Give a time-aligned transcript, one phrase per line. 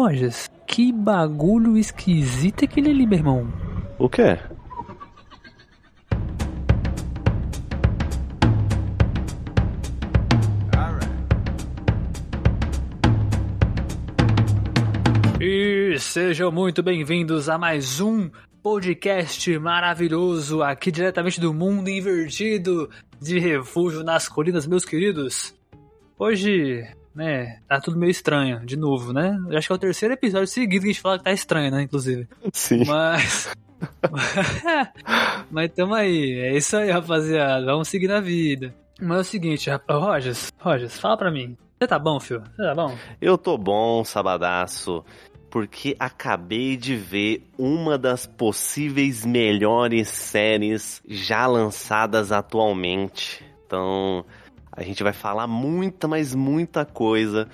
[0.00, 3.52] Rogers, que bagulho esquisito é aquele ali, meu irmão.
[3.98, 4.38] O quê?
[15.40, 18.30] E sejam muito bem-vindos a mais um
[18.62, 22.88] podcast maravilhoso aqui diretamente do mundo invertido
[23.20, 25.52] de refúgio nas colinas, meus queridos.
[26.16, 26.86] Hoje,
[27.18, 29.36] né, tá tudo meio estranho, de novo, né?
[29.50, 31.68] Eu acho que é o terceiro episódio seguido que a gente fala que tá estranho,
[31.72, 32.28] né, inclusive.
[32.52, 32.84] Sim.
[32.86, 33.52] Mas.
[35.50, 37.66] Mas tamo aí, é isso aí, rapaziada.
[37.66, 38.72] Vamos seguir na vida.
[39.00, 41.56] Mas é o seguinte, rapaz, Rogers, Rogers, fala pra mim.
[41.76, 42.44] Você tá bom, filho?
[42.54, 42.96] Você tá bom?
[43.20, 45.04] Eu tô bom, sabadaço,
[45.50, 53.44] porque acabei de ver uma das possíveis melhores séries já lançadas atualmente.
[53.66, 54.24] Então,
[54.78, 57.48] a gente vai falar muita, mas muita coisa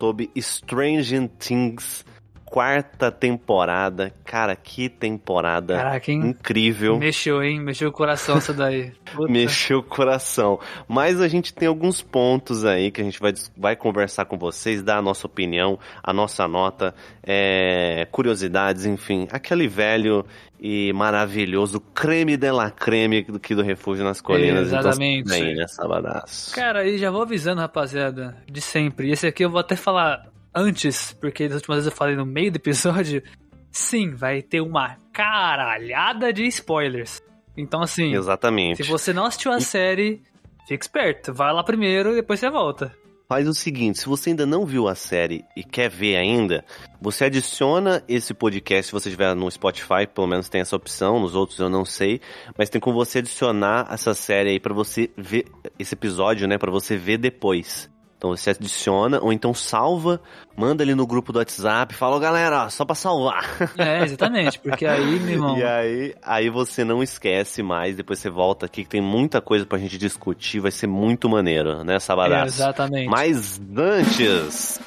[0.00, 2.06] sobre Stranger Things
[2.50, 4.12] quarta temporada.
[4.24, 6.26] Cara, que temporada Caraca, hein?
[6.26, 6.98] incrível.
[6.98, 7.60] Mexeu, hein?
[7.60, 8.92] Mexeu o coração essa daí.
[9.30, 10.58] Mexeu o coração.
[10.88, 14.82] Mas a gente tem alguns pontos aí que a gente vai, vai conversar com vocês,
[14.82, 19.28] dar a nossa opinião, a nossa nota, é, curiosidades, enfim.
[19.30, 20.26] Aquele velho
[20.60, 24.66] e maravilhoso creme de la creme aqui do Refúgio nas Colinas.
[24.66, 25.32] Exatamente.
[25.32, 26.54] Então, bem, né, sabadaço?
[26.54, 29.10] Cara, e já vou avisando, rapaziada, de sempre.
[29.10, 32.52] Esse aqui eu vou até falar antes, porque das últimas vezes eu falei no meio
[32.52, 33.22] do episódio.
[33.70, 37.22] Sim, vai ter uma caralhada de spoilers.
[37.56, 38.82] Então, assim, Exatamente.
[38.82, 40.22] se você não assistiu a série,
[40.66, 41.32] fica esperto.
[41.32, 42.94] Vai lá primeiro e depois você volta.
[43.28, 46.64] Faz o seguinte, se você ainda não viu a série e quer ver ainda,
[47.00, 51.36] você adiciona esse podcast se você estiver no Spotify, pelo menos tem essa opção, nos
[51.36, 52.20] outros eu não sei,
[52.58, 55.44] mas tem como você adicionar essa série aí pra você ver
[55.78, 57.88] esse episódio, né, Pra você ver depois.
[58.20, 60.20] Então você adiciona ou então salva,
[60.54, 63.42] manda ali no grupo do WhatsApp, fala, "Ô, galera, só pra salvar.
[63.78, 65.56] É, exatamente, porque aí, meu irmão.
[65.56, 69.64] E aí, aí você não esquece mais, depois você volta aqui que tem muita coisa
[69.64, 72.44] pra gente discutir, vai ser muito maneiro, né, É, Sabadaço?
[72.56, 73.08] exatamente.
[73.08, 74.78] Mas antes,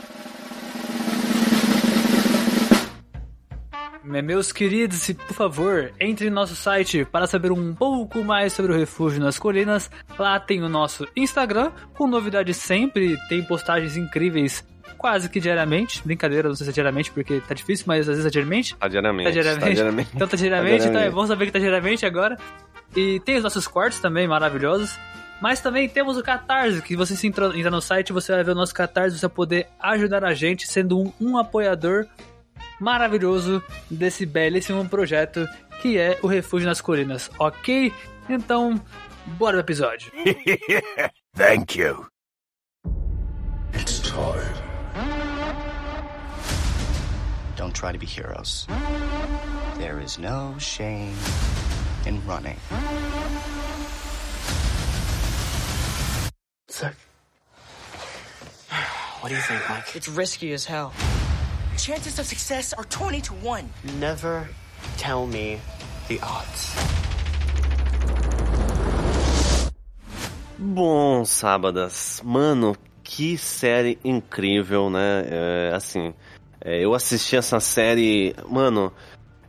[4.03, 8.75] Meus queridos, por favor, entre no nosso site para saber um pouco mais sobre o
[8.77, 9.89] Refúgio nas Colinas.
[10.19, 14.63] Lá tem o nosso Instagram, com novidades sempre, tem postagens incríveis
[14.97, 16.01] quase que diariamente.
[16.03, 18.75] Brincadeira, não sei se é diariamente, porque tá difícil, mas às vezes é diariamente.
[18.75, 19.25] tá diariamente.
[19.25, 19.65] Tá diariamente.
[19.69, 20.09] Tá diariamente.
[20.15, 21.15] Então tá diariamente, Tá então é diariamente.
[21.15, 22.37] bom saber que tá diariamente agora.
[22.95, 24.97] E tem os nossos cortes também maravilhosos.
[25.41, 28.51] Mas também temos o Catarse, que você se entra, entra no site, você vai ver
[28.51, 32.05] o nosso Catarse, você vai poder ajudar a gente sendo um, um apoiador
[32.83, 35.47] maravilhoso desse belíssimo projeto
[35.81, 37.93] que é o Refúgio nas Colinas, ok?
[38.29, 38.79] Então,
[39.37, 40.11] bora pro episódio.
[41.35, 42.05] Thank you.
[43.73, 44.53] It's time.
[47.55, 48.67] Don't try to be heroes.
[49.77, 51.15] There is no shame
[52.05, 52.57] in running.
[56.67, 56.93] Sick.
[59.21, 59.95] What do you think, Mike?
[59.95, 60.91] It's risky as hell.
[61.77, 63.69] Chances of success are 20 to 1.
[63.99, 64.47] Never
[64.97, 65.59] tell me
[66.07, 66.75] the odds.
[70.57, 75.25] Bom, sábadas, mano, que série incrível, né?
[75.27, 76.13] É, assim,
[76.61, 78.93] é, eu assisti essa série, mano,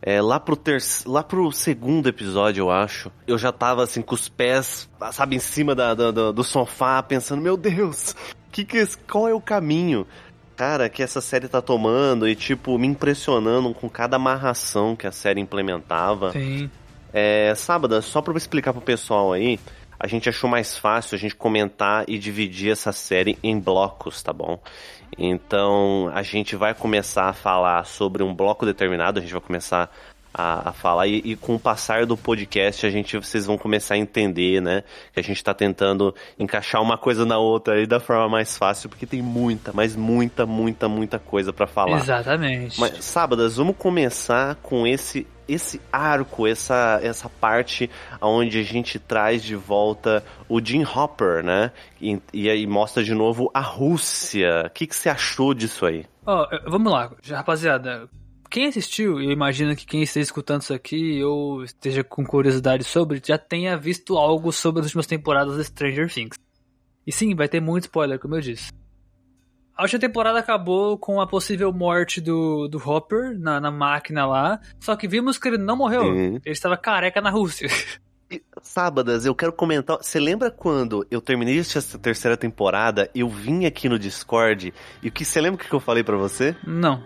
[0.02, 3.12] é, lá pro terceiro, lá pro segundo episódio, eu acho.
[3.28, 7.00] Eu já tava assim com os pés, sabe, em cima da, da- do, do sofá,
[7.02, 8.16] pensando, meu Deus,
[8.50, 10.04] que que, esse- qual é o caminho?
[10.56, 15.12] Cara, que essa série tá tomando e, tipo, me impressionando com cada amarração que a
[15.12, 16.30] série implementava.
[16.32, 16.70] Sim.
[17.12, 19.58] É, sábado, só pra eu explicar pro pessoal aí,
[19.98, 24.32] a gente achou mais fácil a gente comentar e dividir essa série em blocos, tá
[24.32, 24.60] bom?
[25.16, 29.90] Então, a gente vai começar a falar sobre um bloco determinado, a gente vai começar
[30.34, 33.94] a, a falar e, e com o passar do podcast a gente vocês vão começar
[33.94, 34.82] a entender, né?
[35.12, 38.88] Que a gente tá tentando encaixar uma coisa na outra aí da forma mais fácil,
[38.88, 41.98] porque tem muita, mas muita, muita, muita coisa pra falar.
[41.98, 42.80] Exatamente.
[42.80, 47.90] Mas, sábadas, vamos começar com esse esse arco, essa, essa parte
[48.20, 51.70] onde a gente traz de volta o Jim Hopper, né?
[52.00, 54.64] E, e aí mostra de novo a Rússia.
[54.66, 56.06] O que, que você achou disso aí?
[56.26, 58.08] Ó, eh, vamos lá, rapaziada.
[58.54, 63.20] Quem assistiu, eu imagino que quem esteja escutando isso aqui ou esteja com curiosidade sobre,
[63.20, 66.38] já tenha visto algo sobre as últimas temporadas de Stranger Things.
[67.04, 68.70] E sim, vai ter muito spoiler, como eu disse.
[69.76, 74.60] A última temporada acabou com a possível morte do, do Hopper na, na máquina lá,
[74.78, 76.04] só que vimos que ele não morreu.
[76.04, 76.36] Uhum.
[76.36, 77.68] Ele estava careca na Rússia.
[78.62, 79.96] Sábadas, eu quero comentar.
[80.00, 84.72] Você lembra quando eu terminei essa terceira temporada, eu vim aqui no Discord
[85.02, 86.54] e o que você lembra o que eu falei pra você?
[86.64, 87.02] não.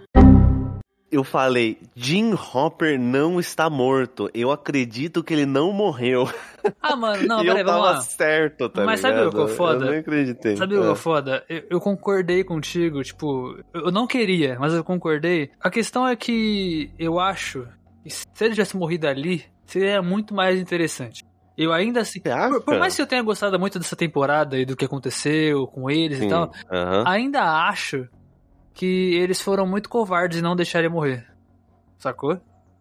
[1.11, 4.29] Eu falei, Jim Hopper não está morto.
[4.35, 6.29] Eu acredito que ele não morreu.
[6.83, 8.01] Ah, mano, não, peraí, vamos lá.
[8.03, 9.33] certo, tá Mas sabe ligado?
[9.41, 9.87] o que é foda?
[9.87, 10.57] Eu nem acreditei.
[10.57, 10.95] Sabe o que É.
[10.95, 11.45] foda?
[11.49, 15.51] Eu, eu concordei contigo, tipo, eu não queria, mas eu concordei.
[15.61, 17.67] A questão é que eu acho
[18.03, 21.25] que se ele tivesse morrido ali, seria muito mais interessante.
[21.57, 22.21] Eu ainda assim.
[22.21, 25.89] Por, por mais que eu tenha gostado muito dessa temporada e do que aconteceu com
[25.89, 26.51] eles Sim, e tal,
[27.07, 28.07] ainda acho
[28.79, 31.27] que eles foram muito covardes e não deixaram ele morrer.
[31.99, 32.41] Sacou?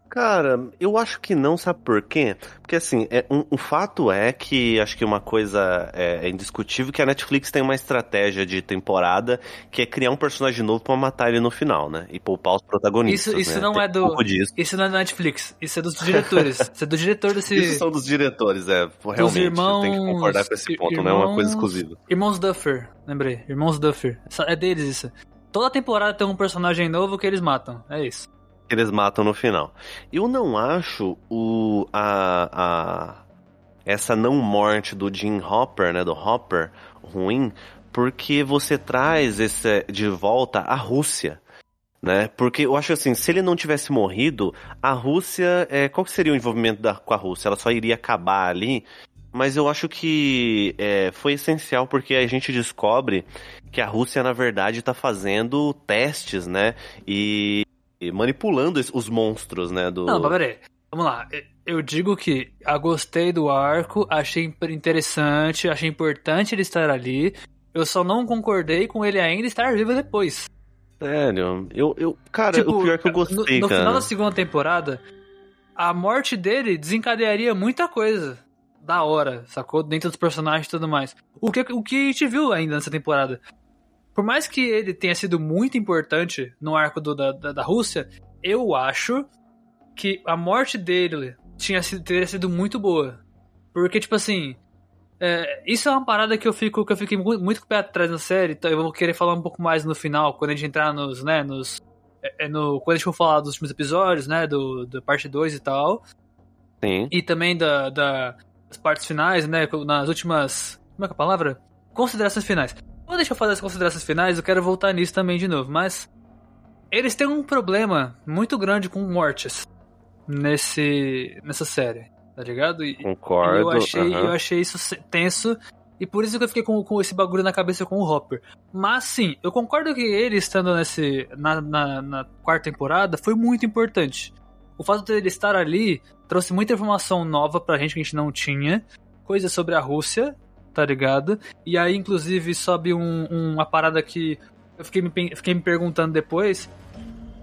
[0.10, 2.38] Cara, eu acho que não, sabe por quê?
[2.62, 6.94] Porque assim, é, um, o fato é que acho que uma coisa é, é indiscutível
[6.94, 9.38] que a Netflix tem uma estratégia de temporada
[9.70, 12.08] que é criar um personagem novo pra matar ele no final, né?
[12.10, 13.34] E poupar os protagonistas.
[13.34, 13.62] Isso, isso né?
[13.62, 14.24] não Tem é um do.
[14.56, 15.56] Isso não é da Netflix.
[15.60, 16.60] Isso é dos diretores.
[16.74, 17.56] isso é do diretor desse.
[17.56, 18.88] Isso são dos diretores, é.
[19.04, 19.82] Realmente, dos irmãos.
[19.82, 21.98] tem que concordar com esse ponto, não é uma coisa irmãos- exclusiva.
[22.10, 23.44] Irmãos Duffer, lembrei.
[23.50, 24.22] Irmãos Duffer.
[24.48, 25.12] É deles isso.
[25.58, 27.84] Toda temporada tem um personagem novo que eles matam.
[27.90, 28.30] É isso.
[28.70, 29.74] que eles matam no final.
[30.14, 33.16] Eu não acho o a, a
[33.84, 36.72] essa não morte do Jim Hopper, né, do Hopper,
[37.02, 37.52] ruim,
[37.92, 41.42] porque você traz esse de volta a Rússia.
[42.00, 42.28] Né?
[42.38, 46.36] Porque eu acho assim, se ele não tivesse morrido, a Rússia, é, qual seria o
[46.36, 47.50] envolvimento da, com a Rússia?
[47.50, 48.86] Ela só iria acabar ali,
[49.32, 53.26] mas eu acho que é, foi essencial porque a gente descobre
[53.78, 56.74] que a Rússia, na verdade, está fazendo testes, né?
[57.08, 57.64] E,
[58.02, 59.92] e manipulando os monstros, né?
[59.92, 60.08] Do...
[60.08, 60.58] Não, peraí.
[60.90, 61.28] Vamos lá.
[61.64, 67.36] Eu digo que eu gostei do arco, achei interessante, achei importante ele estar ali.
[67.72, 70.50] Eu só não concordei com ele ainda estar vivo depois.
[70.98, 73.82] Sério, eu, eu cara, o pior é que eu gostei, Tipo, no, no cara.
[73.82, 75.00] final da segunda temporada,
[75.76, 78.40] a morte dele desencadearia muita coisa
[78.82, 79.84] da hora, sacou?
[79.84, 81.16] Dentro dos personagens e tudo mais.
[81.40, 83.40] O que, o que a gente viu ainda nessa temporada.
[84.18, 88.10] Por mais que ele tenha sido muito importante no arco do- da, da, da Rússia,
[88.42, 89.24] eu acho
[89.96, 93.20] que a morte dele tinha sido, teria sido muito boa.
[93.72, 94.56] Porque, tipo assim,
[95.20, 97.70] é, isso é uma parada que eu fico que eu fiquei muito, muito com o
[97.70, 100.50] pé atrás na série, então eu vou querer falar um pouco mais no final, quando
[100.50, 101.80] a gente entrar nos, né, nos
[102.24, 105.30] é, é no, quando a gente for falar dos últimos episódios, né, do, do parte
[105.30, 106.02] 2 e tal,
[106.84, 107.08] Sim.
[107.12, 108.36] e também da, da-
[108.68, 111.62] das partes finais, né, nas últimas, como é que é a palavra?
[111.94, 112.76] Considerações finais.
[113.08, 116.12] Quando deixa eu fazer as considerações finais, eu quero voltar nisso também de novo, mas
[116.92, 119.66] eles têm um problema muito grande com mortes
[120.28, 122.84] nesse nessa série, tá ligado?
[122.84, 123.60] E, Concordo.
[123.60, 124.26] eu achei, aham.
[124.26, 125.58] eu achei isso tenso.
[126.00, 128.42] E por isso que eu fiquei com, com esse bagulho na cabeça com o Hopper.
[128.72, 131.28] Mas sim, eu concordo que ele estando nesse.
[131.36, 134.34] Na, na, na quarta temporada foi muito importante.
[134.78, 138.32] O fato dele estar ali trouxe muita informação nova pra gente que a gente não
[138.34, 138.86] tinha.
[139.24, 140.36] Coisas sobre a Rússia,
[140.78, 141.40] tá ligado?
[141.66, 144.38] E aí, inclusive, sobe um- uma parada que
[144.78, 146.70] eu fiquei me, fiquei me perguntando depois.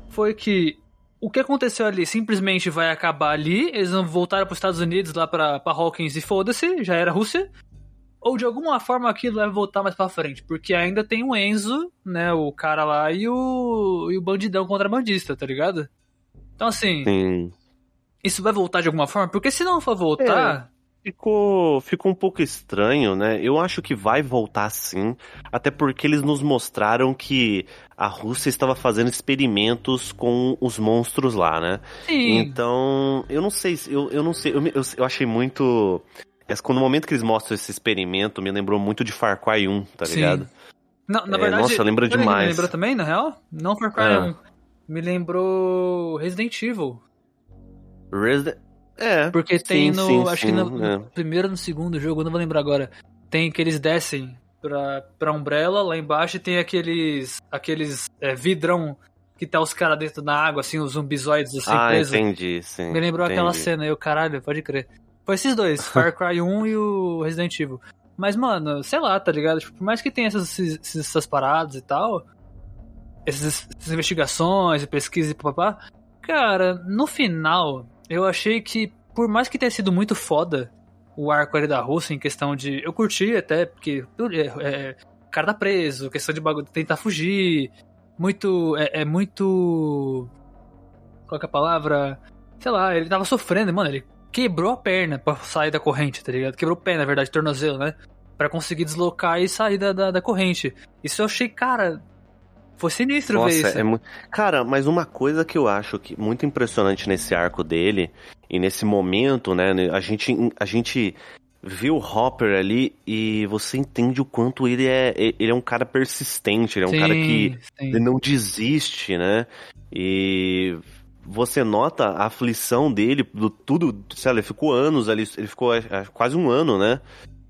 [0.09, 0.79] Foi que
[1.21, 5.13] o que aconteceu ali simplesmente vai acabar ali, eles vão voltar para os Estados Unidos,
[5.15, 7.51] lá pra, pra Hawkins e foda-se, já era Rússia.
[8.21, 11.91] Ou de alguma forma aquilo vai voltar mais pra frente, porque ainda tem o Enzo,
[12.07, 15.89] né, o cara lá, e o, e o bandidão contrabandista, tá ligado?
[16.55, 17.53] Então assim, Sim.
[18.23, 19.29] isso vai voltar de alguma forma?
[19.29, 20.71] Porque se não for voltar,
[21.05, 23.39] Ficou, ficou um pouco estranho, né?
[23.43, 25.15] Eu acho que vai voltar sim,
[25.53, 31.61] até porque eles nos mostraram que a Rússia estava fazendo experimentos com os monstros lá,
[31.61, 31.81] né?
[32.07, 32.39] sim.
[32.39, 36.01] Então, eu não sei, se- eu, eu não sei, eu, eu, eu achei muito.
[36.63, 39.85] Quando no momento que eles mostram esse experimento, me lembrou muito de Far Cry 1,
[39.97, 40.17] tá Sim.
[40.17, 40.49] ligado?
[41.07, 42.45] Não, na É, verdade, nossa, lembra demais.
[42.45, 43.43] Me lembrou também, na real?
[43.53, 44.35] Não Far Cry Ah.
[44.89, 44.93] 1.
[44.93, 46.99] Me lembrou Resident Evil.
[48.13, 48.57] Resident...
[48.97, 49.31] É.
[49.31, 50.07] Porque tem sim, no.
[50.07, 50.99] sim, acho sim, que no, no é.
[51.15, 52.91] primeiro ou no segundo jogo, não vou lembrar agora.
[53.31, 57.39] Tem que eles descem pra, pra Umbrella, lá embaixo e tem aqueles.
[57.51, 58.97] aqueles é, vidrão
[59.37, 62.15] que tá os caras dentro da água, assim, os zumbizoides assim ah, presos.
[62.15, 62.93] entendi, sim.
[62.93, 63.65] Me lembrou aquela entendi.
[63.65, 64.87] cena aí, o caralho, pode crer.
[65.27, 67.81] Foi esses dois, Far Cry 1 e o Resident Evil.
[68.17, 69.59] Mas, mano, sei lá, tá ligado?
[69.59, 72.25] Tipo, por mais que tenha essas, esses- essas paradas e tal,
[73.27, 75.79] essas, essas investigações e pesquisas e papapá,
[76.23, 80.71] cara, no final, eu achei que, por mais que tenha sido muito foda
[81.17, 82.83] o arco ali da Rússia em questão de.
[82.85, 84.97] Eu curti até, porque é, é,
[85.27, 87.71] o cara tá preso, questão de bagulho, tentar fugir.
[88.19, 88.77] Muito.
[88.77, 90.29] É, é muito.
[91.27, 92.19] Qual é a palavra?
[92.59, 93.91] Sei lá, ele tava sofrendo, mano.
[93.91, 96.57] Ele quebrou a perna pra sair da corrente, tá ligado?
[96.57, 97.95] Quebrou o pé, na verdade, tornozelo, né?
[98.37, 100.75] Pra conseguir deslocar e sair da, da, da corrente.
[101.03, 102.03] Isso eu achei, cara.
[102.77, 103.79] Foi sinistro ver Nossa, isso.
[103.79, 104.05] é muito.
[104.31, 108.11] Cara, mas uma coisa que eu acho que muito impressionante nesse arco dele
[108.51, 109.73] e nesse momento, né?
[109.93, 111.15] A gente, a gente
[111.63, 115.15] vê o Hopper ali e você entende o quanto ele é.
[115.17, 117.59] Ele é um cara persistente, ele é um Sim, cara que
[117.99, 119.47] não desiste, né?
[119.93, 120.77] E
[121.25, 125.71] você nota a aflição dele, do tudo, sei lá, ele ficou anos ali, ele ficou
[126.13, 127.01] quase um ano, né?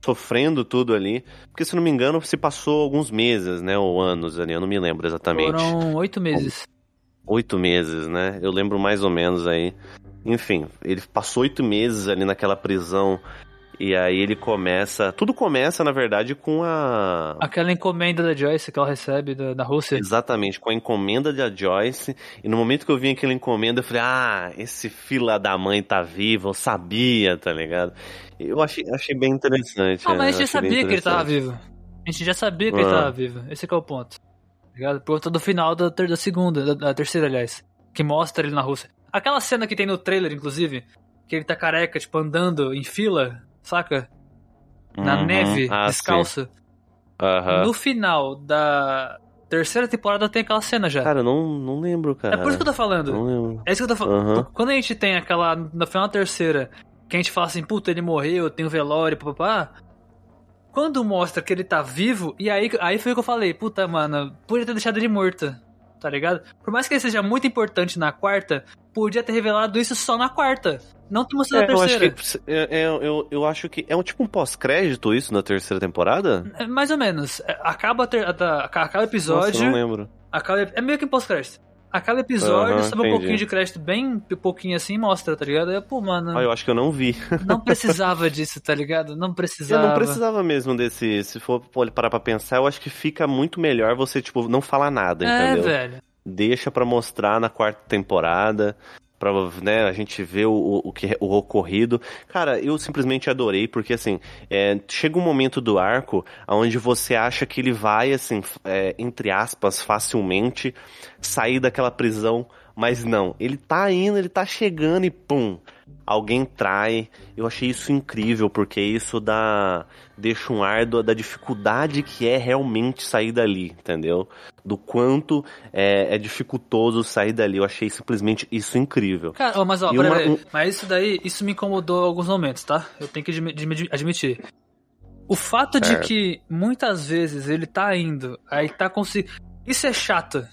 [0.04, 1.24] Sofrendo tudo ali.
[1.50, 3.78] Porque, se não me engano, se passou alguns meses, né?
[3.78, 5.52] Ou anos ali, eu não me lembro exatamente.
[5.52, 6.68] Foram oito meses.
[7.26, 8.38] Oito meses, né?
[8.42, 9.72] Eu lembro mais ou menos aí.
[10.22, 13.18] Enfim, ele passou oito meses ali naquela prisão
[13.78, 15.12] e aí ele começa.
[15.12, 17.36] Tudo começa, na verdade, com a.
[17.40, 19.96] Aquela encomenda da Joyce que ela recebe da, da Rússia.
[19.96, 22.16] Exatamente, com a encomenda da Joyce.
[22.42, 25.82] E no momento que eu vi aquela encomenda, eu falei: ah, esse fila da mãe
[25.82, 27.92] tá vivo, eu sabia, tá ligado?
[28.38, 30.04] Eu achei, achei bem interessante.
[30.06, 31.50] Ah, mas a gente já sabia que ele tava vivo.
[31.52, 32.80] A gente já sabia que ah.
[32.80, 33.44] ele tava vivo.
[33.50, 34.20] Esse é o ponto.
[34.20, 34.26] Tá
[34.74, 35.00] ligado?
[35.00, 37.64] Por conta do final da, ter, da segunda, da, da terceira, aliás.
[37.92, 38.90] Que mostra ele na Rússia.
[39.12, 40.84] Aquela cena que tem no trailer, inclusive,
[41.28, 44.08] que ele tá careca, tipo, andando em fila saca?
[44.96, 45.26] Na Uhum.
[45.26, 46.48] neve, Ah, descalço.
[47.20, 47.64] Aham.
[47.64, 49.18] No final da
[49.48, 51.02] terceira temporada tem aquela cena já.
[51.02, 52.34] Cara, eu não, não lembro, cara.
[52.34, 53.12] é por isso que eu tô falando.
[53.12, 53.62] Não lembro.
[53.66, 54.28] É isso que eu tô falando.
[54.30, 54.46] Aham.
[54.52, 55.56] Quando a gente tem aquela.
[55.56, 56.70] No final da terceira,
[57.08, 59.70] que a gente fala assim, puta, ele morreu, tem um velório, papapá.
[60.72, 63.86] Quando mostra que ele tá vivo, e aí, aí foi o que eu falei, puta,
[63.86, 65.54] mano, podia ter deixado ele morto.
[66.00, 66.42] Tá ligado?
[66.62, 70.28] Por mais que ele seja muito importante na quarta, podia ter revelado isso só na
[70.28, 70.78] quarta.
[71.10, 72.14] Não ter mostrado É, na eu acho terceira.
[72.44, 72.50] que.
[72.50, 73.86] é, é, eu, eu acho que.
[73.88, 76.44] É um tipo um pós-crédito isso na terceira temporada?
[76.58, 77.40] É, Mais ou menos.
[77.46, 79.60] É, Acaba, a ter, a- a- acaba o Nossa, episódio.
[79.60, 80.10] eu não lembro.
[80.30, 81.60] acaba, é meio que em pós-crédito.
[81.94, 85.70] Acaba o episódio, Aham, sobe um pouquinho de crédito, bem pouquinho assim, mostra, tá ligado?
[85.70, 87.16] Aí, pô, mano, Ah, eu acho que eu não vi.
[87.46, 89.14] não precisava disso, tá ligado?
[89.14, 89.86] Não Eu precisava.
[89.86, 91.22] não precisava mesmo desse.
[91.22, 91.60] Se for
[91.94, 95.44] parar pra pensar, eu acho que fica muito melhor você, tipo, não falar nada, É,
[95.52, 95.62] entendeu?
[95.64, 96.02] velho.
[96.26, 98.76] Deixa pra mostrar na quarta temporada.
[99.24, 101.98] Pra né, a gente ver o, o, que, o ocorrido.
[102.28, 107.46] Cara, eu simplesmente adorei, porque assim, é, chega um momento do arco onde você acha
[107.46, 110.74] que ele vai, assim, é, entre aspas, facilmente
[111.22, 112.44] sair daquela prisão,
[112.76, 113.34] mas não.
[113.40, 115.58] Ele tá indo, ele tá chegando e pum!
[116.06, 117.08] Alguém trai.
[117.36, 119.86] Eu achei isso incrível, porque isso dá.
[120.16, 124.28] deixa um ar do- da dificuldade que é realmente sair dali, entendeu?
[124.64, 127.56] Do quanto é, é dificultoso sair dali.
[127.58, 129.32] Eu achei simplesmente isso incrível.
[129.32, 132.86] Cara, mas ó, uma- um- mas isso daí, isso me incomodou em alguns momentos, tá?
[133.00, 134.40] Eu tenho que admi- admi- admitir.
[135.26, 139.32] O fato de que muitas vezes ele tá indo, aí tá conseguindo.
[139.66, 140.46] Isso é chato,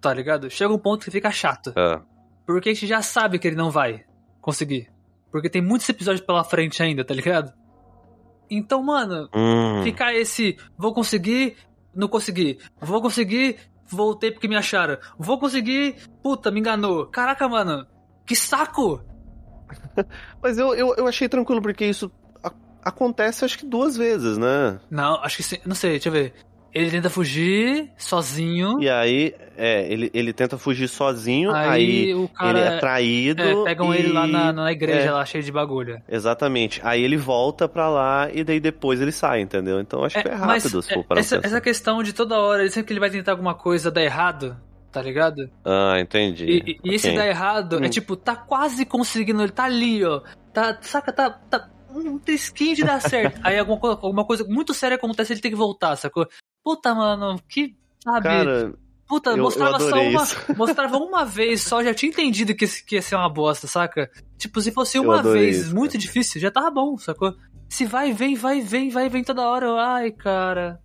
[0.00, 0.50] tá ligado?
[0.50, 1.72] Chega um ponto que fica chato.
[1.76, 2.02] Ah,
[2.44, 4.04] Porque a gente já sabe que ele não vai
[4.42, 4.90] conseguir.
[5.30, 7.50] Porque tem muitos episódios pela frente ainda, tá ligado?
[8.50, 11.56] Então, mano, hum, ficar esse vou conseguir,
[11.94, 12.58] não consegui.
[12.78, 13.56] Vou conseguir,
[13.86, 14.98] voltei porque me acharam.
[15.18, 17.06] Vou conseguir, puta, me enganou.
[17.06, 17.86] Caraca, mano,
[18.26, 19.00] que saco!
[20.42, 22.12] Mas eu, eu, eu achei tranquilo, porque isso
[22.44, 22.52] a-
[22.84, 24.78] acontece acho que duas vezes, né?
[24.90, 26.34] Não, acho que sim, não sei, deixa eu ver.
[26.74, 28.80] Ele tenta fugir sozinho.
[28.82, 33.42] E aí, é, ele, ele tenta fugir sozinho, Aí aí, o cara- ele é traído.
[33.42, 35.10] É, pegam e- ele lá na, na igreja, é.
[35.10, 36.00] lá cheio de bagulho.
[36.08, 36.80] Exatamente.
[36.82, 39.80] Aí ele volta pra lá e daí depois ele sai, entendeu?
[39.80, 42.38] Então acho que é mas rápido, se é, for para essa, essa questão de toda
[42.40, 44.56] hora, sempre que ele vai tentar alguma coisa dar errado,
[44.90, 45.50] tá ligado?
[45.64, 46.46] Ah, entendi.
[46.46, 47.90] E, e- e esse dar errado é Hum.
[47.90, 50.22] tipo, tá quase conseguindo, ele tá ali, ó.
[50.54, 53.38] Tá, saca, tá, tá um trisquinho de dar certo.
[53.44, 56.26] Aí alguma, alguma coisa muito séria acontece, ele tem que voltar, sacou?
[56.64, 58.22] Puta, mano, que, sabe?
[58.22, 58.74] Cara,
[59.06, 60.22] Puta, eu- eu mostrava só adorei uma.
[60.22, 60.36] isso.
[60.56, 64.10] Mostrava uma vez só, já tinha entendido que, que ia ser uma bosta, saca?
[64.38, 67.34] Tipo, se fosse Eu uma vez isso, muito difícil, já tava bom, sacou?
[67.68, 70.80] Se vai, vem, vai, vem, vai, vem toda hora, eu, ai, cara.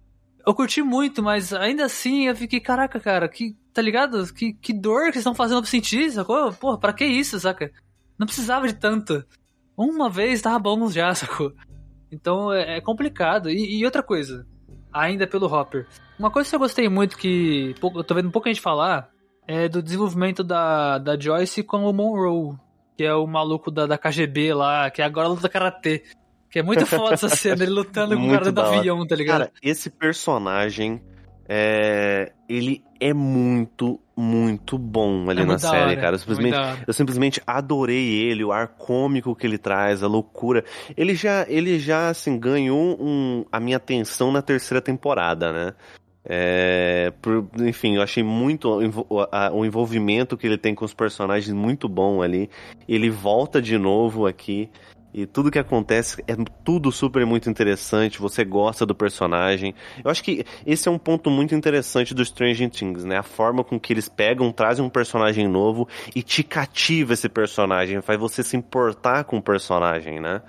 [0.45, 3.55] Eu curti muito, mas ainda assim eu fiquei, caraca, cara, que.
[3.73, 4.25] Tá ligado?
[4.33, 6.51] Que, que dor que vocês estão fazendo pra sentir, sacou?
[6.53, 7.71] Porra, pra que isso, saca?
[8.17, 9.23] Não precisava de tanto.
[9.77, 11.53] Uma vez tava bom já, sacou?
[12.11, 13.49] Então é, é complicado.
[13.51, 14.47] E, e outra coisa,
[14.91, 15.85] ainda pelo Hopper.
[16.17, 19.09] Uma coisa que eu gostei muito que pouco- eu tô vendo pouca gente falar
[19.47, 22.55] é do desenvolvimento da, da Joyce com o Monroe,
[22.97, 26.03] que é o maluco da, da KGB lá, que agora luta karatê.
[26.49, 29.39] Que é muito foda essa cena, ele lutando com o cara do avião, tá ligado?
[29.41, 31.01] cara, esse personagem,
[31.47, 36.15] é, ele é muito, muito bom ali É na série, hora, cara.
[36.15, 40.63] Eu muito simplesmente, eu simplesmente adorei ele, o ar cômico que ele traz, a loucura.
[40.95, 45.73] Ele já, ele já assim, ganhou um, a minha atenção na terceira temporada, né?
[46.29, 51.87] É, por- enfim, eu achei muito o envolvimento que ele tem com os personagens muito
[51.87, 52.49] bom ali.
[52.87, 54.69] Ele volta de novo aqui.
[55.17, 58.19] E tudo que acontece é tudo super muito interessante.
[58.19, 59.73] Você gosta do personagem.
[60.05, 63.17] Eu acho que esse é um ponto muito interessante do Stranger Things, né?
[63.17, 67.99] A forma com que eles pegam, trazem um personagem novo e te cativa esse personagem,
[67.99, 70.39] faz você se importar com o personagem, né?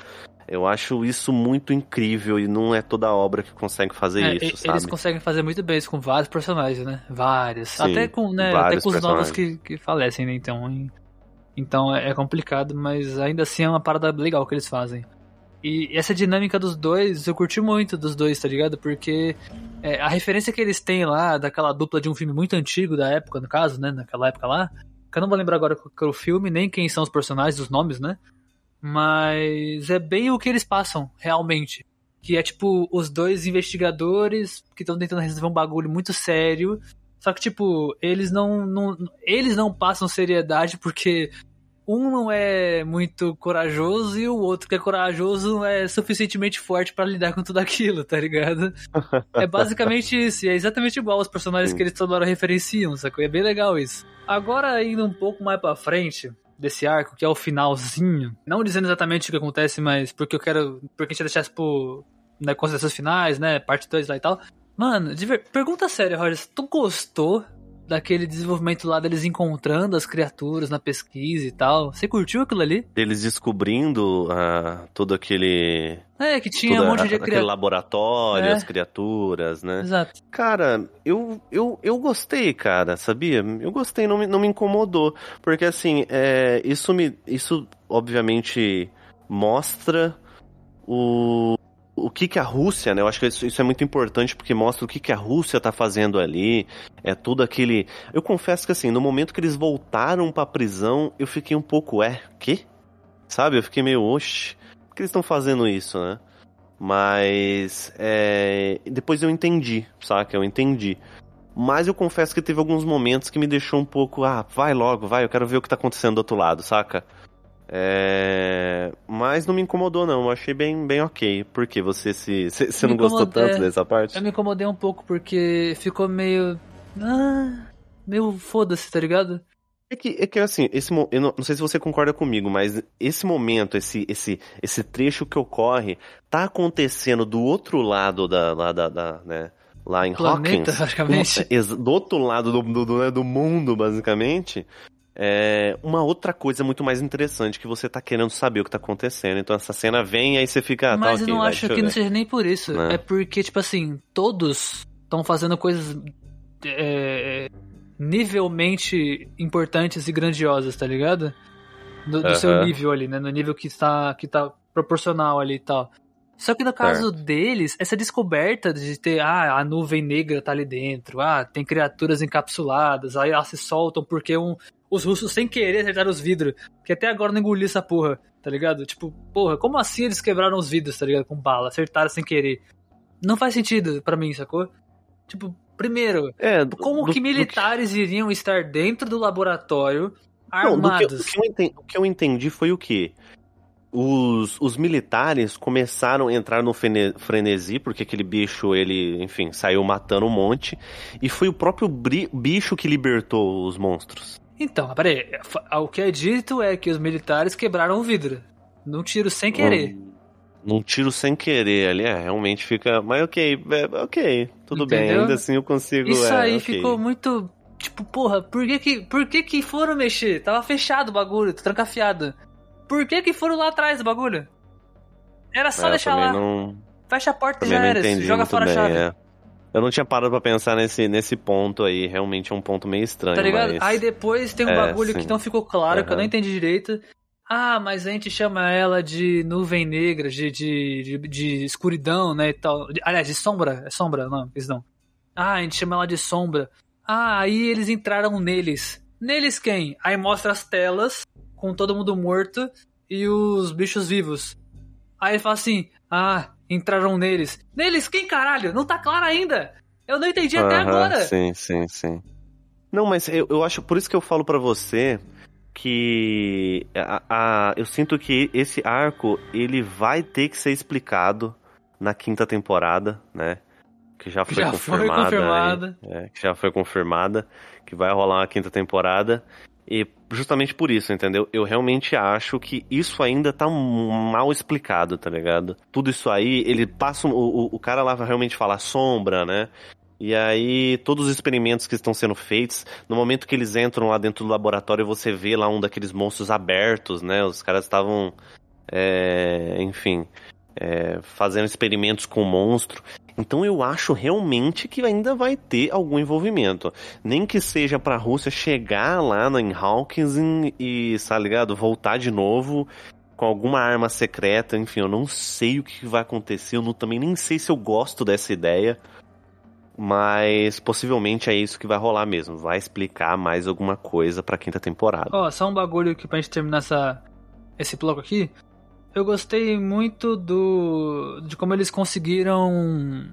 [0.46, 4.58] Eu acho isso muito incrível e não é toda obra que consegue fazer É, isso,
[4.58, 4.68] sabe?
[4.74, 7.02] eles conseguem fazer muito bem isso com vários personagens, né?
[7.08, 7.70] Vários.
[7.70, 10.34] Sim, até com, né, até com os novos que, que falecem, né?
[10.34, 10.90] Então, em-
[11.58, 15.04] então é é complicado, mas ainda assim é uma parada legal que eles fazem.
[15.62, 18.78] E essa dinâmica dos dois, eu curti muito dos dois, tá ligado?
[18.78, 19.34] Porque
[19.82, 23.08] é, a referência que eles têm lá, daquela dupla de um filme muito antigo da
[23.08, 23.90] época, no caso, né?
[23.90, 24.70] Naquela época lá,
[25.10, 27.58] que eu não vou lembrar agora qual é o filme, nem quem são os personagens,
[27.58, 28.16] os nomes, né?
[28.80, 31.84] Mas é bem o que eles passam, realmente.
[32.22, 36.80] Que é tipo os dois investigadores que estão tentando resolver um bagulho muito sério.
[37.18, 38.96] Só que, tipo, eles não, não.
[39.22, 41.30] Eles não passam seriedade porque
[41.88, 46.92] um não é muito corajoso e o outro que é corajoso não é suficientemente forte
[46.92, 48.72] pra lidar com tudo aquilo, tá ligado?
[49.34, 51.76] É basicamente isso, e é exatamente igual aos personagens Sim.
[51.76, 53.24] que eles toda hora referenciam, sacou?
[53.24, 54.06] É bem legal isso.
[54.26, 58.86] Agora, indo um pouco mais pra frente desse arco, que é o finalzinho, não dizendo
[58.86, 60.82] exatamente o que acontece, mas porque eu quero.
[60.96, 62.04] Porque a gente isso pro.
[62.40, 63.58] Né, considerações finais, né?
[63.58, 64.38] Parte 2 lá e tal.
[64.76, 67.44] Mano, de ver- pergunta séria, Roger, tu gostou
[67.88, 71.92] daquele desenvolvimento lá deles encontrando as criaturas na pesquisa e tal?
[71.92, 72.86] Você curtiu aquilo ali?
[72.94, 75.98] Eles descobrindo ah, todo aquele.
[76.18, 77.44] É, que tinha um monte de criaturas.
[77.44, 78.52] laboratório, É.
[78.52, 79.80] as criaturas, né?
[79.80, 80.20] Exato.
[80.30, 83.38] Cara, eu, eu, eu gostei, cara, sabia?
[83.60, 85.14] Eu gostei, não me, não me incomodou.
[85.40, 87.16] Porque, assim, é, isso me.
[87.26, 88.90] Isso, obviamente,
[89.28, 90.16] mostra
[90.86, 91.56] o.
[92.04, 93.02] O que, que a Rússia, né?
[93.02, 95.60] Eu acho que isso, isso é muito importante porque mostra o que, que a Rússia
[95.60, 96.66] tá fazendo ali.
[97.02, 97.86] É tudo aquele.
[98.12, 102.02] Eu confesso que, assim, no momento que eles voltaram pra prisão, eu fiquei um pouco,
[102.02, 102.60] é, quê?
[103.28, 103.58] Sabe?
[103.58, 104.56] Eu fiquei meio, oxe,
[104.88, 106.18] por que eles estão fazendo isso, né?
[106.78, 110.36] Mas é, depois eu entendi, saca?
[110.36, 110.96] Eu entendi.
[111.54, 115.08] Mas eu confesso que teve alguns momentos que me deixou um pouco, ah, vai logo,
[115.08, 117.04] vai, eu quero ver o que tá acontecendo do outro lado, saca?
[117.70, 120.22] É, Mas não me incomodou, não.
[120.22, 121.44] Eu achei bem, bem ok.
[121.44, 121.82] Por quê?
[121.82, 122.50] Você se.
[122.50, 123.60] Você não gostou tanto é.
[123.60, 124.16] dessa parte?
[124.16, 126.58] Eu me incomodei um pouco porque ficou meio.
[127.00, 127.66] Ah,
[128.06, 129.40] meio foda-se, tá ligado?
[129.90, 132.82] É que, é que assim, esse, eu não, não sei se você concorda comigo, mas
[133.00, 135.96] esse momento, esse, esse, esse trecho que ocorre,
[136.28, 139.50] tá acontecendo do outro lado da, lá, da, da, né,
[139.86, 140.76] lá em Planeta, Hawkins.
[140.76, 141.44] praticamente.
[141.64, 144.66] do outro lado do, do, do, né, do mundo, basicamente.
[145.20, 148.76] É uma outra coisa muito mais interessante que você tá querendo saber o que tá
[148.76, 149.38] acontecendo.
[149.38, 150.94] Então essa cena vem e aí você fica.
[150.94, 152.72] ah, tá, Mas ok, eu não vai, acho que não seja nem por isso.
[152.72, 152.94] Né?
[152.94, 156.00] É porque, tipo assim, todos estão fazendo coisas
[156.64, 157.48] é,
[157.98, 161.34] nivelmente importantes e grandiosas, tá ligado?
[162.06, 162.66] Do, do seu Aham.
[162.66, 163.18] nível ali, né?
[163.18, 165.90] No nível que tá, que tá proporcional ali e tal.
[166.38, 170.64] Só que no caso deles, essa descoberta de ter, ah, a nuvem negra tá ali
[170.64, 174.54] dentro, ah, tem criaturas encapsuladas, aí elas se soltam porque um,
[174.88, 178.48] os russos sem querer acertaram os vidros, que até agora não engoli essa porra, tá
[178.48, 178.86] ligado?
[178.86, 181.24] Tipo, porra, como assim eles quebraram os vidros, tá ligado?
[181.24, 182.62] Com bala, acertaram sem querer.
[183.20, 184.68] Não faz sentido pra mim, sacou?
[185.26, 190.12] Tipo, primeiro, É, do- como do- que do militares iriam estar dentro do laboratório
[190.52, 191.20] Não, do que, armados?
[191.20, 193.12] o, que eu entendi, o que eu entendi foi o quê?
[193.90, 200.26] Os, os militares começaram a entrar no frenesi, porque aquele bicho, ele, enfim, saiu matando
[200.26, 200.78] um monte.
[201.22, 204.38] E foi o próprio bicho que libertou os monstros.
[204.60, 208.42] Então, peraí, fa- o que é dito é que os militares quebraram o vidro.
[208.84, 209.94] Num tiro sem querer.
[209.94, 210.12] Um,
[210.64, 213.00] num tiro sem querer ali, é, realmente fica.
[213.00, 215.20] Mas ok, é, ok, tudo bem, Entendeu?
[215.22, 216.10] ainda assim eu consigo.
[216.10, 216.74] Isso é, aí ok.
[216.74, 217.48] ficou muito.
[217.78, 220.42] Tipo, porra, por que que, por que que foram mexer?
[220.42, 222.34] Tava fechado o bagulho, trancafiado.
[222.88, 224.46] Por que que foram lá atrás do bagulho?
[225.54, 226.32] Era só É, deixar lá.
[226.32, 226.76] Não,
[227.08, 228.20] Fecha a porta e já era.
[228.20, 228.94] Joga fora bem, a chave.
[228.96, 229.14] é.
[229.72, 233.04] Eu não tinha parado pra pensar nesse, nesse ponto aí, realmente é um ponto meio
[233.04, 233.36] estranho.
[233.36, 233.72] Tá ligado?
[233.74, 235.20] mas- Aí depois tem um É, bagulho sim.
[235.20, 237.00] que não ficou claro, que eu não entendi direito.
[237.48, 242.50] Ah, mas a gente chama ela de nuvem negra, de, de, de, de escuridão, né,
[242.50, 242.86] e tal.
[243.02, 243.84] Aliás, de sombra.
[243.86, 244.84] É sombra, não, eles não.
[245.34, 246.68] Ah, a gente chama ela de sombra.
[247.06, 249.02] Ah, aí eles entraram neles.
[249.20, 249.96] Neles quem?
[250.04, 251.22] Aí mostra as telas
[251.58, 252.70] com todo mundo morto
[253.10, 254.56] e os bichos vivos.
[255.20, 257.58] Aí ele fala assim: Ah, entraram neles.
[257.76, 258.72] Neles quem, caralho?
[258.72, 259.74] Não tá claro ainda.
[260.06, 261.20] Eu não entendi até Aham, agora.
[261.22, 262.22] Sim, sim, sim.
[262.90, 265.20] Não, mas eu, eu acho, por isso que eu falo pra você
[265.74, 267.22] que a,
[267.70, 271.54] a- eu sinto que esse arco ele vai ter que ser explicado
[272.00, 273.58] na quinta temporada, né?
[274.18, 275.24] Que já foi Já foi confirmada.
[275.24, 275.98] confirmada.
[276.02, 277.46] aí, é, que já foi confirmada,
[277.86, 279.44] que vai rolar uma quinta temporada.
[279.86, 281.48] E justamente por isso, entendeu?
[281.52, 285.76] Eu realmente acho que isso ainda tá mal explicado, tá ligado?
[285.90, 287.28] Tudo isso aí, ele passa.
[287.28, 289.68] O, o, cara lá realmente falar sombra, né?
[290.20, 294.18] E aí, todos os experimentos que estão sendo feitos, no momento que eles entram lá
[294.18, 297.44] dentro do laboratório, você vê lá um daqueles monstros abertos, né?
[297.44, 298.34] Os caras estavam
[298.90, 300.26] é, enfim,
[300.74, 303.02] é, fazendo experimentos com o monstro.
[303.38, 306.92] Então eu acho realmente que ainda vai ter algum envolvimento.
[307.22, 310.34] Nem que seja pra Rússia chegar lá em Hawkins
[310.78, 311.76] e, tá ligado?
[311.76, 312.88] Voltar de novo
[313.36, 317.20] com alguma arma secreta, enfim, eu não sei o que vai acontecer, eu não, também
[317.20, 318.98] nem sei se eu gosto dessa ideia.
[319.96, 322.56] Mas possivelmente é isso que vai rolar mesmo.
[322.56, 325.30] Vai explicar mais alguma coisa pra quinta temporada.
[325.32, 327.22] Ó, só um bagulho aqui pra gente terminar essa,
[327.76, 328.50] esse bloco aqui.
[329.14, 331.40] Eu gostei muito do.
[331.40, 333.32] de como eles conseguiram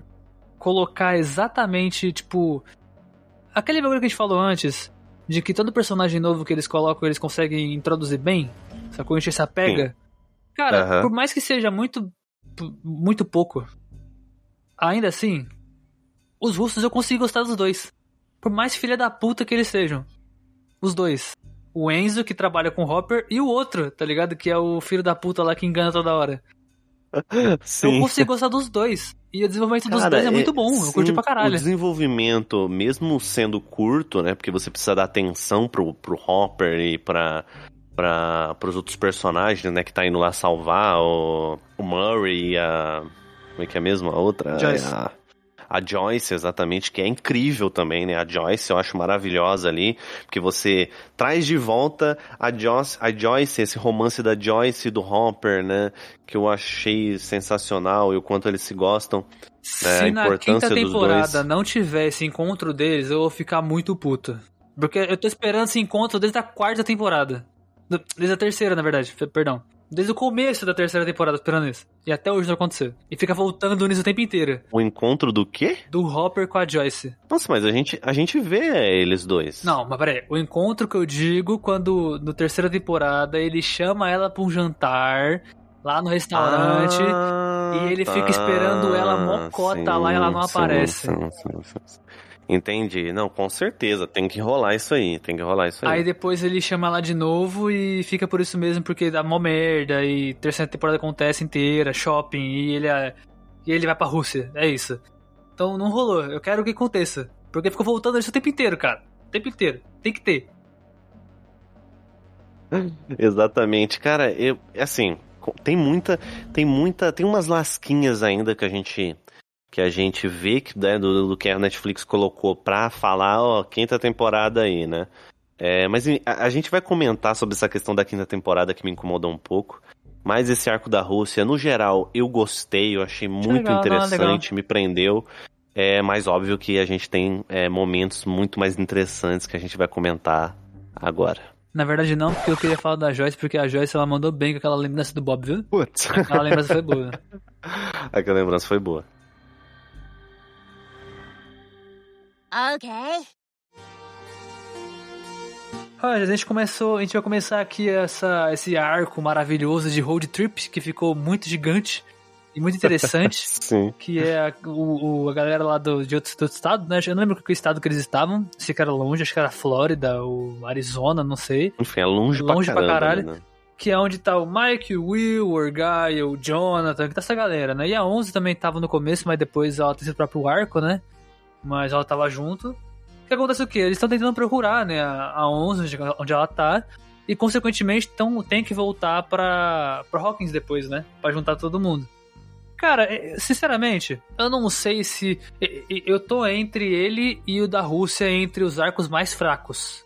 [0.58, 2.64] colocar exatamente, tipo.
[3.54, 4.94] Aquele bagulho que a gente falou antes.
[5.28, 8.52] De que todo personagem novo que eles colocam, eles conseguem introduzir bem.
[8.92, 9.18] Sacou?
[9.18, 9.90] A gente se apega.
[9.90, 9.96] Sim.
[10.54, 12.12] Cara, por mais que seja muito.
[12.84, 13.68] muito pouco.
[14.78, 15.48] Ainda assim,
[16.40, 17.92] os russos eu consigo gostar dos dois.
[18.40, 20.06] Por mais filha da puta que eles sejam.
[20.82, 21.36] Os dois.
[21.76, 24.34] O Enzo, que trabalha com o Hopper, e o outro, tá ligado?
[24.36, 26.42] Que é o filho da puta lá que engana toda hora.
[27.32, 28.00] Eu Sim.
[28.00, 29.14] consigo gostar dos dois.
[29.32, 30.70] E o desenvolvimento dos Cara, dois é muito bom.
[30.70, 31.52] Eu sim, curti pra O caralho.
[31.52, 34.34] desenvolvimento, mesmo sendo curto, né?
[34.36, 37.44] Porque você precisa dar atenção pro, pro Hopper e pra,
[37.94, 39.84] pra, pros outros personagens, né?
[39.84, 43.04] Que tá indo lá salvar o, o Murray e a.
[43.52, 44.10] Como é que é mesmo?
[44.10, 44.58] A outra?
[44.60, 44.94] Joyce.
[44.94, 45.12] A,
[45.70, 48.16] a Joyce, exatamente, que é incrível também, né?
[48.16, 53.62] A Joyce eu acho maravilhosa ali, porque você traz de volta a Joyce, a Joyce,
[53.62, 55.92] esse romance da Joyce e do Hopper, né?
[56.26, 59.26] Que eu achei sensacional e o quanto eles se gostam.
[59.62, 63.96] Se É, a na quinta temporada não tiver esse encontro deles, eu vou ficar muito
[63.96, 64.40] puto.
[64.80, 67.46] Porque eu tô esperando esse encontro desde a quarta temporada.
[68.18, 69.64] Desde a terceira, na verdade, perdão.
[69.90, 71.86] Desde o começo da terceira temporada esperando isso.
[72.06, 72.94] E até hoje não aconteceu.
[73.10, 74.62] E fica voltando nisso o tempo inteiro.
[74.72, 75.78] O encontro do quê?
[75.90, 77.16] Do Hopper com a Joyce.
[77.30, 79.64] Nossa, mas a gente, a gente vê eles dois.
[79.64, 80.24] Não, mas peraí.
[80.30, 85.44] O encontro que eu digo quando, no terceira temporada, ele chama ela pra um jantar
[85.84, 86.98] lá no restaurante.
[87.04, 91.08] Ah, e ele fica esperando ela mocota lá e ela não sim, aparece.
[91.08, 92.00] sim, sim, sim, sim.
[92.48, 93.12] Entendi.
[93.12, 94.06] Não, com certeza.
[94.06, 95.18] Tem que rolar isso aí.
[95.20, 95.98] Tem que rolar isso aí.
[96.00, 99.40] Aí depois ele chama ela de novo e fica por isso mesmo, porque dá mó
[99.40, 103.16] merda e terceira temporada acontece inteira, shopping, e ele, é-
[103.66, 104.52] e ele vai pra Rússia.
[104.54, 105.00] É isso.
[105.54, 106.24] Então não rolou.
[106.26, 107.30] Eu quero que aconteça.
[107.52, 109.02] Porque ficou voltando isso o tempo inteiro, cara.
[109.28, 109.82] O tempo inteiro.
[110.04, 110.48] Tem que ter.
[113.18, 114.00] Exatamente.
[114.00, 115.18] Cara, eu, assim,
[115.64, 116.20] tem muita,
[116.54, 119.16] tem muita, tem umas lasquinhas ainda que a gente
[119.72, 123.64] que a gente vê que né, do, do que a Netflix colocou pra falar, ó,
[123.64, 125.08] quinta temporada aí, né?
[125.58, 128.92] É, mas a, a gente vai comentar sobre essa questão da quinta temporada que me
[128.92, 129.82] incomodou um pouco.
[130.24, 134.54] Mas esse arco da Rússia, no geral, eu gostei, eu achei muito legal, não, interessante,
[134.56, 135.24] me prendeu.
[135.74, 139.78] É mais óbvio que a gente tem é, momentos muito mais interessantes que a gente
[139.78, 140.58] vai comentar
[140.96, 141.42] agora.
[141.74, 144.54] Na verdade não, porque eu queria falar da Joyce, porque a Joyce ela mandou bem
[144.54, 145.64] com aquela lembrança do Bob, viu?
[145.64, 146.10] Putz.
[146.10, 147.12] Aquela lembrança foi boa.
[148.14, 149.06] Aquela lembrança foi boa.
[152.56, 153.26] Okay.
[156.02, 160.28] Olha, a gente começou, a gente vai começar aqui essa, esse arco maravilhoso de road
[160.28, 162.02] trip que ficou muito gigante
[162.56, 163.44] e muito interessante.
[163.46, 163.94] Sim.
[164.00, 167.00] que é a, o, a galera lá do, de outro, do outro estado, né?
[167.06, 168.50] Eu não lembro que estado que eles estavam.
[168.58, 171.74] Se que era longe, acho que era Flórida ou Arizona, não sei.
[171.78, 173.26] Enfim, é longe, Longe pra pra caralho.
[173.26, 173.42] caralho.
[173.42, 173.46] né?
[173.78, 177.36] Que é onde tá o Mike, o Will, o Orgai, o Jonathan, que tá essa
[177.36, 177.90] galera, né?
[177.90, 181.02] E a 11 também tava no começo, mas depois ela tem seu próprio arco, né?
[181.66, 182.70] Mas ela tava junto.
[182.70, 183.80] O que acontece o quê?
[183.80, 185.02] Eles estão tentando procurar, né?
[185.02, 186.84] A a 11, onde- ela tá.
[187.28, 191.04] E, consequentemente, tão, tem que voltar pra, pra Hawkins depois, né?
[191.24, 192.08] Pra juntar todo mundo.
[192.78, 195.40] Cara, é, sinceramente, eu não sei se.
[196.06, 200.06] Eu tô entre ele e o da Rússia entre os arcos mais fracos.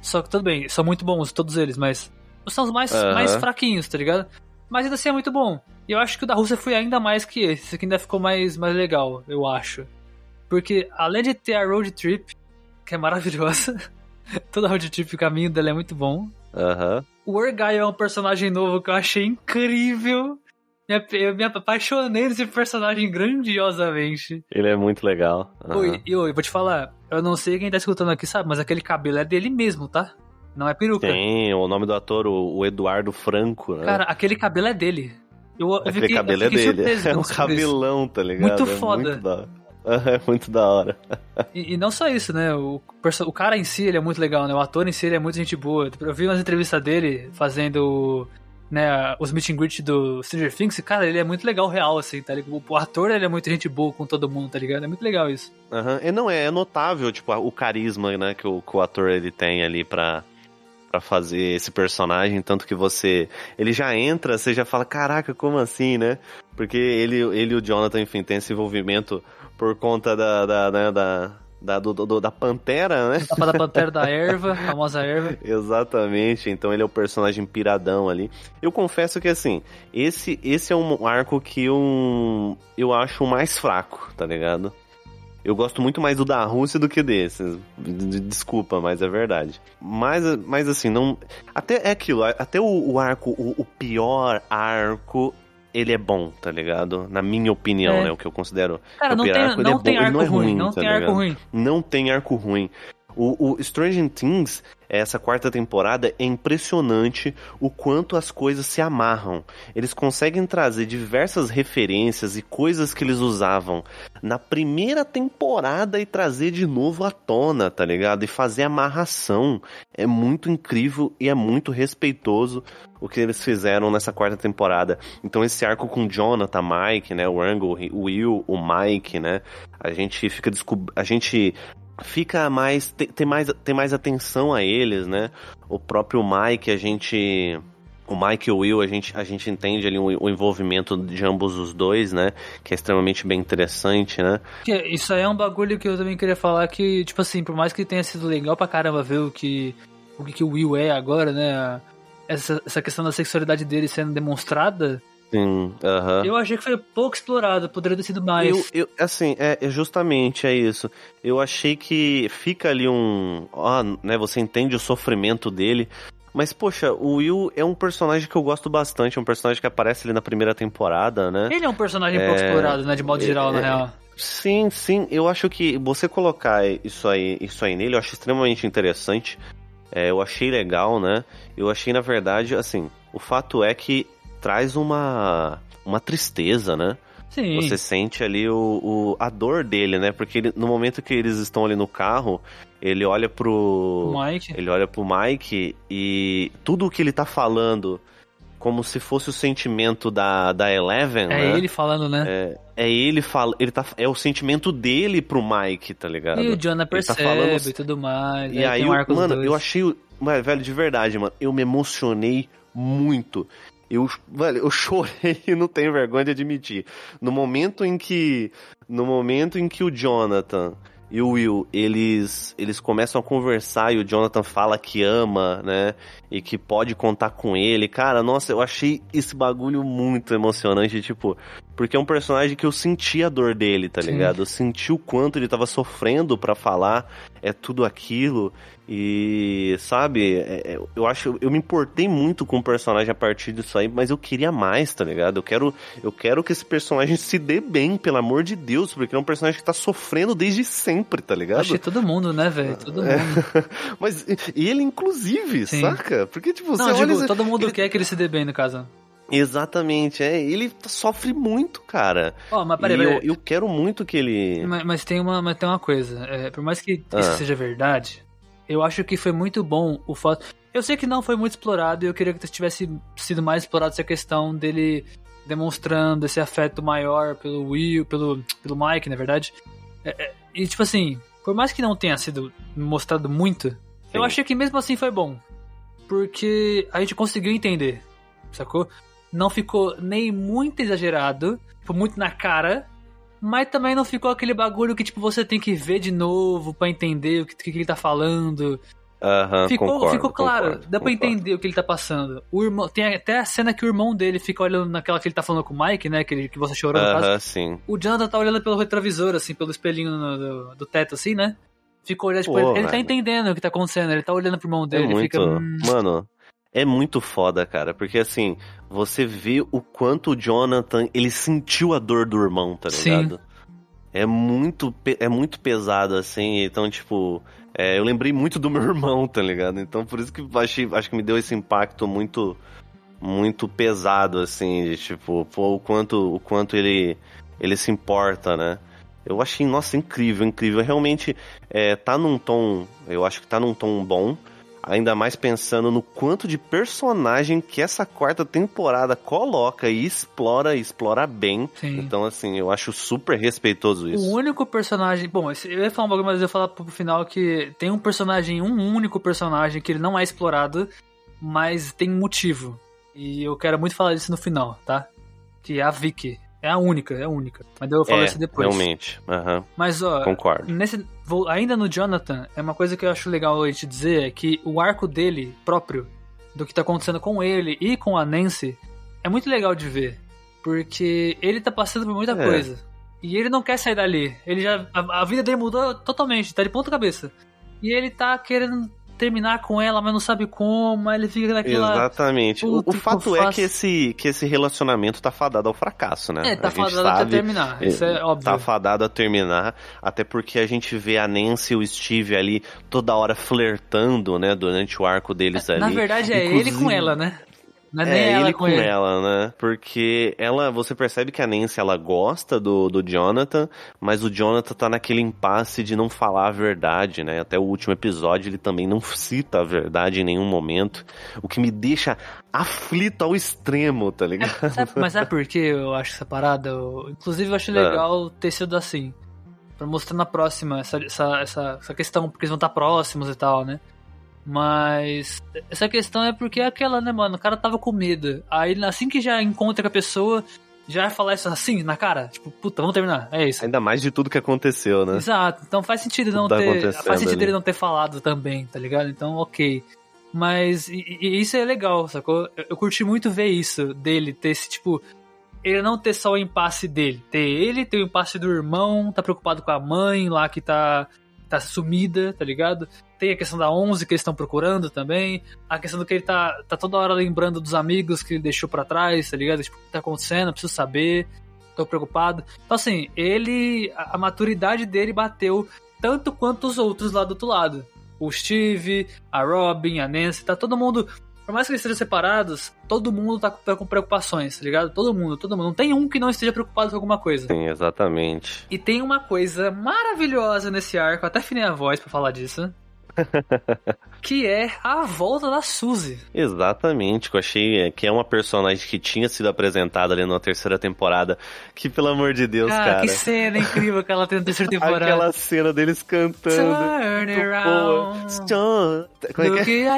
[0.00, 2.10] Só que tudo bem, são muito bons todos eles, mas.
[2.48, 3.14] São os mais, Aham.
[3.14, 4.26] mais fraquinhos, tá ligado?
[4.68, 5.60] Mas ainda assim é muito bom.
[5.86, 7.66] E eu acho que o da Rússia foi ainda mais que esse.
[7.66, 9.86] Esse aqui ainda ficou mais, mais legal, eu acho.
[10.52, 12.36] Porque além de ter a road trip,
[12.84, 13.74] que é maravilhosa,
[14.52, 16.28] toda a road trip, o caminho dela é muito bom.
[16.54, 17.02] Aham.
[17.24, 20.38] O Orgai é um personagem novo que eu achei incrível.
[21.10, 24.44] Eu me apaixonei nesse personagem grandiosamente.
[24.54, 25.54] Ele é muito legal.
[25.64, 25.78] Aham.
[25.78, 28.58] Oi, e oi, vou te falar, eu não sei quem tá escutando aqui, sabe, mas
[28.58, 30.12] aquele cabelo é dele mesmo, tá?
[30.54, 31.06] Não é peruca.
[31.06, 33.86] Tem o nome do ator, o, o Eduardo Franco, né?
[33.86, 35.14] Cara, aquele cabelo é dele.
[35.58, 37.00] Eu, eu Aquele fiquei, cabelo eu é dele.
[37.08, 38.58] É um cabelão, tá ligado?
[38.60, 39.02] Muito É foda.
[39.02, 40.96] Muito É muito da hora.
[41.54, 42.54] E, e não só isso, né?
[42.54, 42.80] O,
[43.26, 44.54] o cara em si, ele é muito legal, né?
[44.54, 45.90] O ator em si, ele é muito gente boa.
[46.00, 48.28] Eu vi umas entrevistas dele fazendo
[48.72, 50.80] né, os meet and greet do Stranger Things.
[50.80, 52.62] Cara, ele é muito legal real, assim, tá ligado?
[52.66, 54.84] O ator, ele é muito gente boa com todo mundo, tá ligado?
[54.84, 55.52] É muito legal isso.
[55.70, 56.00] Aham.
[56.02, 59.30] E não, é, é notável, tipo, o carisma, né, que o, que o ator ele
[59.30, 60.24] tem ali pra,
[60.90, 63.28] pra fazer esse personagem, tanto que você.
[63.58, 66.16] Ele já entra, você já fala, caraca, como assim, né?
[66.56, 69.22] Porque ele, ele e o Jonathan, enfim, tem esse envolvimento
[69.58, 70.46] por conta da.
[70.46, 73.24] da, né, da, da, do, do- da Pantera, né?
[73.28, 75.36] Tapa da Pantera da Erva, a famosa Erva.
[75.44, 78.28] Exatamente, então ele é o personagem piradão ali.
[78.60, 79.62] Eu confesso que assim,
[79.94, 84.72] esse esse é um arco que eu, eu acho o mais fraco, tá ligado?
[85.44, 87.58] Eu gosto muito mais do da Rússia do que desse.
[87.76, 89.60] Desculpa, mas é verdade.
[89.80, 91.18] Mas, mas assim, não.
[91.52, 95.34] Até é aquilo, até o, o arco, o, o pior arco,
[95.74, 97.06] ele é bom, tá ligado?
[97.10, 98.04] Na minha opinião, É.
[98.04, 98.10] né?
[98.12, 98.80] O que eu considero.
[98.98, 100.88] Cara, não tem, arco, não é tem bom, arco é ruim, ruim, não tá tem
[100.90, 101.36] arco ruim.
[101.52, 102.70] Não tem arco ruim.
[103.16, 109.44] O, o Stranger Things, essa quarta temporada, é impressionante o quanto as coisas se amarram.
[109.74, 113.82] Eles conseguem trazer diversas referências e coisas que eles usavam
[114.22, 118.22] na primeira temporada e trazer de novo à tona, tá ligado?
[118.24, 119.62] E fazer amarração.
[119.94, 122.62] É muito incrível e é muito respeitoso
[123.02, 124.98] o que eles fizeram nessa quarta temporada.
[125.24, 129.42] Então esse arco com Jonathan, Mike, né, o Angle, o Will, o Mike, né,
[129.80, 130.86] a gente fica descob...
[130.94, 131.52] a gente
[132.02, 135.30] fica mais tem, tem mais tem mais atenção a eles, né?
[135.68, 137.60] O próprio Mike, a gente
[138.06, 141.24] o Mike e o Will, a gente, a gente entende ali o, o envolvimento de
[141.24, 142.32] ambos os dois, né?
[142.62, 144.40] Que é extremamente bem interessante, né?
[144.66, 147.72] Isso aí é um bagulho que eu também queria falar que, tipo assim, por mais
[147.72, 149.74] que tenha sido legal pra caramba ver o que
[150.18, 151.80] o que, que o Will é agora, né?
[152.28, 156.26] Essa, essa questão da sexualidade dele sendo demonstrada, Sim, aham.
[156.26, 158.50] eu achei que foi pouco explorado, poderia ter sido mais.
[158.50, 160.90] Eu, eu, assim, é, é justamente é isso.
[161.24, 163.48] Eu achei que fica ali um.
[163.50, 165.88] Ó, né, você entende o sofrimento dele.
[166.34, 169.18] Mas, poxa, o Will é um personagem que eu gosto bastante.
[169.18, 171.48] É um personagem que aparece ali na primeira temporada, né?
[171.50, 172.94] Ele é um personagem pouco É, explorado, né?
[172.94, 173.92] De modo geral, na é, real.
[174.16, 175.06] Sim, sim.
[175.10, 179.38] Eu acho que você colocar isso aí, isso aí nele, eu acho extremamente interessante.
[179.90, 181.24] É, eu achei legal, né?
[181.56, 184.06] Eu achei, na verdade, assim, o fato é que
[184.42, 186.98] traz uma, uma tristeza, né?
[187.30, 187.56] Sim.
[187.62, 190.12] Você sente ali o, o- a dor dele, né?
[190.12, 192.42] Porque ele- no momento que eles estão ali no carro,
[192.80, 194.12] ele olha pro.
[194.14, 194.52] Mike.
[194.54, 197.98] Ele olha pro Mike e tudo o que ele tá falando,
[198.58, 201.56] como se fosse o sentimento da, da Eleven, É né?
[201.56, 202.24] ele falando, né?
[202.28, 206.42] É, é ele fala, ele tá, é o sentimento dele pro Mike, tá ligado?
[206.42, 208.52] e o Jonah Ele tá percebe falando- e tudo mais.
[208.52, 209.46] E aí, eu- arco dos mano, dois.
[209.46, 213.48] eu achei, o- mas, velho, de verdade, mano, eu me emocionei muito.
[213.92, 216.86] Eu, velho, eu chorei e não tenho vergonha de admitir.
[217.20, 218.50] No momento em que,
[218.88, 220.74] no momento em que o Jonathan
[221.10, 225.94] e o Will, eles, eles começam a conversar e o Jonathan fala que ama, né?
[226.30, 227.86] E que pode contar com ele.
[227.86, 231.36] Cara, nossa, eu achei esse bagulho muito emocionante, tipo,
[231.76, 234.12] porque é um personagem que eu senti a dor dele, tá Sim.
[234.12, 234.40] ligado?
[234.40, 237.06] Eu senti o quanto ele tava sofrendo pra falar
[237.42, 238.50] é tudo aquilo.
[238.88, 243.52] E, sabe, é- é- eu acho, eu me importei muito com o personagem a partir
[243.52, 245.36] disso aí, mas eu queria mais, tá ligado?
[245.38, 249.14] Eu quero, eu quero que esse personagem se dê bem, pelo amor de Deus, porque
[249.14, 251.60] é um personagem que tá sofrendo desde sempre, tá ligado?
[251.60, 252.76] Achei todo mundo, né, velho?
[252.76, 253.16] Todo É.
[253.18, 253.44] mundo.
[254.00, 255.80] Mas e ele, inclusive, Sim.
[255.80, 256.26] saca?
[256.26, 257.26] Porque, tipo, Não, você olha.
[257.26, 258.86] todo mundo ele- quer que ele se dê bem, no caso.
[259.30, 260.38] Exatamente, é.
[260.42, 262.34] Ele sofre muito, cara.
[262.50, 264.66] Ó, mas peraí, eu, eu quero muito que ele.
[264.66, 266.24] Mas, mas tem uma, mas tem uma coisa.
[266.26, 267.20] é, por mais que Ah.
[267.20, 268.22] isso seja verdade,
[268.68, 270.46] eu acho que foi muito bom o fato.
[270.72, 273.92] Eu sei que não foi muito explorado e eu queria que tivesse sido mais explorado
[273.92, 275.04] essa questão dele
[275.46, 279.52] demonstrando esse afeto maior pelo Will, pelo, pelo Mike, na verdade.
[280.04, 283.68] É, é, e tipo assim, por mais que não tenha sido mostrado muito,
[284.12, 284.26] eu Sim.
[284.26, 285.38] achei que mesmo assim foi bom.
[286.08, 288.02] Porque a gente conseguiu entender,
[288.52, 288.88] sacou?
[289.32, 292.86] Não ficou nem muito exagerado, tipo, muito na cara,
[293.42, 296.88] mas também não ficou aquele bagulho que, tipo, você tem que ver de novo pra
[296.88, 298.78] entender o que, que ele tá falando.
[299.24, 301.34] Aham, ficou, concordo, ficou claro, concordo, dá pra concordo.
[301.34, 302.42] entender o que ele tá passando.
[302.50, 305.34] O irmão, tem até a cena que o irmão dele fica olhando naquela que ele
[305.34, 306.24] tá falando com o Mike, né?
[306.24, 307.40] Que, ele, que você chorou no caso.
[307.40, 307.78] Sim.
[307.86, 311.56] O Jonathan tá olhando pelo retrovisor, assim, pelo espelhinho no- do, do teto, assim, né?
[312.04, 314.58] Fica olhando, tipo, Pô, ele, ele tá entendendo o que tá acontecendo, ele tá olhando
[314.58, 315.20] pro irmão É dele, muito.
[315.22, 315.40] fica.
[315.40, 316.26] hum, Mano,
[316.72, 317.92] é muito foda, cara.
[317.92, 318.56] Porque assim,
[318.88, 323.10] você vê o quanto o Jonathan ele sentiu a dor do irmão, tá Sim.
[323.10, 323.40] ligado?
[324.12, 326.62] É muito, é muito pesado, assim.
[326.62, 327.42] Então, tipo,
[327.76, 329.80] é, eu lembrei muito do meu irmão, tá ligado?
[329.80, 332.56] Então, por isso que achei, acho que me deu esse impacto muito,
[333.20, 337.16] muito pesado, assim, de tipo, pô, o quanto, o quanto ele,
[337.58, 338.78] ele se importa, né?
[339.24, 340.82] Eu achei, nossa, incrível, incrível.
[340.82, 341.36] Realmente,
[341.70, 344.36] é, tá num tom, eu acho que tá num tom bom.
[344.82, 350.80] Ainda mais pensando no quanto de personagem que essa quarta temporada coloca e explora, e
[350.80, 351.70] explora bem.
[351.76, 352.00] Sim.
[352.00, 354.24] Então, assim, eu acho super respeitoso isso.
[354.24, 355.28] O único personagem.
[355.28, 357.98] Bom, eu ia falar um bagulho, mas eu ia falar pro final que tem um
[357.98, 360.88] personagem, um único personagem que ele não é explorado,
[361.40, 362.78] mas tem motivo.
[363.14, 365.06] E eu quero muito falar disso no final, tá?
[365.62, 366.40] Que é a Vicky.
[366.62, 367.66] É a única, é a única.
[367.80, 368.68] Mas eu vou falar é, isso depois.
[368.68, 369.20] realmente.
[369.28, 370.72] Aham, Mas, ó, concordo.
[370.72, 374.22] Nesse, vou- ainda no Jonathan, é uma coisa que eu acho legal a gente dizer
[374.22, 376.06] é que o arco dele próprio,
[376.54, 378.78] do que tá acontecendo com ele e com a Nancy,
[379.24, 380.20] é muito legal de ver.
[380.62, 382.44] Porque ele tá passando por muita É.
[382.44, 382.78] coisa.
[383.22, 384.36] E ele não quer sair dali.
[384.46, 384.86] Ele já.
[384.94, 387.32] A, a vida dele mudou totalmente, tá de ponta cabeça.
[387.82, 388.88] E ele tá querendo
[389.22, 391.92] terminar com ela, mas não sabe como, ele fica naquela.
[391.92, 392.66] Exatamente.
[392.66, 396.42] O, o fato é que esse, que esse relacionamento tá fadado ao fracasso, né?
[396.44, 397.80] É, tá a fadado até sabe, terminar.
[397.80, 398.44] Isso é óbvio.
[398.44, 402.64] Tá fadado a terminar, até porque a gente vê a Nancy e o Steve ali
[402.90, 405.78] toda hora flertando, né, durante o arco deles ali.
[405.78, 407.38] Na verdade, é ele Inclusive- com ela, né?
[407.92, 408.80] Não é, nem É, ela ele com ele.
[408.80, 409.54] ela, né?
[409.58, 413.68] Porque ela, você percebe que a Nancy ela gosta do, do Jonathan,
[414.00, 417.40] mas o Jonathan tá naquele impasse de não falar a verdade, né?
[417.40, 421.04] Até o último episódio ele também não cita a verdade em nenhum momento,
[421.42, 422.16] o que me deixa
[422.52, 424.70] aflito ao extremo, tá ligado?
[424.72, 426.70] Sabe- mas sabe por que eu acho essa parada?
[426.70, 427.74] Eu- inclusive, eu acho Ah.
[427.74, 429.12] legal ter sido assim.
[429.76, 433.34] Pra mostrar na próxima essa, essa, essa, essa questão, porque eles vão estar próximos e
[433.34, 433.80] tal, né?
[434.44, 437.36] Mas essa questão é porque é aquela, né, mano?
[437.36, 438.42] O cara tava com medo.
[438.50, 440.42] Aí assim que já encontra com a pessoa,
[440.88, 442.28] já falar isso assim na cara.
[442.28, 443.28] Tipo, puta, vamos terminar.
[443.30, 443.64] É isso.
[443.64, 445.16] Ainda mais de tudo que aconteceu, né?
[445.16, 445.62] Exato.
[445.66, 446.92] Então faz sentido não tá ter.
[446.92, 447.44] Faz sentido ali.
[447.44, 449.08] ele não ter falado também, tá ligado?
[449.08, 449.82] Então, ok.
[450.32, 452.48] Mas e- e isso é legal, sacou?
[452.56, 455.00] Eu, eu curti muito ver isso dele, ter esse tipo.
[455.62, 457.22] Ele não ter só o impasse dele.
[457.30, 461.06] Ter ele, ter o impasse do irmão, tá preocupado com a mãe lá que tá,
[461.52, 462.88] tá sumida, tá ligado?
[463.18, 465.42] Tem a questão da 11 que eles estão procurando também.
[465.68, 468.70] A questão do que ele tá, tá toda hora lembrando dos amigos que ele deixou
[468.70, 469.62] pra trás, tá ligado?
[469.62, 470.50] Tipo, o que tá acontecendo?
[470.50, 471.28] Preciso saber.
[471.76, 472.42] Tô preocupado.
[472.64, 473.92] Então, assim, ele.
[473.94, 475.68] A, a maturidade dele bateu
[476.00, 477.84] tanto quanto os outros lá do outro lado.
[478.18, 481.06] O Steve, a Robin, a Nancy, tá todo mundo.
[481.44, 484.90] Por mais que eles estejam separados, todo mundo tá com, tá com preocupações, tá ligado?
[484.90, 485.66] Todo mundo, todo mundo.
[485.66, 487.46] Não tem um que não esteja preocupado com alguma coisa.
[487.48, 488.64] Sim, exatamente.
[488.70, 492.72] E tem uma coisa maravilhosa nesse arco, até afinei a voz pra falar disso.
[494.22, 496.18] que é a volta da Suzy.
[496.32, 500.40] Exatamente, que eu achei é, que é uma personagem que tinha sido apresentada ali na
[500.40, 501.36] terceira temporada,
[501.74, 503.00] que pelo amor de Deus, Cara, cara.
[503.02, 505.04] que cena incrível que ela tem na terceira temporada.
[505.04, 506.56] Aquela cena deles cantando.
[506.56, 508.36] Turn Tipo, around.
[508.48, 509.88] pô, Como é que é?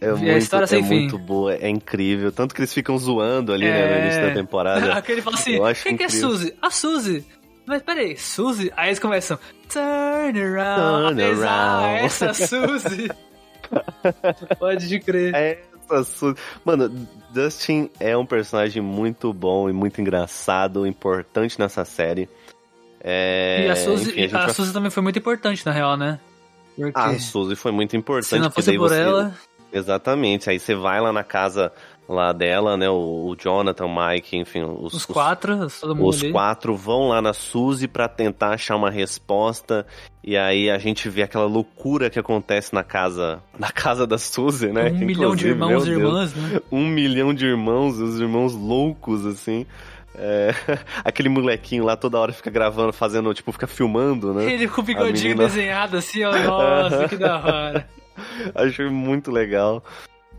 [0.00, 1.00] É a muito, história é sem fim.
[1.00, 2.32] muito boa, é incrível.
[2.32, 4.02] Tanto que eles ficam zoando ali né, no É.
[4.04, 4.92] início da temporada.
[4.98, 6.08] Aquele fala assim: quem que é.
[6.08, 6.54] Suzy?
[6.62, 7.24] A Suzy.
[7.66, 8.72] Mas peraí, Suzy?
[8.76, 11.16] Aí eles começam: Turn around.
[11.20, 12.04] Turn around.
[12.06, 13.08] essa Suzy.
[14.58, 15.34] Pode crer.
[15.34, 16.34] Essa su-
[16.64, 16.88] Mano,
[17.32, 22.28] Dustin é um personagem muito bom e muito engraçado, importante nessa série.
[23.02, 25.96] É, e a Suzy, enfim, a a vai- Suzy também foi muito importante, na real,
[25.96, 26.18] né?
[26.76, 28.28] Porque A Suzy foi muito importante.
[28.28, 29.34] se não fosse por você- ela.
[29.72, 30.50] Exatamente.
[30.50, 31.72] Aí você vai lá na casa
[32.08, 32.88] lá dela, né?
[32.90, 36.32] O, o Jonathan, o Mike, enfim, os, Os quatro, Os ali.
[36.32, 39.86] quatro vão lá na Suzy pra tentar achar uma resposta.
[40.24, 44.68] E aí a gente vê aquela loucura que acontece na casa, na casa da Suzy,
[44.72, 44.90] né?
[44.90, 46.60] Um Que, milhão de irmãos e irmãs, né?
[46.70, 49.64] Um milhão de irmãos, os irmãos loucos, assim.
[50.16, 50.50] É,
[51.04, 54.52] aquele molequinho lá toda hora fica gravando, fazendo, tipo, fica filmando, né?
[54.52, 56.36] Ele com o bigodinho menina- desenhado assim, ó.
[56.36, 57.88] Nossa, que da hora.
[58.54, 59.82] Achei muito legal.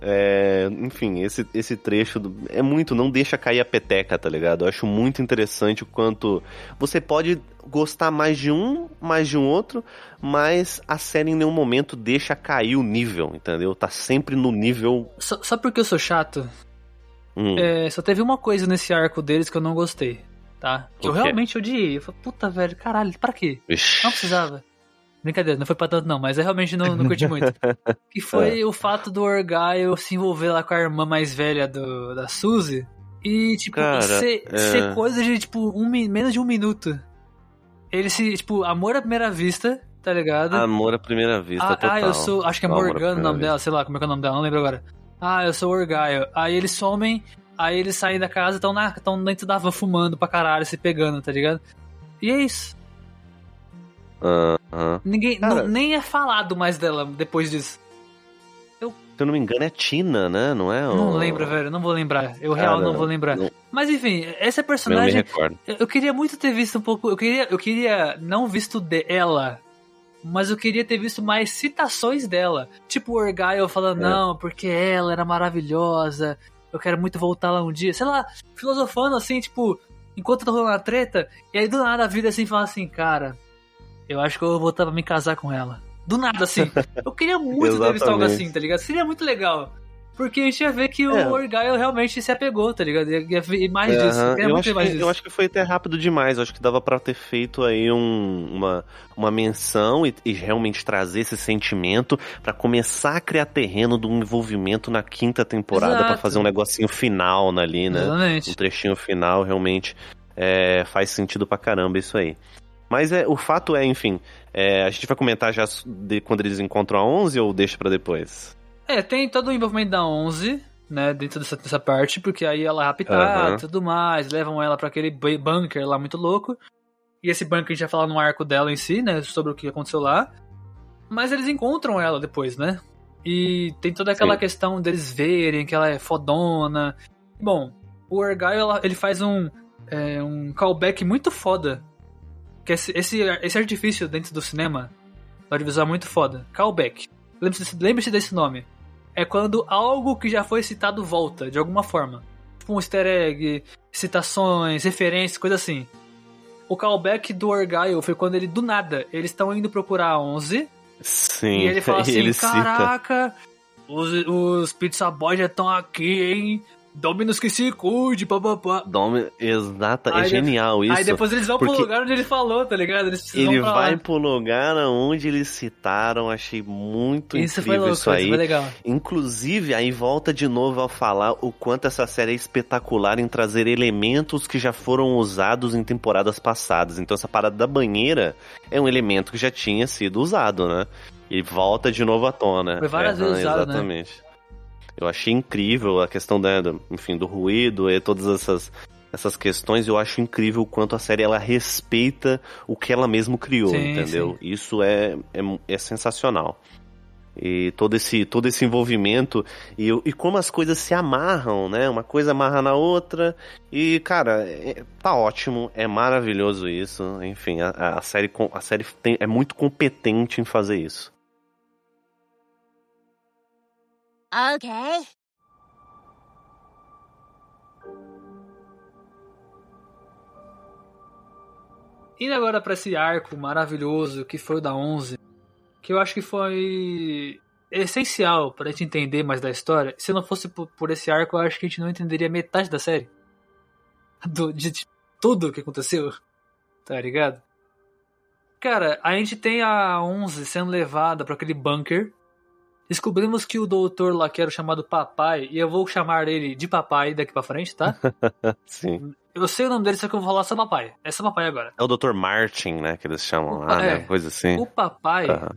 [0.04, 4.64] É, enfim, esse, esse trecho do- é muito, não deixa cair a peteca, tá ligado?
[4.66, 6.42] Eu acho muito interessante o quanto
[6.80, 9.86] você pode gostar mais de um, mais de um outro,
[10.20, 13.76] mas a série em nenhum momento deixa cair o nível, entendeu?
[13.76, 15.12] Tá sempre no nível.
[15.20, 16.50] Só, só porque eu sou chato,
[17.38, 20.20] hum, é, só teve uma coisa nesse arco deles que eu não gostei,
[20.60, 20.88] tá?
[21.00, 21.98] Que eu realmente odiei.
[21.98, 23.60] Eu falei, puta, velho, caralho, pra quê?
[23.70, 24.04] Ixi.
[24.04, 24.64] Não precisava.
[25.24, 27.54] Brincadeira, não foi pra tanto não, mas eu realmente não, não curti muito.
[28.10, 28.24] Que É.
[28.24, 32.28] foi o fato do Orgaio se envolver lá com a irmã mais velha do, da
[32.28, 32.86] Suzy.
[33.24, 34.58] E, tipo, Cara, ser, é.
[34.58, 37.00] ser coisa de, tipo, um, menos de um minuto.
[37.92, 40.56] Ele se, tipo, amor à primeira vista, tá ligado?
[40.56, 41.92] Amor à primeira vista, ah, total.
[41.92, 44.00] ah, eu sou, acho que é Amor Morgana o nome dela, sei lá como é
[44.00, 44.84] que é o nome dela, não lembro agora.
[45.20, 46.26] Ah, eu sou o Orgaio.
[46.34, 47.24] Aí eles somem,
[47.56, 51.22] aí eles saem da casa, estão tão dentro da van fumando pra caralho, se pegando,
[51.22, 51.62] tá ligado?
[52.20, 52.76] E é isso.
[54.22, 55.02] Aham.
[55.04, 57.80] Ninguém, Cara- não- nem é falado mais dela depois disso.
[58.80, 60.52] Se eu não me engano, é Tina, né?
[60.56, 60.82] Não é?
[60.82, 62.36] Não o- lembro, velho, não vou lembrar.
[62.42, 63.38] Eu real Cara, não vou lembrar.
[63.38, 65.24] não- Mas enfim, essa Eu personagem,
[65.68, 69.06] eu eu queria muito ter visto um pouco, eu queria, eu queria não visto de
[69.08, 69.60] ela
[70.24, 72.70] mas eu queria ter visto mais citações dela.
[72.88, 74.10] Tipo o Argyle falando, É.
[74.10, 76.38] não, porque ela era maravilhosa,
[76.72, 77.92] eu quero muito voltar lá um dia.
[77.94, 79.80] Sei lá, filosofando assim, tipo,
[80.16, 83.36] enquanto tá rolando a treta, e aí do nada a vida assim fala assim, cara,
[84.12, 85.82] eu acho que eu vou voltar pra me casar com ela.
[86.08, 86.70] Do nada, assim.
[87.06, 88.80] Eu queria muito ter visto algo assim, tá ligado?
[88.80, 89.74] Seria muito legal.
[90.18, 91.08] Porque a gente ia ver que É.
[91.28, 93.10] o Argyle realmente se apegou, tá ligado?
[93.10, 94.20] Ia, ver mais disso.
[94.20, 95.06] Aham, Eu Eu, acho mais que, disso.
[95.06, 96.38] eu acho que foi até rápido demais.
[96.38, 98.86] Eu acho que dava pra ter feito aí um- uma,
[99.16, 104.92] uma menção e, e realmente trazer esse sentimento pra começar a criar terreno do envolvimento
[104.92, 106.22] na quinta temporada pra Exato.
[106.22, 108.02] fazer um negocinho final ali, né?
[108.02, 108.50] Exatamente.
[108.52, 109.96] Um trechinho final realmente
[110.36, 112.36] é, faz sentido pra caramba isso aí.
[112.92, 114.20] Mas é, o fato é, enfim,
[114.54, 117.90] é, a gente vai comentar já de quando eles encontram a 11 ou deixa pra
[117.90, 118.58] depois?
[118.86, 122.84] É, tem todo o envolvimento da 11, né, dentro dessa, dessa parte, porque aí ela
[122.84, 126.58] é raptada e tudo mais, levam ela pra aquele bu- bunker lá muito louco.
[127.24, 129.56] E esse bunker a gente vai falar no arco dela em si, né, sobre o
[129.56, 130.30] que aconteceu lá.
[131.10, 132.78] Mas eles encontram ela depois, né?
[133.24, 134.40] E tem toda aquela Sim.
[134.40, 136.94] questão deles verem que ela é fodona.
[137.40, 137.72] Bom,
[138.10, 139.50] o Argyle, ela- ele faz um,
[139.88, 141.82] é, um callback muito foda.
[142.66, 144.92] Que esse, esse, esse artifício dentro do cinema,
[145.50, 146.46] do audiovisual é muito foda.
[146.54, 147.08] Callback.
[147.42, 148.66] Lembre-se desse- lembre-se desse nome.
[149.16, 152.24] É quando algo que já foi citado volta, de alguma forma.
[152.60, 155.88] Tipo um easter egg, citações, referências, coisa assim.
[156.70, 160.70] O callback do Argyle foi quando ele, do nada, eles estão indo procurar a 11
[161.02, 162.52] Sim, e ele fala assim: ele cita.
[162.52, 163.36] Caraca,
[163.88, 166.64] os, os Pizza Boys já estão aqui, hein?
[166.94, 168.84] Dominus que se cuide, papapá.
[168.86, 170.94] Dome, exata, é Aí genial isso.
[170.94, 173.08] Aí depois eles vão pro lugar onde ele falou, tá ligado?
[173.08, 173.98] Eles precisam Ele vai lá.
[173.98, 178.28] pro lugar onde eles citaram, achei muito Isso incrível louco, isso aí.
[178.28, 178.66] foi legal.
[178.84, 183.68] Inclusive, aí volta de novo a falar o quanto essa série é espetacular em trazer
[183.68, 187.00] elementos que já foram usados em temporadas passadas.
[187.00, 188.36] Então essa parada da banheira
[188.70, 190.86] é um elemento que já tinha sido usado, né?
[191.30, 192.80] E volta de novo à tona.
[192.80, 193.64] Foi várias vezes usado, né?
[193.74, 194.24] Exatamente.
[195.02, 198.72] Eu achei incrível a questão da, do, enfim, do ruído e todas essas,
[199.12, 199.88] essas questões.
[199.88, 203.92] Eu acho incrível o quanto a série ela respeita o que ela mesmo criou, Sim,
[203.92, 204.38] entendeu?
[204.42, 206.62] Isso é, é, é sensacional.
[207.36, 209.46] E todo esse, todo esse envolvimento
[209.78, 211.90] e, e como as coisas se amarram, né?
[211.90, 213.36] Uma coisa amarra na outra.
[213.72, 217.04] E, cara, é- tá ótimo, é maravilhoso isso.
[217.24, 221.12] Enfim, a, a série, a série tem- é muito competente em fazer isso.
[224.34, 225.06] Okay.
[232.20, 235.18] Indo agora pra esse arco maravilhoso que foi o da 11,
[235.82, 237.40] que eu acho que foi
[237.72, 239.96] essencial pra gente entender mais da história.
[239.98, 242.78] Se não fosse por, esse arco, eu acho que a gente não entenderia metade da
[242.78, 243.10] série.
[244.26, 244.86] Do- de, de
[245.20, 246.12] tudo o que aconteceu.
[246.86, 247.42] Tá ligado?
[248.60, 252.14] Cara, a gente tem a 11 sendo levada pra aquele bunker.
[252.92, 256.54] Descobrimos que o doutor lá, que era o chamado Papai, e eu vou chamar ele
[256.54, 257.96] de Papai daqui pra frente, tá?
[258.68, 259.14] Sim.
[259.34, 260.94] Eu sei o nome dele, só que eu vou falar só Papai.
[261.02, 261.72] É só Papai agora.
[261.80, 262.12] É o Dr.
[262.14, 262.98] Martin, né?
[262.98, 264.00] Que eles chamam lá, É.
[264.00, 264.00] né?
[264.04, 264.58] Coisa assim.
[264.60, 265.52] O papai, Aham.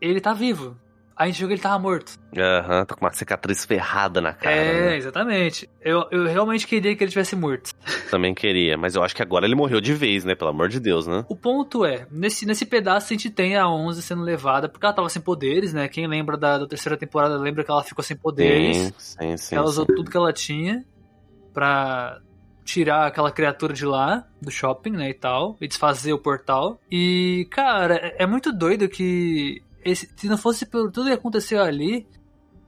[0.00, 0.76] ele tá vivo.
[1.16, 2.18] A gente viu que ele tava morto.
[2.36, 4.54] Aham, tá com uma cicatriz ferrada na cara.
[4.54, 4.96] é, né?
[4.96, 5.68] exatamente.
[5.80, 7.70] Eu, eu realmente queria que ele tivesse morto.
[8.10, 10.34] Também queria, mas eu acho que agora ele morreu de vez, né?
[10.34, 11.24] Pelo amor de Deus, né?
[11.28, 14.94] O ponto é, nesse, nesse pedaço a gente tem a 11 sendo levada, porque ela
[14.94, 15.88] tava sem poderes, né?
[15.88, 18.76] Quem lembra da, da terceira temporada lembra que ela ficou sem poderes.
[18.76, 19.54] Sim, sim, sim.
[19.56, 19.70] ela sim.
[19.70, 20.84] usou tudo que ela tinha
[21.52, 22.18] pra
[22.64, 26.80] tirar aquela criatura de lá, do shopping, né, e tal, e desfazer o portal.
[26.90, 31.62] E, cara, é- é muito doido que esse- se não fosse por tudo que aconteceu
[31.62, 32.06] ali,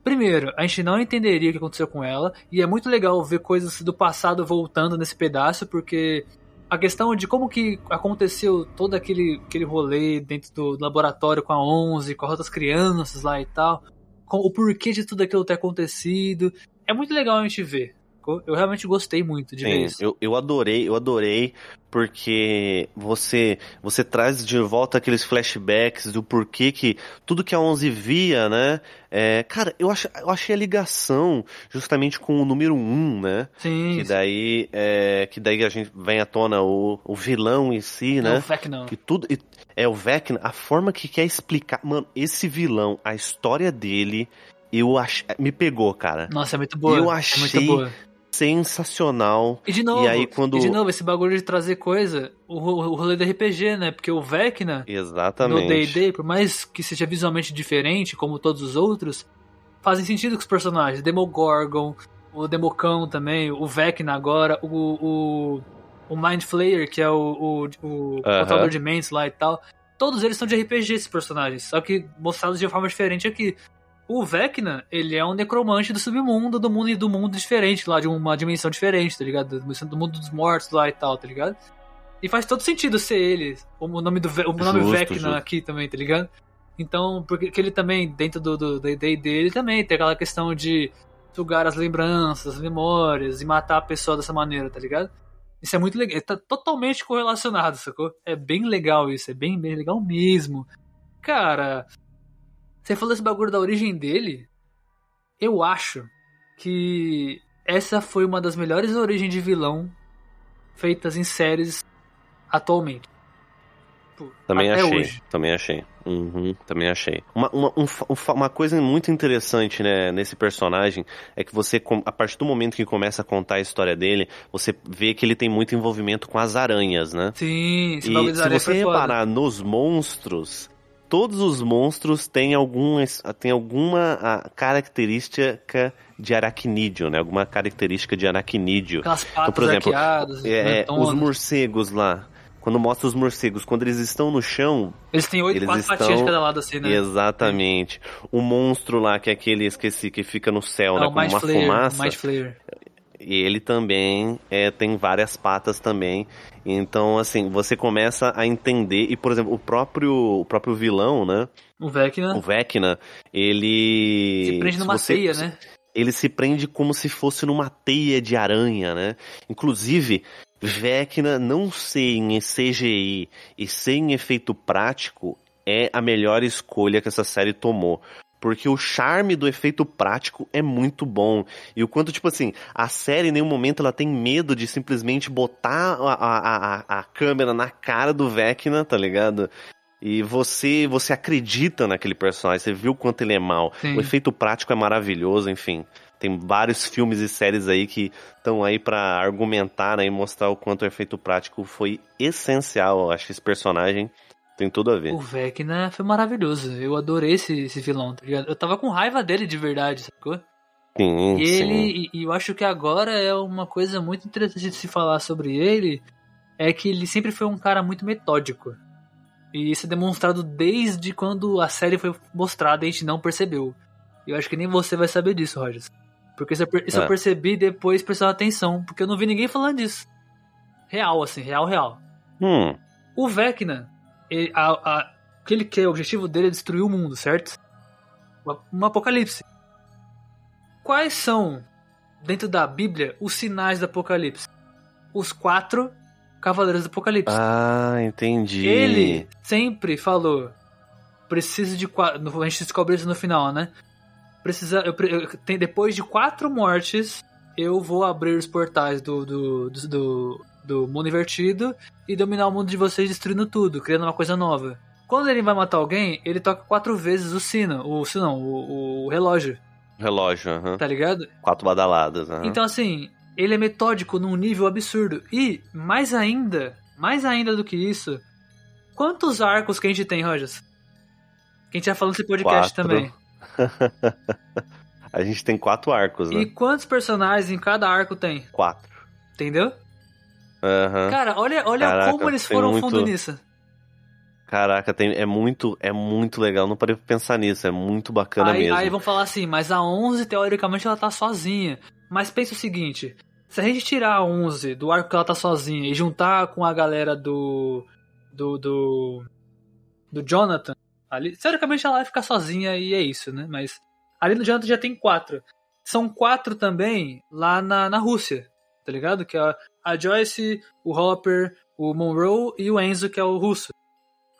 [0.03, 3.39] primeiro, a gente não entenderia o que aconteceu com ela, e é muito legal ver
[3.39, 6.25] coisas do passado voltando nesse pedaço, porque
[6.69, 11.63] a questão de como que aconteceu todo aquele, aquele rolê dentro do laboratório com a
[11.63, 13.83] 11, com as outras crianças lá e tal,
[14.25, 16.51] com o porquê de tudo aquilo ter acontecido,
[16.87, 17.95] é muito legal a gente ver.
[18.47, 20.03] Eu realmente gostei muito de ver Sim, isso.
[20.03, 21.53] eu, eu adorei, eu adorei,
[21.91, 27.89] porque você você traz de volta aqueles flashbacks do porquê que tudo que a 11
[27.89, 28.81] via, né?
[29.09, 33.47] É, cara, eu, ach, eu achei a ligação justamente com o número 1, né?
[33.57, 37.79] Sim, Que daí, é, que daí a gente vem à tona o, o vilão em
[37.79, 38.21] si, sim.
[38.21, 38.33] né?
[38.33, 38.85] Não, Vec não.
[38.85, 39.27] Que tudo.
[39.29, 39.39] e-
[39.77, 41.79] É o Vecna, a forma que quer explicar.
[41.83, 44.27] Mano, esse vilão, a história dele,
[44.71, 46.29] eu ach, me pegou, cara.
[46.31, 46.97] Nossa, é muito boa.
[46.97, 47.91] Eu é achei muito boa.
[48.35, 49.61] Sensacional.
[49.65, 52.55] E de novo, E aí, quando- e de novo, esse bagulho de trazer coisa, o,
[52.57, 53.91] o rolê do RPG, né?
[53.91, 55.67] Porque o Vecna, no Exatamente.
[55.67, 59.25] D&D, por mais que seja visualmente diferente, como todos os outros,
[59.81, 61.01] fazem sentido com os personagens.
[61.01, 61.95] Demogorgon,
[62.33, 64.67] o Democão também, o Vecna agora, o,
[65.57, 65.61] o,
[66.09, 68.39] o Mind Flayer, que é o, o, o Aham.
[68.41, 69.61] controlador de mentes lá e tal.
[69.97, 73.55] todos eles são de RPG, esses personagens, só que mostrados de uma forma diferente aqui.
[74.07, 77.99] O Vecna, ele é um necromante do submundo, do mundo e do mundo diferente, lá
[77.99, 79.59] de uma dimensão diferente, tá ligado?
[79.59, 81.55] Do mundo dos mortos lá e tal, tá ligado?
[82.21, 85.35] E faz todo sentido ser ele, o nome do o nome Justo, Vecna justo.
[85.35, 86.29] aqui também, tá ligado?
[86.77, 90.91] Então, porque que ele também, dentro do do D&D dele, também tem aquela questão de
[91.33, 95.09] sugar as lembranças, as memórias e matar a pessoa dessa maneira, tá ligado?
[95.61, 98.11] Isso é muito legal, tá totalmente correlacionado, sacou?
[98.25, 100.67] É bem legal isso, é bem, bem legal mesmo.
[101.21, 101.87] Cara,
[102.85, 104.47] você falou esse bagulho da origem dele,
[105.41, 106.07] eu acho
[106.55, 109.91] que essa foi uma das melhores origens de vilão
[110.75, 111.83] feitas em séries
[112.47, 113.09] atualmente.
[114.47, 115.23] Também até achei, hoje.
[115.29, 115.83] também achei.
[116.05, 117.23] Uhum, também achei.
[117.33, 121.03] Uma, uma, um um uma coisa muito interessante né, nesse personagem
[121.35, 124.73] é que você, a partir do momento que começa a contar a história dele, você
[124.87, 127.33] vê que ele tem muito envolvimento com as aranhas, né?
[127.35, 130.69] Sim, esse E se você reparar nos monstros,
[131.09, 132.97] todos os monstros têm, algum,
[133.39, 137.19] têm alguma ah, característica de aracnídeo, né?
[137.19, 139.01] Alguma característica de aracnídeo.
[139.01, 141.07] Aquelas patas Então, por exemplo, arqueadas, É, grandonas.
[141.09, 142.27] os morcegos lá.
[142.61, 146.19] Quando mostra os morcegos, quando eles estão no chão, Eles têm oito, quatro estão- patinhas
[146.19, 146.91] de cada lado assim, né?
[146.95, 148.01] exatamente.
[148.31, 151.05] O monstro lá, que é aquele, esqueci, que fica no céu, É né?
[151.15, 152.03] Mind uma Flayer, fumaça.
[153.19, 156.27] E ele também é, tem várias patas também.
[156.65, 159.07] Então, assim, você começa a entender.
[159.09, 161.47] E, por exemplo, o próprio, o próprio vilão, né?
[161.79, 162.99] O Vecna O Vecna,
[163.33, 164.45] ele.
[164.45, 165.57] se prende numa você- teia, né?
[165.93, 169.15] Ele se prende como se fosse numa teia de aranha, né?
[169.49, 170.23] Inclusive,
[170.61, 177.07] Vecna não ser em CGI e ser em efeito prático é a melhor escolha que
[177.07, 178.01] essa série tomou.
[178.45, 181.43] Porque o charme do efeito prático é muito bom.
[181.75, 185.31] E o quanto, tipo assim, a série em nenhum momento ela tem medo de simplesmente
[185.31, 189.49] botar a, a, a, a câmera na cara do Vecna, tá ligado?
[189.99, 193.73] E você você acredita naquele personagem, você viu o quanto ele é mal.
[193.81, 193.97] Sim.
[193.97, 195.83] O efeito prático é maravilhoso, enfim.
[196.19, 200.55] Tem vários filmes e séries aí que estão aí pra argumentar né, e mostrar o
[200.55, 202.99] quanto o efeito prático foi essencial.
[202.99, 204.07] Eu acho esse personagem
[204.57, 205.13] tem tudo a ver.
[205.13, 206.71] O Vecna foi maravilhoso.
[206.73, 208.47] Eu adorei esse, esse vilão, tá ligado?
[208.47, 210.39] Eu tava com raiva dele de verdade, sacou?
[210.97, 211.63] Sim, E sim.
[211.63, 215.19] ele, e, e eu acho que agora é uma coisa muito interessante de se falar
[215.19, 216.01] sobre ele,
[216.57, 218.73] é que ele sempre foi um cara muito metódico.
[219.53, 223.75] E isso é demonstrado desde quando a série foi mostrada e a gente não percebeu.
[224.25, 225.91] E eu acho que nem você vai saber disso, Rogers.
[226.37, 227.07] Porque isso eu, per- isso eu É.
[227.07, 230.07] percebi depois prestando atenção, porque eu não vi ninguém falando disso.
[230.87, 231.99] Real, assim, real, real.
[232.41, 232.75] Hum,
[233.17, 233.89] O Vecna,
[234.29, 235.11] ele, a, a,
[235.41, 237.57] o que ele quer, o objetivo dele é destruir o mundo, certo?
[238.71, 239.43] Um- apocalipse.
[240.83, 241.63] Quais são,
[242.23, 244.47] dentro da Bíblia, os sinais do apocalipse?
[245.13, 245.91] Os quatro
[246.41, 247.35] cavaleiros do apocalipse.
[247.35, 248.67] ah, entendi.
[248.67, 250.51] Ele sempre falou:
[251.27, 252.41] preciso de quatro.
[252.41, 253.71] A gente descobre isso no final, né?
[254.43, 257.23] Precisa, eu, eu- tem, depois de quatro mortes,
[257.57, 261.75] eu vou abrir os portais do, do, do, do, do mundo invertido
[262.07, 264.77] e dominar o mundo de vocês, destruindo tudo, criando uma coisa nova.
[265.07, 269.05] Quando ele vai matar alguém, ele toca quatro vezes o sino, o sino não, o,
[269.05, 269.57] o relógio,
[269.97, 270.77] Relógio, aham.
[270.77, 271.27] tá ligado?
[271.41, 272.29] quatro badaladas.
[272.29, 272.45] aham.
[272.45, 275.23] Então, assim, ele é metódico num nível absurdo.
[275.31, 278.19] E, mais ainda, mais ainda do que isso,
[278.93, 280.59] quantos arcos que a gente tem, Rogers?
[281.71, 282.83] Que a gente já falou nesse podcast Quatro.
[282.83, 283.13] também.
[285.11, 286.41] a gente tem quatro arcos, né?
[286.41, 288.41] E quantos personagens em cada arco tem?
[288.51, 288.89] Quatro.
[289.33, 289.71] Entendeu?
[290.65, 291.09] Aham.
[291.11, 293.39] Cara, olha, olha Caraca, como eles foram muito- fundo nisso.
[294.47, 296.67] Caraca, tem, é muito, é muito legal.
[296.67, 298.75] Não parei pra pensar nisso, é muito bacana Aí, mesmo.
[298.75, 301.79] aí vão falar assim, mas a 11, teoricamente, ela tá sozinha.
[302.09, 303.15] Mas pensa o seguinte,
[303.49, 306.63] se a gente tirar a 11 do arco que ela tá sozinha e juntar com
[306.63, 307.85] a galera do...
[308.31, 308.57] do...
[308.57, 309.25] do,
[310.11, 310.75] do Jonathan,
[311.09, 313.47] ali, teoricamente ela vai ficar sozinha e é isso, né?
[313.49, 313.79] Mas
[314.21, 315.41] ali no Jonathan já tem quatro.
[315.83, 318.47] São quatro também lá na, na Rússia,
[318.85, 319.25] tá ligado?
[319.25, 323.69] Que é a- Joyce, o Hopper, o Monroe e o Enzo, que é o russo.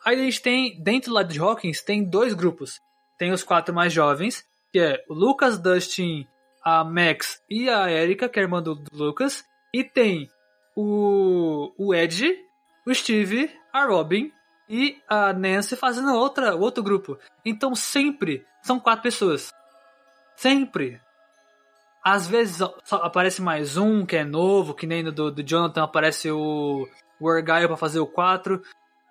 [0.04, 2.78] Aí a gente tem, dentro lá de Hawkins, tem dois grupos.
[3.18, 6.26] Tem os quatro mais jovens, que é o Lucas, Dustin,
[6.62, 9.44] a Max e a Erika, que é a irmã do Lucas.
[9.74, 10.28] E tem
[10.76, 12.38] o, o Ed,
[12.86, 14.30] o Steve, a Robin
[14.68, 17.18] e a Nancy fazendo outra, outro grupo.
[17.44, 19.50] Então sempre são quatro pessoas.
[20.36, 21.00] Sempre.
[22.06, 25.82] Às vezes só aparece mais um que é novo, que nem no do, do Jonathan
[25.82, 26.86] aparece o,
[27.18, 28.62] o Argyle pra fazer o 4.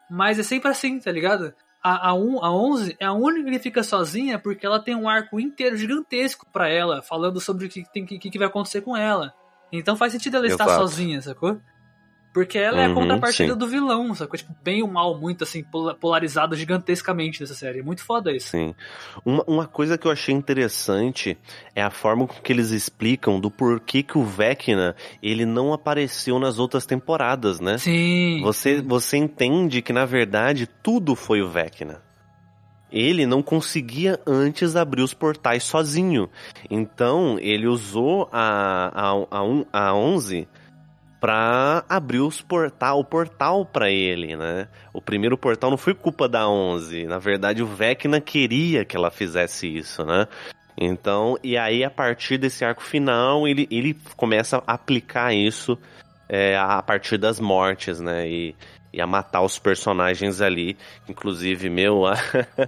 [0.09, 1.53] Mas é sempre assim, tá ligado?
[1.83, 5.09] A, a, um, a 11 é a única que fica sozinha porque ela tem um
[5.09, 8.95] arco inteiro gigantesco pra ela, falando sobre o que, tem, que, que vai acontecer com
[8.95, 9.33] ela.
[9.73, 11.59] Então faz sentido ela estar sozinha, sacou?
[12.35, 13.57] Porque ela é a Uhum, contrapartida sim.
[13.57, 14.37] do vilão, sacou?
[14.37, 17.81] Tipo, bem e o mal, muito assim, pola- polarizado gigantescamente nessa série.
[17.81, 18.49] Muito foda isso.
[18.49, 18.75] Sim.
[19.25, 21.37] Uma, uma coisa que eu achei interessante
[21.73, 26.37] é a forma com que eles explicam do porquê que o Vecna ele não apareceu
[26.37, 27.77] nas outras temporadas, né?
[27.77, 28.41] Sim.
[28.43, 32.01] Você, você entende que, na verdade, tudo foi o Vecna.
[32.91, 36.29] Ele não conseguia antes abrir os portais sozinho.
[36.69, 40.47] Então, ele usou a, a, a, a 11
[41.25, 44.67] pra abrir os portal, o portal pra ele, né?
[44.93, 47.05] O primeiro portal não foi culpa da 11.
[47.05, 50.27] Na verdade, o Vecna queria que ela fizesse isso, né?
[50.77, 55.75] Então, e aí a partir desse arco final, ele, ele começa a aplicar isso
[56.29, 58.29] é, a partir das mortes, né?
[58.29, 58.55] E,
[58.93, 60.77] e a matar os personagens ali.
[61.09, 62.03] Inclusive, meu,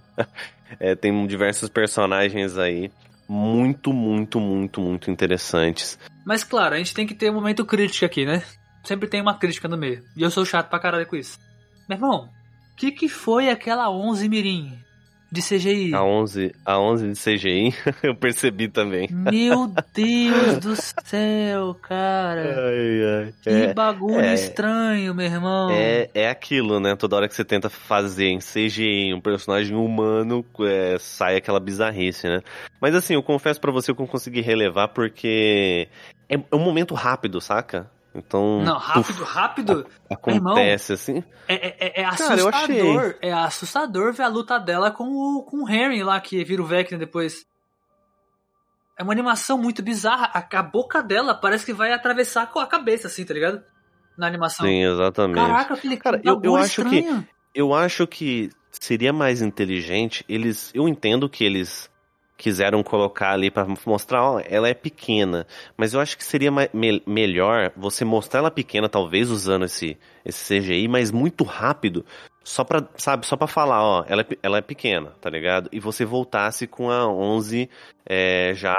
[0.79, 2.89] é, tem diversos personagens aí
[3.27, 5.99] muito, muito, muito, muito interessantes.
[6.25, 8.43] Mas claro, a gente tem que ter um momento crítico aqui, né?
[8.83, 10.03] Sempre tem uma crítica no meio.
[10.15, 11.39] E eu sou chato pra caralho com isso.
[11.89, 12.29] Meu irmão,
[12.71, 14.79] o que, que foi aquela 11 Mirim
[15.31, 15.93] de CGI?
[15.93, 17.73] A 11, a 11 de CGI,
[18.03, 19.09] eu percebi também.
[19.11, 20.75] Meu Deus do
[21.05, 22.41] céu, cara.
[22.69, 23.33] Ai, ai.
[23.41, 24.33] Que É, bagulho é.
[24.33, 25.69] estranho, meu irmão.
[25.71, 26.95] É, é aquilo, né?
[26.95, 32.27] Toda hora que você tenta fazer em CGI um personagem humano, é, sai aquela bizarrice,
[32.27, 32.41] né?
[32.79, 35.87] Mas assim, eu confesso pra você que eu consegui relevar porque
[36.29, 37.89] é, é um momento rápido, saca?
[38.17, 38.63] Então.
[38.63, 39.85] Não, rápido, puf, rápido.
[40.09, 41.23] acontece assim.
[41.47, 43.15] É, é, é Cara, eu assustador.
[43.21, 46.65] É assustador ver a luta dela com o, com o Harry lá, que vira o
[46.65, 47.45] Vecna depois.
[48.97, 50.31] É uma animação muito bizarra.
[50.33, 53.61] A, a boca dela parece que vai atravessar com a cabeça, assim, tá ligado?
[54.17, 54.65] Na animação.
[54.65, 55.35] Sim, exatamente.
[55.47, 57.27] Caraca, aquele Cara, eu- eu acho que- estranho.
[57.53, 60.71] Eu acho que seria mais inteligente eles.
[60.73, 61.89] Eu entendo que eles
[62.37, 67.01] quiseram colocar ali pra mostrar, ó, ela é pequena, mas eu acho que seria me-
[67.05, 72.05] melhor você mostrar ela pequena, talvez usando esse, esse CGI, mas muito rápido,
[72.43, 75.67] só pra, sabe, só pra falar, ó, ela é, ela é pequena, tá ligado?
[75.71, 77.69] E você voltasse com a 11
[78.05, 78.75] é, já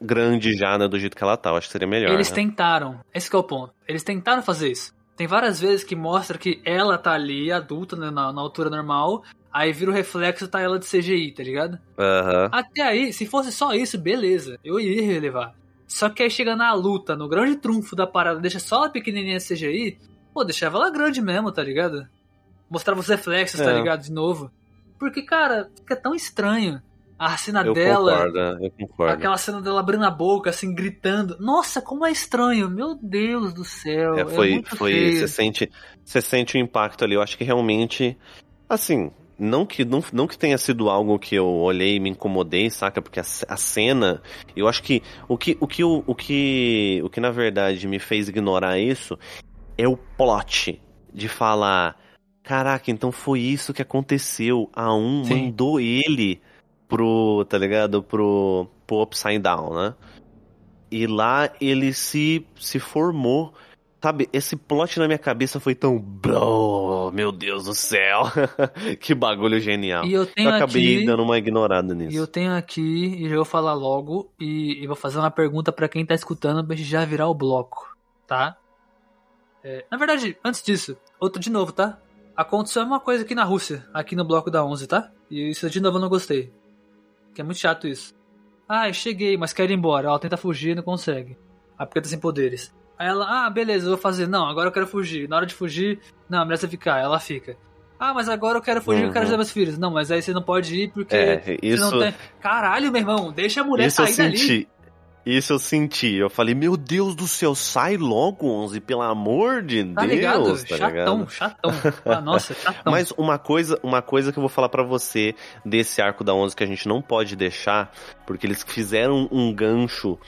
[0.00, 2.12] grande já, né, do jeito que ela tá, eu acho que seria melhor.
[2.12, 2.36] Eles né?
[2.36, 3.00] tentaram.
[3.12, 3.72] Esse é o ponto.
[3.86, 4.94] Eles tentaram fazer isso.
[5.16, 9.24] Tem várias vezes que mostra que ela tá ali, adulta, né, na, na altura normal,
[9.58, 11.78] aí vira o reflexo tá ela de CGI, tá ligado?
[11.98, 12.48] Aham.
[12.52, 15.54] Até aí, se fosse só isso, beleza, eu iria relevar.
[15.86, 19.38] Só que aí chega na luta, no grande trunfo da parada, deixa só ela pequenininha
[19.38, 19.98] CGI,
[20.34, 22.06] pô, deixava ela grande mesmo, tá ligado?
[22.70, 23.74] Mostrava os reflexos, tá É.
[23.78, 24.02] ligado?
[24.02, 24.50] De novo.
[24.98, 26.82] Porque, cara, fica tão estranho.
[27.18, 29.12] A cena Eu dela, concordo, é, eu concordo.
[29.14, 31.36] aquela cena dela abrindo a boca, assim, gritando.
[31.40, 34.14] Nossa, como é estranho, meu Deus do céu.
[34.16, 35.18] É, É, foi, muito foi, feio.
[35.18, 35.68] você sente,
[36.04, 37.14] você sente o impacto ali.
[37.14, 38.16] Eu acho que realmente,
[38.68, 42.68] assim, não que não, não que tenha sido algo que eu olhei e me incomodei,
[42.70, 43.00] saca?
[43.00, 44.20] Porque a, a cena,
[44.56, 47.98] eu acho que o que o que o, o que o que na verdade me
[47.98, 49.18] fez ignorar isso
[49.76, 50.80] é o plot
[51.14, 51.96] de falar,
[52.42, 54.68] caraca, então foi isso que aconteceu.
[54.74, 55.46] A um Sim.
[55.46, 56.40] mandou ele
[56.88, 58.02] pro, tá ligado?
[58.02, 59.94] Pro, pro Upside Down, né?
[60.90, 63.52] E lá ele se, se formou.
[64.00, 65.98] Sabe, esse plot na minha cabeça foi tão.
[65.98, 68.22] Bro, meu Deus do céu!
[69.00, 70.04] que bagulho genial.
[70.04, 72.16] E eu tenho eu acabei aqui- dando uma ignorada E nisso.
[72.16, 72.80] eu tenho aqui,
[73.24, 76.64] e já vou falar logo, e, e vou fazer uma pergunta pra quem tá escutando
[76.64, 77.96] pra gente já virar o bloco,
[78.26, 78.56] tá?
[79.64, 81.98] É, na verdade, antes disso, outro de novo, tá?
[82.36, 85.10] Aconteceu uma coisa aqui na Rússia, aqui no bloco da 11, tá?
[85.28, 86.52] E isso de novo eu não gostei.
[87.34, 88.14] Que é muito chato isso.
[88.68, 90.06] Ah, eu cheguei, mas quero ir embora.
[90.06, 91.36] Ela tenta fugir e não consegue.
[91.76, 92.72] Ah, porque tá sem poderes.
[92.98, 94.26] Aí ela, ah, beleza, eu vou fazer.
[94.26, 95.28] Não, agora eu quero fugir.
[95.28, 96.98] Na hora de fugir, não, melhor você ficar.
[96.98, 97.56] Ela fica.
[98.00, 99.22] Ah, mas agora eu quero fugir, eu quero Uhum.
[99.22, 99.78] ajudar meus filhos.
[99.78, 102.14] Não, mas aí você não pode ir porque É, você isso, não tem.
[102.40, 104.38] Caralho, meu irmão, deixa a mulher isso eu sair dali.
[104.38, 104.68] senti.
[105.26, 106.14] Isso eu senti.
[106.14, 110.12] Eu falei, meu Deus do céu, sai logo, Onze, pelo amor de Tá Deus.
[110.12, 110.52] ligado?
[110.64, 110.88] tá chatão,
[111.18, 111.30] ligado?
[111.30, 111.70] chatão.
[112.06, 112.90] Ah, nossa, chatão.
[112.92, 115.34] Mas uma coisa, uma coisa que eu vou falar pra você
[115.64, 117.92] desse arco da 11 que a gente não pode deixar,
[118.26, 120.18] porque eles fizeram um gancho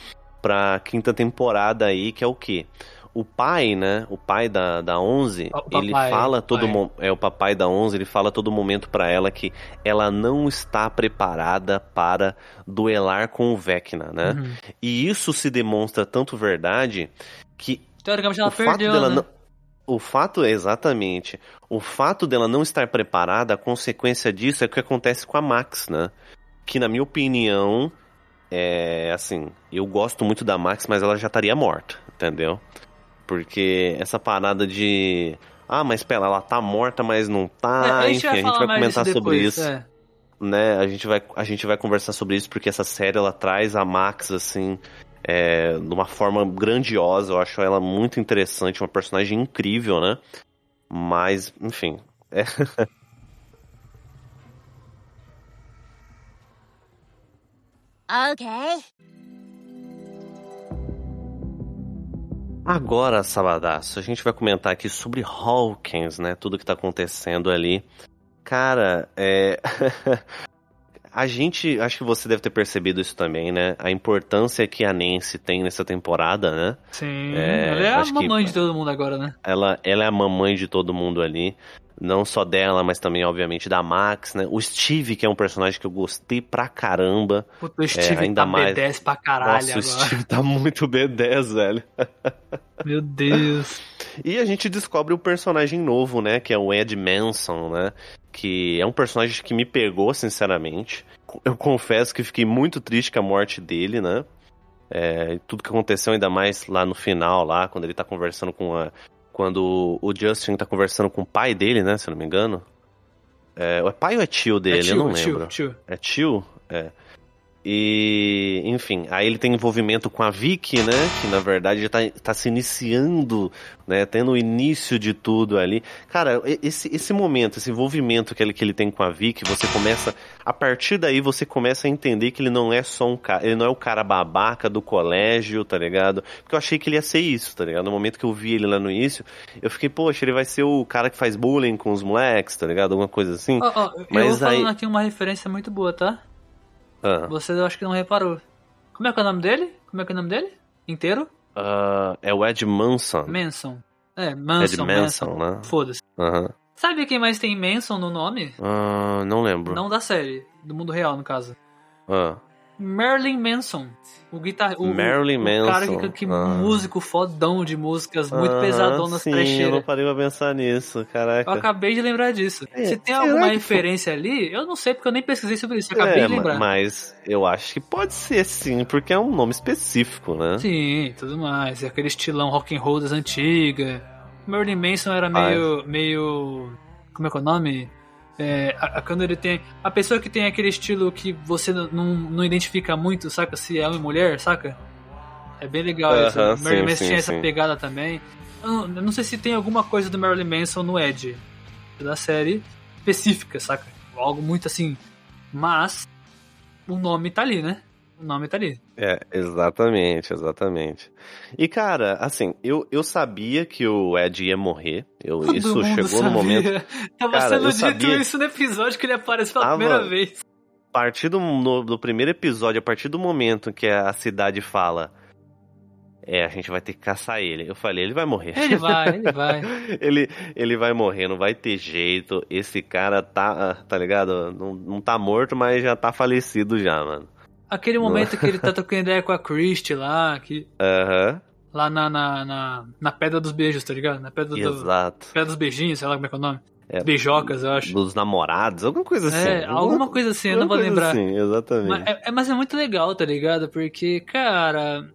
[0.40, 2.66] pra quinta temporada aí, que é o quê?
[3.12, 4.06] O pai, né?
[4.08, 7.66] O pai da, da 11, O ele papai, fala todo mo- é o papai da
[7.66, 9.52] 11, ele fala todo momento pra ela que
[9.84, 14.30] ela não está preparada para duelar com o Vecna, né?
[14.38, 14.52] Uhum.
[14.80, 17.10] E isso se demonstra tanto verdade
[17.58, 19.14] que Teoricamente ela o fato perdeu, dela né?
[19.16, 19.24] não.
[19.86, 21.38] O fato, exatamente.
[21.68, 25.42] O fato dela não estar preparada, a consequência disso é o que acontece com a
[25.42, 26.12] Max, né?
[26.64, 27.90] Que, na minha opinião,
[28.50, 29.48] é assim.
[29.72, 32.60] Eu gosto muito da Max, mas ela já estaria morta, entendeu?
[33.26, 35.38] Porque essa parada de.
[35.68, 38.02] Ah, mas pera, ela tá morta, mas não tá.
[38.04, 39.86] É, Enfim, a gente vai comentar disso sobre depois, isso é.
[40.40, 40.78] né?
[40.78, 43.84] A gente vai, a gente vai conversar sobre isso porque essa série ela traz a
[43.84, 44.78] Max assim,
[45.22, 47.32] é, de uma forma grandiosa.
[47.32, 50.18] Eu acho ela muito interessante, uma personagem incrível, né?
[50.88, 52.00] Mas, enfim.
[52.32, 52.42] É...
[58.10, 58.82] Okay.
[62.64, 66.34] Agora, Sabadaço, a gente vai comentar aqui sobre Hawkins, né?
[66.34, 67.82] Tudo que tá acontecendo ali.
[68.44, 69.60] Cara, é.
[71.12, 71.80] a gente.
[71.80, 73.76] Acho que você deve ter percebido isso também, né?
[73.78, 76.76] A importância que a Nancy tem nessa temporada, né?
[76.90, 79.34] Sim, É, ela é a acho que- mamãe de todo mundo agora, né?
[79.44, 81.56] Ela, ela é a mamãe de todo mundo ali.
[82.00, 84.46] Não só dela, mas também, obviamente, da Max, né?
[84.50, 87.46] O Steve, que é um personagem que eu gostei pra caramba.
[87.60, 90.06] Puta, o Steve É, ainda tá mais- B10 pra caralho Nossa, o agora.
[90.06, 91.82] Steve tá muito B10, velho.
[92.86, 93.82] Meu Deus.
[94.24, 96.40] E a gente descobre um personagem novo, né?
[96.40, 97.92] Que é o Ed Manson, né?
[98.32, 101.04] Que é um personagem que me pegou, sinceramente.
[101.44, 104.24] Eu confesso que fiquei muito triste com a morte dele, né?
[104.90, 108.74] É, tudo que aconteceu, ainda mais lá no final, lá, quando ele tá conversando com
[108.74, 108.90] a.
[109.40, 111.96] Quando o Justin tá conversando com o pai dele, né?
[111.96, 112.62] Se eu não me engano.
[113.56, 114.80] É, é pai ou é tio dele?
[114.80, 115.46] é tio, eu não é lembro.
[115.46, 115.76] Tio, tio.
[115.88, 116.44] É tio?
[116.68, 116.90] É.
[117.64, 120.92] E, enfim, aí ele tem envolvimento com a Vicky, né?
[121.20, 123.52] Que na verdade já tá, tá se iniciando,
[123.86, 124.06] né?
[124.06, 125.82] Tendo o início de tudo ali.
[126.08, 129.66] Cara, esse, esse momento, esse envolvimento que ele, que ele tem com a Vicky, você
[129.66, 130.14] começa.
[130.44, 133.44] A partir daí você começa a entender que ele não é só um cara.
[133.44, 136.24] Ele não é o cara babaca do colégio, tá ligado?
[136.42, 137.84] Porque eu achei que ele ia ser isso, tá ligado?
[137.84, 139.22] No momento que eu vi ele lá no início,
[139.60, 142.66] eu fiquei, poxa, ele vai ser o cara que faz bullying com os moleques, tá
[142.66, 142.92] ligado?
[142.92, 143.58] Alguma coisa assim.
[143.62, 146.20] Ó, eu Mas vou falando aí- aqui uma referência muito boa, tá?
[147.02, 147.26] Ah.
[147.28, 148.40] Você eu acho que não reparou.
[148.92, 149.72] Como é que é o nome dele?
[149.90, 150.52] Como é que é o nome dele?
[150.86, 151.28] Inteiro?
[151.54, 153.26] Ah, é o Ed Manson.
[153.26, 153.78] Manson.
[154.16, 155.60] É, Manson, Ed Manson, né?
[155.64, 156.00] Foda-se.
[156.18, 156.50] Aham.
[156.74, 158.54] Sabe quem mais tem Manson no nome?
[158.60, 159.74] Ah, não lembro.
[159.74, 161.56] Não da série, do mundo real, no caso.
[162.08, 162.36] Ah,
[162.80, 163.86] Marilyn Manson.
[164.32, 164.76] O guitar...
[164.78, 165.98] o, Marilyn o, o cara Manson.
[165.98, 166.46] que, que Ah.
[166.46, 171.06] músico fodão de músicas muito aham, pesadonas, sim, eu não parei pra pensar nisso, Eu
[171.06, 171.52] caraca.
[171.52, 172.64] acabei de lembrar disso.
[172.72, 175.92] É, Se tem alguma referência ali, eu não sei porque eu nem pesquisei sobre isso.
[175.92, 176.58] Eu acabei É, de lembrar.
[176.58, 180.58] mas eu acho que pode ser sim, porque é um nome específico, né?
[180.58, 181.82] Sim, tudo mais.
[181.82, 184.00] E aquele estilão rock and roll das antigas.
[184.46, 185.84] Marilyn Manson era meio.
[185.86, 186.72] meio.
[187.12, 187.90] Como é que é o nome?
[188.42, 189.60] É, a, a- quando ele tem.
[189.84, 193.54] A pessoa que tem aquele estilo que você não, não, identifica muito, saca?
[193.56, 194.76] Se é homem mulher, saca?
[195.60, 196.40] É bem legal isso.
[196.40, 197.40] Aham, O Marilyn Manson sim, tinha essa sim.
[197.42, 198.20] pegada também.
[198.62, 201.36] Eu não, eu não sei se tem alguma coisa do Marilyn Manson no Ed
[202.00, 202.62] da série
[202.98, 203.86] específica, saca?
[204.16, 204.96] Algo muito assim.
[205.52, 206.08] Mas
[206.88, 207.82] o nome tá ali, né?
[208.20, 208.78] O nome tá ali.
[208.98, 211.10] É, exatamente, exatamente.
[211.56, 215.06] E cara, assim, eu, eu sabia que o Ed ia morrer.
[215.24, 216.22] Eu, Todo isso chegou sabia.
[216.24, 216.68] no momento.
[217.18, 220.04] Tava Cara, sendo eu dito sabia- isso no episódio que ele aparece pela Tava- primeira
[220.04, 220.38] vez.
[220.92, 225.12] A partir do, no- do primeiro episódio, a partir do momento que a cidade fala.
[226.26, 227.68] É, a gente vai ter que caçar ele.
[227.68, 228.52] Eu falei, ele vai morrer.
[228.56, 229.62] Ele vai, ele vai.
[230.00, 232.44] ele, ele vai morrer, não vai ter jeito.
[232.50, 234.52] Esse cara tá, tá ligado?
[234.52, 237.26] Não, não tá morto, mas já tá falecido já, mano.
[237.70, 241.40] Aquele momento que ele tá trocando ideia com a Christie lá, que, Aham,
[241.72, 244.20] lá na, na, na, na Pedra dos Beijos, tá ligado?
[244.20, 245.28] Na Pedra, do, exato.
[245.32, 246.58] pedra dos Beijinhos, sei lá como é que é o nome.
[246.92, 247.04] É.
[247.04, 247.92] Beijocas, eu acho.
[247.92, 249.48] Dos namorados, alguma coisa assim.
[249.48, 251.10] É, alguma coisa assim, eu não vou alguma lembrar.
[251.10, 251.88] Assim, exatamente.
[251.88, 253.68] Mas é, é- mas é muito legal, tá ligado?
[253.68, 255.08] Porque, cara,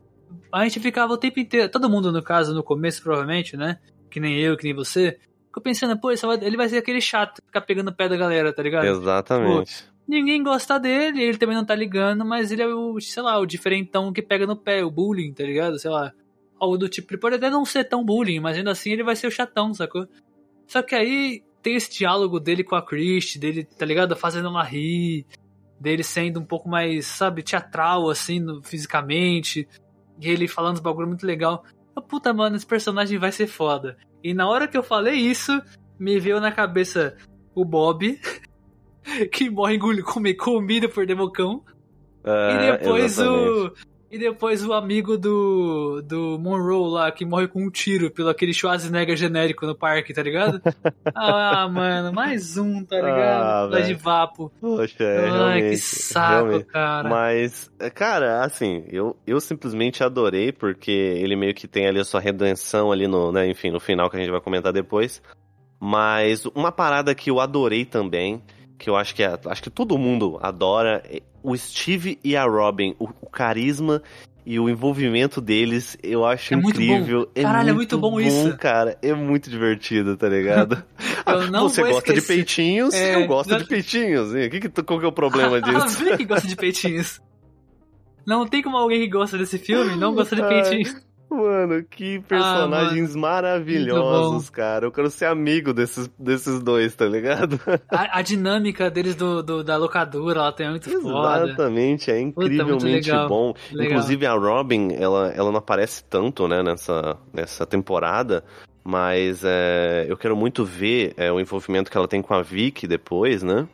[0.53, 3.77] a gente ficava o tempo inteiro, todo mundo no caso, no começo, provavelmente, né?
[4.09, 5.17] Que nem eu, que nem você.
[5.47, 8.53] Ficou pensando, pô, esse vai- ele vai ser aquele chato, ficar pegando pé da galera,
[8.53, 8.85] tá ligado?
[8.85, 9.85] Exatamente.
[10.07, 13.45] Ninguém gosta dele, ele também não tá ligando, mas ele é o, sei lá, o
[13.45, 15.79] diferentão que pega no pé, o bullying, tá ligado?
[15.79, 16.11] Sei lá.
[16.59, 19.15] Algo do tipo, ele pode até não ser tão bullying, mas ainda assim ele vai
[19.15, 20.07] ser o chatão, sacou?
[20.67, 24.15] Só que aí tem esse diálogo dele com a Christie, dele, tá ligado?
[24.15, 25.25] Fazendo ela rir,
[25.79, 29.67] dele sendo um pouco mais, sabe, teatral, assim, no- fisicamente,
[30.21, 31.63] e ele falando uns bagulho muito legal.
[31.95, 33.97] Eu, Puta, mano, esse personagem vai ser foda.
[34.23, 35.51] E na hora que eu falei isso,
[35.99, 37.17] me veio na cabeça
[37.53, 38.19] o Bob,
[39.31, 41.63] que morre engolindo comer comida por democão.
[42.23, 43.49] É, e depois exatamente.
[43.49, 43.95] o.
[44.11, 46.01] E depois o amigo do.
[46.01, 50.23] do Monroe lá, que morre com um tiro pelo aquele Schwarzenegger genérico no parque, tá
[50.23, 50.61] ligado?
[51.13, 53.71] ah, mano, mais um, tá Ah, ligado?
[53.73, 54.51] Lá de vapo.
[54.61, 56.65] Poxa, é, Ai, que saco, realmente.
[56.67, 57.09] cara.
[57.09, 62.21] Mas, cara, assim, eu, eu simplesmente adorei, porque ele meio que tem ali a sua
[62.21, 65.21] redenção ali no, né, enfim, no final que a gente vai comentar depois.
[65.77, 68.41] Mas uma parada que eu adorei também,
[68.77, 72.43] que eu acho que é, acho que todo mundo adora, é o Steve e a
[72.45, 74.01] Robin, o, o carisma
[74.45, 77.29] e o envolvimento deles, eu acho É muito incrível.
[77.35, 77.41] bom.
[77.41, 78.55] Caralho, é muito bom isso.
[78.57, 78.95] cara.
[79.01, 80.83] É muito divertido, tá ligado?
[81.25, 82.35] Eu não Você gosta de esquecer.
[82.35, 84.35] peitinhos, É, eu gosto de peitinhos.
[84.35, 86.03] E que que, qual que é o problema Ah, disso?
[86.03, 87.19] vê que gosta de peitinhos.
[88.27, 90.95] Não tem como alguém que gosta desse filme não gosta de Peitinho.
[91.29, 94.85] Mano, que personagens maravilhosos, cara.
[94.85, 97.59] Eu quero ser amigo desses, desses dois, tá ligado?
[97.91, 101.45] A, a dinâmica deles do, do- da locadora, ela tem muito foda.
[101.45, 103.27] Exatamente, é Puta, muito incrivelmente legal.
[103.27, 103.53] bom.
[103.71, 103.91] Legal.
[103.93, 108.43] Inclusive a Robin, ela, ela não aparece tanto, né, nessa, nessa temporada,
[108.83, 112.87] mas é, eu quero muito ver é, o envolvimento que ela tem com a Vicky
[112.87, 113.67] depois, né?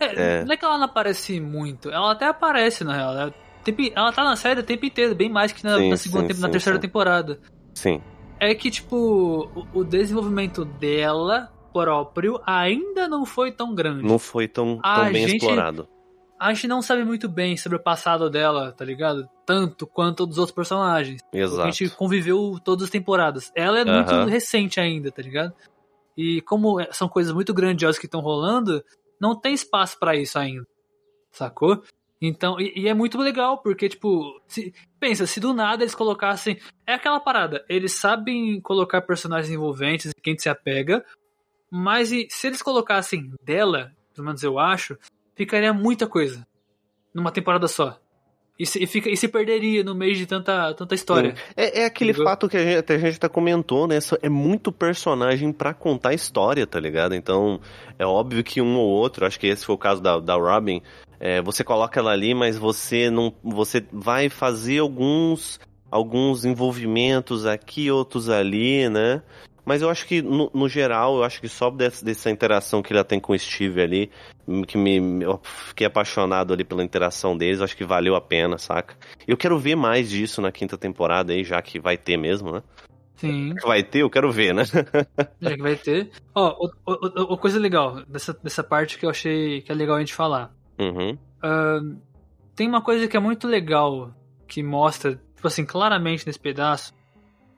[0.00, 0.44] É, É.
[0.44, 3.12] Não é que ela não aparece muito, ela até aparece, na real.
[3.16, 3.34] Ela,
[3.64, 6.22] tempo- ela tá na série o tempo inteiro, bem mais que na, Sim, na segunda,
[6.22, 7.40] sim, tempo- na sim, terceira temporada.
[7.74, 8.00] Sim.
[8.38, 8.96] É que, tipo,
[9.74, 14.02] o, o desenvolvimento dela próprio ainda não foi tão grande.
[14.04, 15.88] Não foi tão, A tão bem gente- explorado.
[16.38, 19.26] A gente não sabe muito bem sobre o passado dela, tá ligado?
[19.46, 21.22] Tanto quanto dos outros personagens.
[21.32, 21.62] Exato.
[21.66, 23.50] A gente conviveu todas as temporadas.
[23.54, 24.26] Ela é muito Aham.
[24.26, 25.54] recente ainda, tá ligado?
[26.16, 28.84] E como é- são coisas muito grandiosas que estão rolando,
[29.18, 30.66] não tem espaço pra isso ainda.
[31.32, 31.82] Sacou?
[32.26, 36.58] Então, e, e é muito legal, porque, tipo, se- pensa, se do nada eles colocassem.
[36.86, 41.04] É aquela parada, eles sabem colocar personagens envolventes e quem se apega,
[41.70, 44.96] mas e, se eles colocassem dela, pelo menos eu acho,
[45.34, 46.46] ficaria muita coisa
[47.12, 47.98] numa temporada só.
[48.56, 51.34] E se, e fica, e se perderia no meio de tanta, tanta história.
[51.56, 52.30] É, é aquele Entendeu?
[52.30, 53.98] fato que a gente, até a gente até comentou, né?
[54.22, 57.16] É muito personagem pra contar história, tá ligado?
[57.16, 57.60] Então,
[57.98, 60.80] é óbvio que um ou outro, acho que esse foi o caso da, da Robin,
[61.24, 63.32] é, você coloca ela ali, mas você não.
[63.42, 65.58] Você vai fazer alguns.
[65.90, 69.22] Alguns envolvimentos aqui, outros ali, né?
[69.64, 72.92] Mas eu acho que, no, no geral, eu acho que só dessa, dessa interação que
[72.92, 74.10] ela tem com o Steve ali,
[74.66, 78.96] que me, eu fiquei apaixonado ali pela interação deles, acho que valeu a pena, saca?
[79.26, 82.62] Eu quero ver mais disso na quinta temporada aí, já que vai ter mesmo, né?
[83.14, 83.54] Sim.
[83.62, 84.64] Vai ter, eu quero ver, né?
[85.40, 86.10] Já que vai ter.
[86.34, 89.74] Ó, o- o- o- o- coisa legal dessa, dessa parte que eu achei que é
[89.76, 90.52] legal a gente falar.
[90.78, 91.16] Uhum.
[91.42, 91.96] Ahn,
[92.54, 94.12] tem uma coisa que é muito legal
[94.46, 96.94] que mostra, tipo assim, claramente nesse pedaço,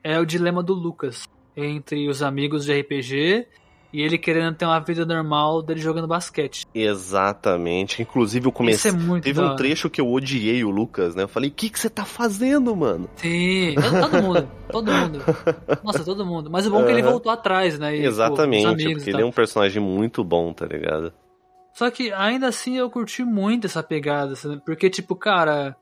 [0.03, 3.47] é o dilema do Lucas entre os amigos de RPG
[3.91, 6.65] e ele querendo ter uma vida normal dele jogando basquete.
[6.73, 8.01] Exatamente.
[8.01, 8.91] Inclusive, eu Isso comecei.
[8.91, 11.23] é muito Teve um trecho que eu odiei o Lucas, né?
[11.23, 13.09] Eu falei, o que, que você tá fazendo, mano?
[13.15, 15.19] Sim, todo, mundo, todo mundo.
[15.83, 16.49] Nossa, todo mundo.
[16.49, 17.95] Mas o bom é que ele voltou atrás, né?
[17.95, 21.13] E, pô, os Exatamente, amigos porque ele é um personagem muito bom, tá ligado?
[21.77, 24.59] Só que ainda assim eu curti muito essa pegada, sabe?
[24.65, 25.77] porque, tipo, cara,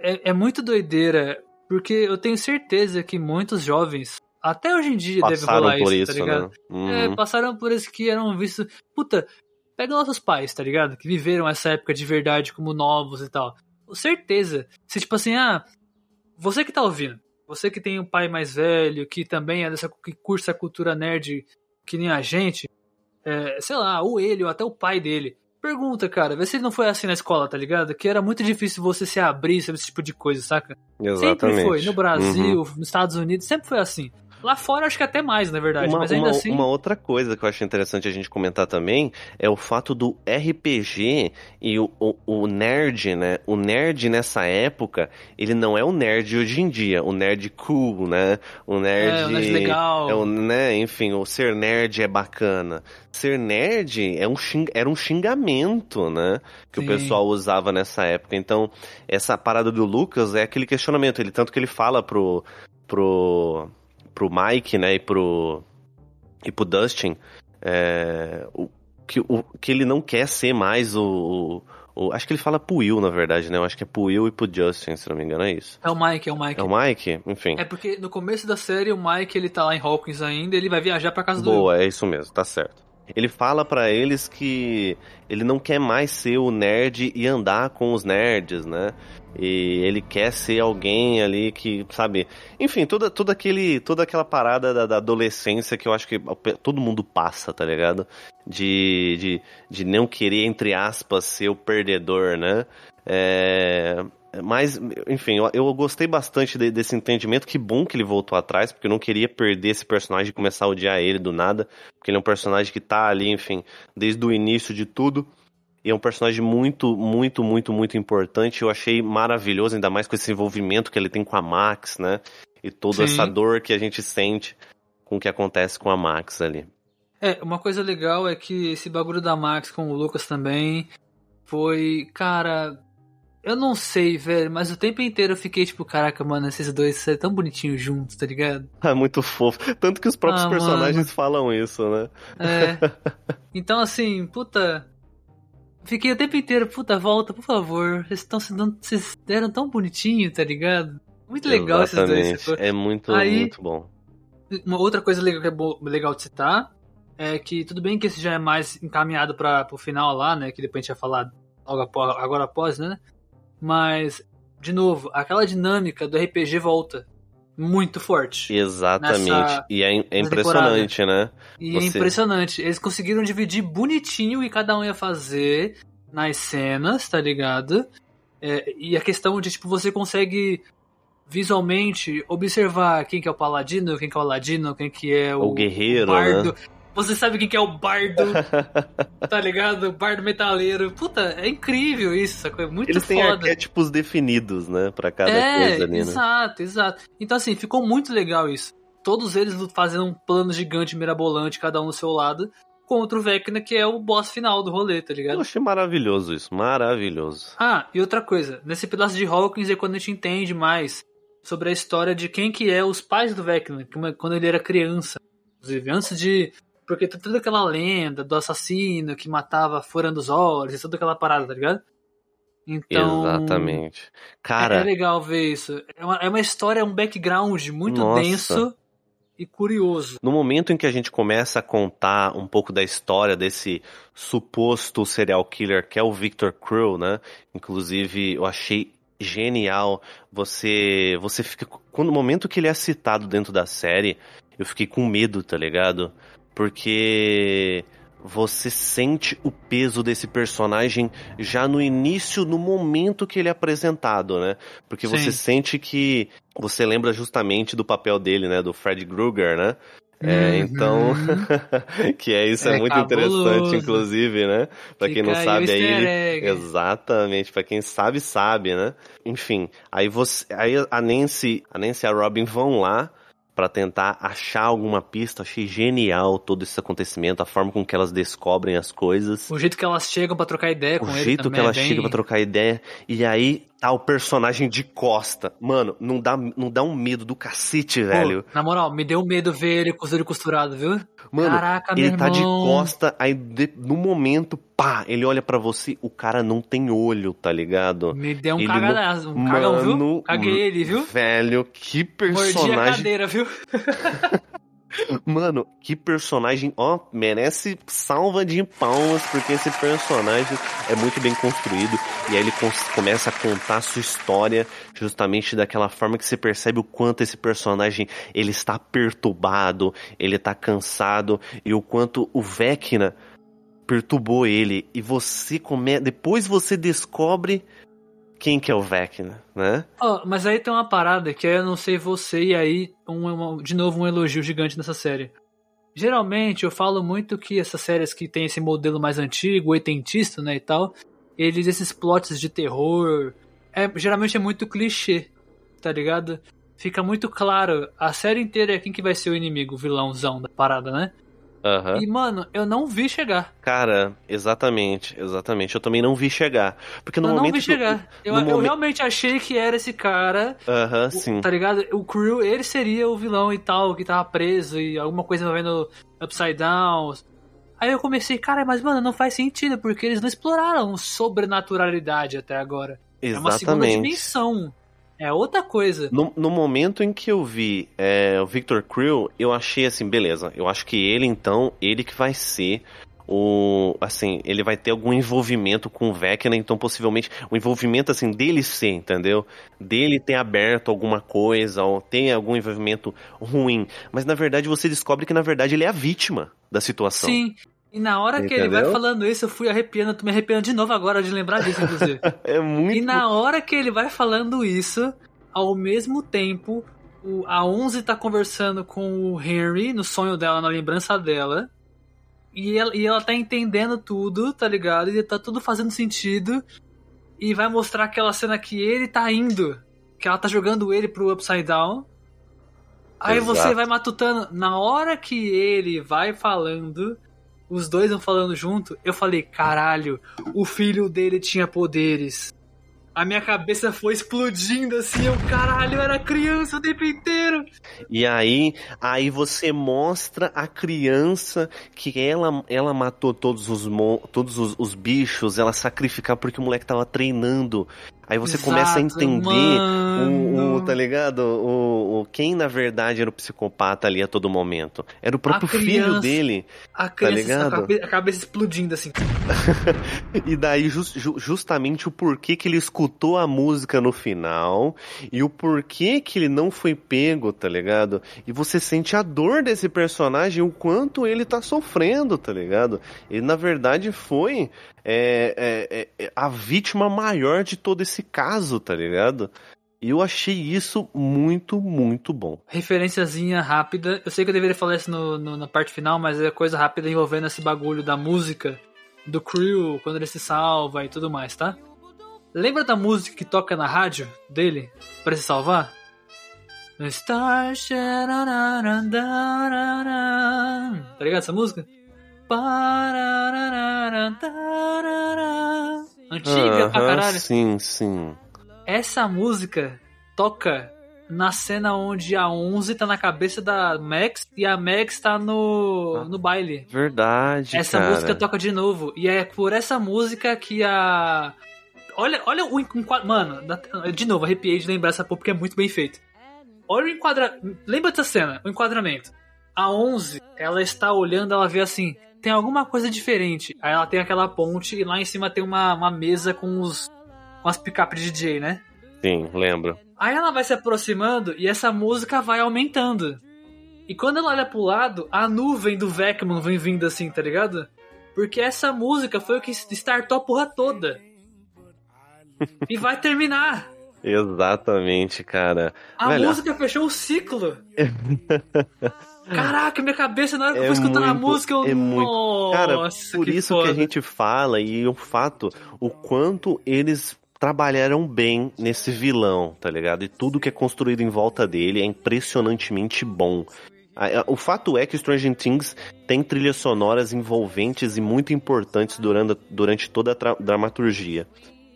[0.00, 5.20] é, é muito doideira, porque eu tenho certeza que muitos jovens, até hoje em dia,
[5.20, 6.48] devem Passaram rolar por isso, isso, tá ligado?
[6.48, 6.50] né?
[6.70, 6.90] Uhum.
[6.90, 8.66] É, passaram por isso que eram vistos.
[8.96, 9.28] Puta,
[9.76, 10.96] pega nossos pais, tá ligado?
[10.96, 13.54] Que viveram essa época de verdade como novos e tal.
[13.84, 14.66] Com certeza.
[14.88, 15.62] Se, tipo assim, ah,
[16.38, 19.90] você que tá ouvindo, você que tem um pai mais velho, que também é dessa,
[20.02, 21.44] que cursa a cultura nerd
[21.86, 22.66] que nem a gente,
[23.24, 25.36] é, sei lá, ou ele, ou até o pai dele.
[25.60, 27.94] Pergunta, cara, vê se ele não foi assim na escola, tá ligado?
[27.94, 30.76] Que era muito difícil você se abrir sobre esse tipo de coisa, saca?
[31.00, 31.40] Exatamente.
[31.40, 31.82] Sempre foi.
[31.82, 32.64] No Brasil, Uhum.
[32.78, 34.10] nos Estados Unidos, sempre foi assim.
[34.42, 35.88] Lá fora, acho que até mais, na verdade.
[35.88, 36.50] Uma, mas ainda uma- assim.
[36.50, 40.16] uma outra coisa que eu acho interessante a gente comentar também é o fato do
[40.26, 43.38] RPG e o, o, o nerd, né?
[43.46, 48.08] O nerd nessa época, ele não é o nerd hoje em dia, o nerd cool,
[48.08, 48.38] né?
[48.66, 49.20] O nerd.
[49.20, 50.10] É, o nerd legal.
[50.10, 50.76] É o, né?
[50.76, 52.82] Enfim, o ser nerd é bacana.
[53.10, 56.40] Ser nerd é um xing, era um xingamento, né?
[56.72, 56.86] Que Sim.
[56.86, 58.34] o pessoal usava nessa época.
[58.36, 58.70] Então,
[59.06, 61.20] essa parada do Lucas é aquele questionamento.
[61.20, 62.42] Ele tanto que ele fala pro.
[62.86, 63.68] pro
[64.14, 65.62] pro Mike, né, e pro
[66.44, 67.16] e pro Dustin,
[67.60, 68.68] é, o,
[69.06, 71.62] que, o, que ele não quer ser mais o,
[71.94, 73.58] o, Acho que ele fala pro Will, na verdade, né?
[73.58, 75.78] Eu acho que é pro Will e pro Justin, se não me engano, é isso.
[75.82, 76.60] É o Mike, é o Mike.
[76.60, 77.20] É o Mike?
[77.26, 77.54] Enfim.
[77.58, 80.68] É porque no começo da série o Mike ele tá lá em Hawkins ainda, ele
[80.68, 82.82] vai viajar pra casa do Boa, é isso mesmo, tá certo.
[83.14, 84.96] Ele fala pra eles que
[85.28, 88.92] ele não quer mais ser o nerd e andar com os nerds, né?
[89.38, 92.26] E ele quer ser alguém ali que, sabe?
[92.60, 96.20] Enfim, toda, toda, aquele, toda aquela parada da, da adolescência que eu acho que
[96.62, 98.06] todo mundo passa, tá ligado?
[98.46, 102.66] De, de, de não querer, entre aspas, ser o perdedor, né?
[103.06, 104.04] É,
[104.42, 107.46] mas, enfim, eu, eu gostei bastante de- desse entendimento.
[107.46, 110.64] Que bom que ele voltou atrás, porque eu não queria perder esse personagem e começar
[110.64, 111.68] a odiar ele do nada.
[111.98, 113.62] Porque ele é um personagem que tá ali, enfim,
[113.96, 115.26] desde o início de tudo.
[115.84, 118.62] E é um personagem muito, muito, muito, muito importante.
[118.62, 122.20] Eu achei maravilhoso, ainda mais com esse envolvimento que ele tem com a Max, né?
[122.62, 123.02] E toda Sim.
[123.04, 124.56] essa dor que a gente sente
[125.04, 126.66] com o que acontece com a Max ali.
[127.20, 130.88] É, uma coisa legal é que esse bagulho da Max com o Lucas também
[131.44, 132.78] foi, cara,
[133.42, 136.96] eu não sei, velho, mas o tempo inteiro eu fiquei tipo, caraca, mano, esses dois
[136.96, 138.68] são tão bonitinhos juntos, tá ligado?
[138.82, 139.58] É muito fofo.
[139.76, 142.08] Tanto que os próprios Ah, personagens falam isso, né?
[142.38, 142.78] É.
[143.52, 144.86] Então, assim, puta.
[145.84, 148.04] Fiquei o tempo inteiro, puta, volta, por favor.
[148.06, 148.76] Vocês estão se dando.
[148.80, 151.00] Vocês deram tão bonitinho, tá ligado?
[151.28, 152.10] Muito legal esses dois.
[152.28, 152.62] Exatamente.
[152.62, 153.90] É muito, Aí- muito bom.
[154.66, 156.70] Uma outra coisa legal, que é bo- legal de citar
[157.16, 160.52] é que tudo bem que esse já é mais encaminhado para o final lá, né?
[160.52, 161.32] Que depois a gente vai falar
[161.66, 162.98] logo após, agora após, né?
[163.60, 164.22] Mas,
[164.60, 167.06] de novo, aquela dinâmica do RPG volta
[167.56, 168.54] muito forte.
[168.54, 169.30] Exatamente.
[169.30, 171.30] Nessa- e é, é impressionante, né?
[171.60, 172.62] E é Você- impressionante.
[172.62, 175.76] Eles conseguiram dividir bonitinho o que cada um ia fazer
[176.12, 177.86] nas cenas, tá ligado?
[178.40, 180.62] É, e a questão de, tipo, você consegue
[181.28, 185.34] visualmente observar quem que é o paladino, quem que é o ladino, quem que é
[185.34, 186.52] o, O guerreiro, o bardo.
[186.52, 186.58] né?
[186.94, 188.22] Você sabe quem que é o bardo,
[189.28, 189.88] tá ligado?
[189.88, 190.90] O bardo metaleiro.
[190.92, 192.64] Puta, é incrível isso, sacou?
[192.64, 193.34] É muito Eles têm foda.
[193.34, 194.90] arquétipos definidos, né?
[194.90, 195.98] Pra cada é, coisa ali, né?
[195.98, 197.02] exato, exato.
[197.18, 198.72] Então, assim, ficou muito legal isso.
[199.02, 202.50] Todos eles fazendo um plano gigante, mirabolante, cada um do seu lado,
[202.86, 205.40] contra o Vecna, que é o boss final do rolê, tá Eu ligado?
[205.40, 207.52] achei maravilhoso isso, maravilhoso.
[207.58, 211.02] Ah, e outra coisa, nesse pedaço de Hawkins é quando a gente entende mais
[211.42, 213.88] sobre a história de quem que é os pais do Vecna,
[214.18, 215.18] quando ele era criança.
[215.58, 216.52] Inclusive, antes de...
[216.92, 221.14] Porque tem toda aquela lenda do assassino que matava furando os olhos, e toda aquela
[221.14, 221.80] parada, tá ligado?
[222.66, 223.20] Então...
[223.22, 224.02] Exatamente.
[224.02, 225.82] É, é Cara, legal ver isso.
[225.96, 228.22] É uma, é uma história, um background muito Nossa.
[228.22, 228.74] denso
[229.38, 230.18] e curioso.
[230.22, 233.82] no momento em que a gente começa a contar um pouco da história desse
[234.14, 237.18] suposto serial killer que é o Victor Crew, né?
[237.54, 240.02] Inclusive, eu achei genial.
[240.30, 244.18] Você você fica quando no momento que ele é citado dentro da série,
[244.58, 246.12] eu fiquei com medo, tá ligado?
[246.54, 247.84] Porque
[248.24, 254.40] você sente o peso desse personagem já no início, no momento que ele é apresentado,
[254.40, 254.56] né?
[254.88, 255.16] Porque Sim.
[255.16, 258.62] você sente que você lembra justamente do papel dele, né?
[258.62, 259.76] Do Fred Krueger, né?
[260.24, 260.60] É, Uhum.
[260.60, 261.12] então,
[262.16, 263.40] que é isso é, É muito cabuloso.
[263.40, 264.68] interessante, inclusive, né?
[264.96, 268.94] Pra quem não sabe, aí ele, exatamente, pra quem sabe, sabe, né?
[269.26, 273.10] Enfim, aí você, aí a Nancy, a Nancy e a Robin vão lá
[273.54, 275.42] pra tentar achar alguma pista.
[275.42, 279.50] Achei genial todo esse acontecimento, a forma com que elas descobrem as coisas.
[279.50, 281.70] O jeito que elas chegam pra trocar ideia com O ele jeito também que ela
[281.70, 281.88] é bem...
[281.88, 282.80] chega pra trocar ideia.
[283.08, 285.52] E aí tá o personagem de costa.
[285.60, 288.44] Mano, não dá, não dá um medo do cacete, Pô, velho.
[288.54, 291.00] Na moral, me deu medo ver ele com os olhos costurados, viu?
[291.32, 292.62] Mano, Caraca, ele tá de irmão.
[292.62, 297.34] costa, aí de- no momento, pá, ele olha pra você, o cara não tem olho,
[297.34, 298.14] tá ligado?
[298.14, 300.22] Me deu um Ele cagadaço, um cagão, viu?
[300.22, 301.04] Caguei ele, viu?
[301.04, 302.96] Velho, que Mordi a personagem.
[302.98, 303.48] cadeira, viu?
[305.24, 310.56] Mano, que personagem, ó, merece salva de palmas, porque esse personagem
[310.90, 311.98] é muito bem construído.
[312.30, 312.52] E aí ele
[312.94, 317.36] começa a contar a sua história justamente daquela forma que você percebe o quanto esse
[317.36, 323.14] personagem ele está perturbado, ele tá cansado, e o quanto o Vecna
[323.86, 324.88] perturbou ele.
[324.94, 326.00] E você come...
[326.00, 327.64] depois você descobre
[328.42, 329.84] quem que é o Vecna, né?
[330.00, 333.72] Ó, mas aí tem uma parada que eu não sei você, e aí, um, de
[333.72, 335.30] novo, um elogio gigante nessa série.
[335.94, 340.56] Geralmente eu falo muito que essas séries que tem esse modelo mais antigo, oitentista, né,
[340.56, 340.92] e tal,
[341.38, 343.32] eles, esses plots de terror,
[343.72, 345.28] é, geralmente é muito clichê,
[345.80, 346.40] tá ligado?
[346.76, 350.42] Fica muito claro, a série inteira é quem que vai ser o inimigo, o vilãozão
[350.42, 351.12] da parada, né?
[351.64, 351.98] Aham.
[352.02, 353.52] E, mano, eu não vi chegar.
[353.60, 355.74] Cara, exatamente, exatamente.
[355.74, 356.76] Eu também não vi chegar.
[357.04, 357.54] Porque no eu não momento.
[357.54, 358.08] vi que chegar.
[358.24, 361.40] Eu, eu momen- realmente achei que era esse cara Aham, O- sim.
[361.40, 361.84] Tá ligado?
[361.92, 365.88] O Crew, ele seria o vilão e tal, que tava preso e alguma coisa envolvendo
[366.20, 367.14] Upside Down.
[367.78, 372.56] Aí eu comecei, cara, mas mano, não faz sentido, porque eles não exploraram sobrenaturalidade até
[372.56, 373.00] agora.
[373.20, 373.96] É uma segunda Exatamente.
[374.02, 374.72] dimensão.
[375.22, 376.08] É outra coisa.
[376.10, 380.52] No, no momento em que eu vi é, o Victor Creel, eu achei assim, beleza.
[380.56, 382.82] Eu acho que ele, então, ele que vai ser
[383.28, 383.96] o.
[384.00, 388.64] Assim, ele vai ter algum envolvimento com o Vecna, então possivelmente o envolvimento, assim, dele
[388.64, 389.46] ser, entendeu?
[389.78, 393.86] Dele ter aberto alguma coisa, ou ter algum envolvimento ruim.
[394.10, 397.30] Mas na verdade você descobre que na verdade ele é a vítima da situação.
[397.30, 397.54] Sim.
[397.92, 398.92] E na hora que ele vai Entendeu?
[398.92, 402.20] falando isso, eu fui arrepiando, tô me arrepiando de novo agora de lembrar disso, inclusive.
[402.42, 402.96] É muito.
[402.96, 405.12] E na hora que ele vai falando isso,
[405.52, 406.82] ao mesmo tempo,
[407.22, 411.68] o- a Onze tá conversando com o Henry no sonho dela, na lembrança dela.
[412.54, 415.10] E ela, e ela tá entendendo tudo, tá ligado?
[415.10, 416.62] E tá tudo fazendo sentido.
[417.38, 419.78] E vai mostrar aquela cena que ele tá indo.
[420.18, 422.04] Que ela tá jogando ele pro Upside Down.
[423.20, 423.54] Aí Exato.
[423.54, 424.48] você vai matutando.
[424.50, 427.16] Na hora que ele vai falando,
[427.72, 430.20] os dois vão falando junto, eu falei, caralho,
[430.54, 432.52] o filho dele tinha poderes.
[433.14, 437.64] A minha cabeça foi explodindo assim, eu caralho, eu era criança o tempo inteiro.
[438.10, 443.88] E aí, aí você mostra a criança que ela, ela matou todos os
[444.30, 447.88] todos os, os bichos, ela sacrificar porque o moleque tava treinando.
[448.26, 451.40] Aí você Exato, começa a entender o, o- tá ligado?
[451.40, 455.04] O, o quem na verdade era o psicopata ali a todo momento.
[455.20, 456.20] Era o próprio filho criança.
[456.20, 456.64] dele.
[456.94, 458.04] A criança, a, ligado?
[458.04, 459.10] a cabeça explodindo assim.
[460.46, 464.96] E daí jus- ju- justamente o porquê que ele escutou a música no final
[465.30, 468.22] e o porquê que ele não foi pego, tá ligado?
[468.46, 473.00] E você sente a dor desse personagem, o quanto ele tá sofrendo, tá ligado?
[473.30, 474.70] Ele na verdade foi
[475.04, 479.50] é, é, é, é, a vítima maior de todo esse caso, tá ligado?
[480.00, 482.58] E eu achei isso muito, muito bom.
[482.66, 484.20] Referenciazinha rápida.
[484.24, 486.76] Eu sei que eu deveria falar isso no, no- na parte final, mas é coisa
[486.76, 488.80] rápida envolvendo esse bagulho da música,
[489.26, 491.76] do crew, quando ele se salva e tudo mais, tá?
[492.52, 494.90] Lembra da música que toca na rádio dele
[495.22, 495.92] pra se salvar?
[501.18, 501.86] Tá ligado essa música?
[506.32, 507.38] Antiga pra caralho.
[507.38, 508.34] Sim, sim.
[508.86, 510.00] Essa música
[510.34, 510.90] toca
[511.28, 516.24] na cena onde a 11 tá na cabeça da Max e a Max tá no,
[516.24, 516.86] no baile.
[516.88, 518.10] Verdade, Essa cara.
[518.10, 519.12] música toca de novo.
[519.16, 521.52] E é por essa música que a.
[522.16, 523.26] Olha, olha o enquadramento.
[523.26, 526.18] Mano, de novo, arrepiei de lembrar essa porra porque é muito bem feito.
[526.88, 527.78] Olha o enquadramento.
[527.86, 528.60] Lembra dessa cena?
[528.64, 529.30] O enquadramento.
[529.74, 533.76] A 11, ela está olhando, ela vê assim: tem alguma coisa diferente.
[533.80, 537.08] Aí ela tem aquela ponte e lá em cima tem uma, uma mesa com os.
[537.62, 538.82] com as picape de DJ, né?
[539.22, 539.96] Sim, lembro.
[540.18, 543.40] Aí ela vai se aproximando e essa música vai aumentando.
[544.08, 547.86] E quando ela olha pro lado, a nuvem do Vecman vem vindo assim, tá ligado?
[548.34, 551.20] Porque essa música foi o que startou a porra toda.
[552.88, 553.90] E vai terminar.
[554.22, 555.92] Exatamente, cara.
[556.16, 557.76] A Velho, música fechou o ciclo.
[559.54, 561.84] Caraca, minha cabeça, na hora que eu É fui escutando a muito- música, eu.
[561.84, 562.22] é muito.
[562.30, 562.98] Nossa, Cara,
[563.34, 563.84] por que isso foda.
[563.84, 565.68] que a gente fala e o fato,
[566.00, 570.24] o quanto eles trabalharam bem nesse vilão, tá ligado?
[570.24, 573.64] E tudo que é construído em volta dele é impressionantemente bom.
[574.14, 575.96] A- a- O fato é que Stranger Things
[576.26, 581.46] tem trilhas sonoras envolventes e muito importantes durante, durante toda a dramaturgia.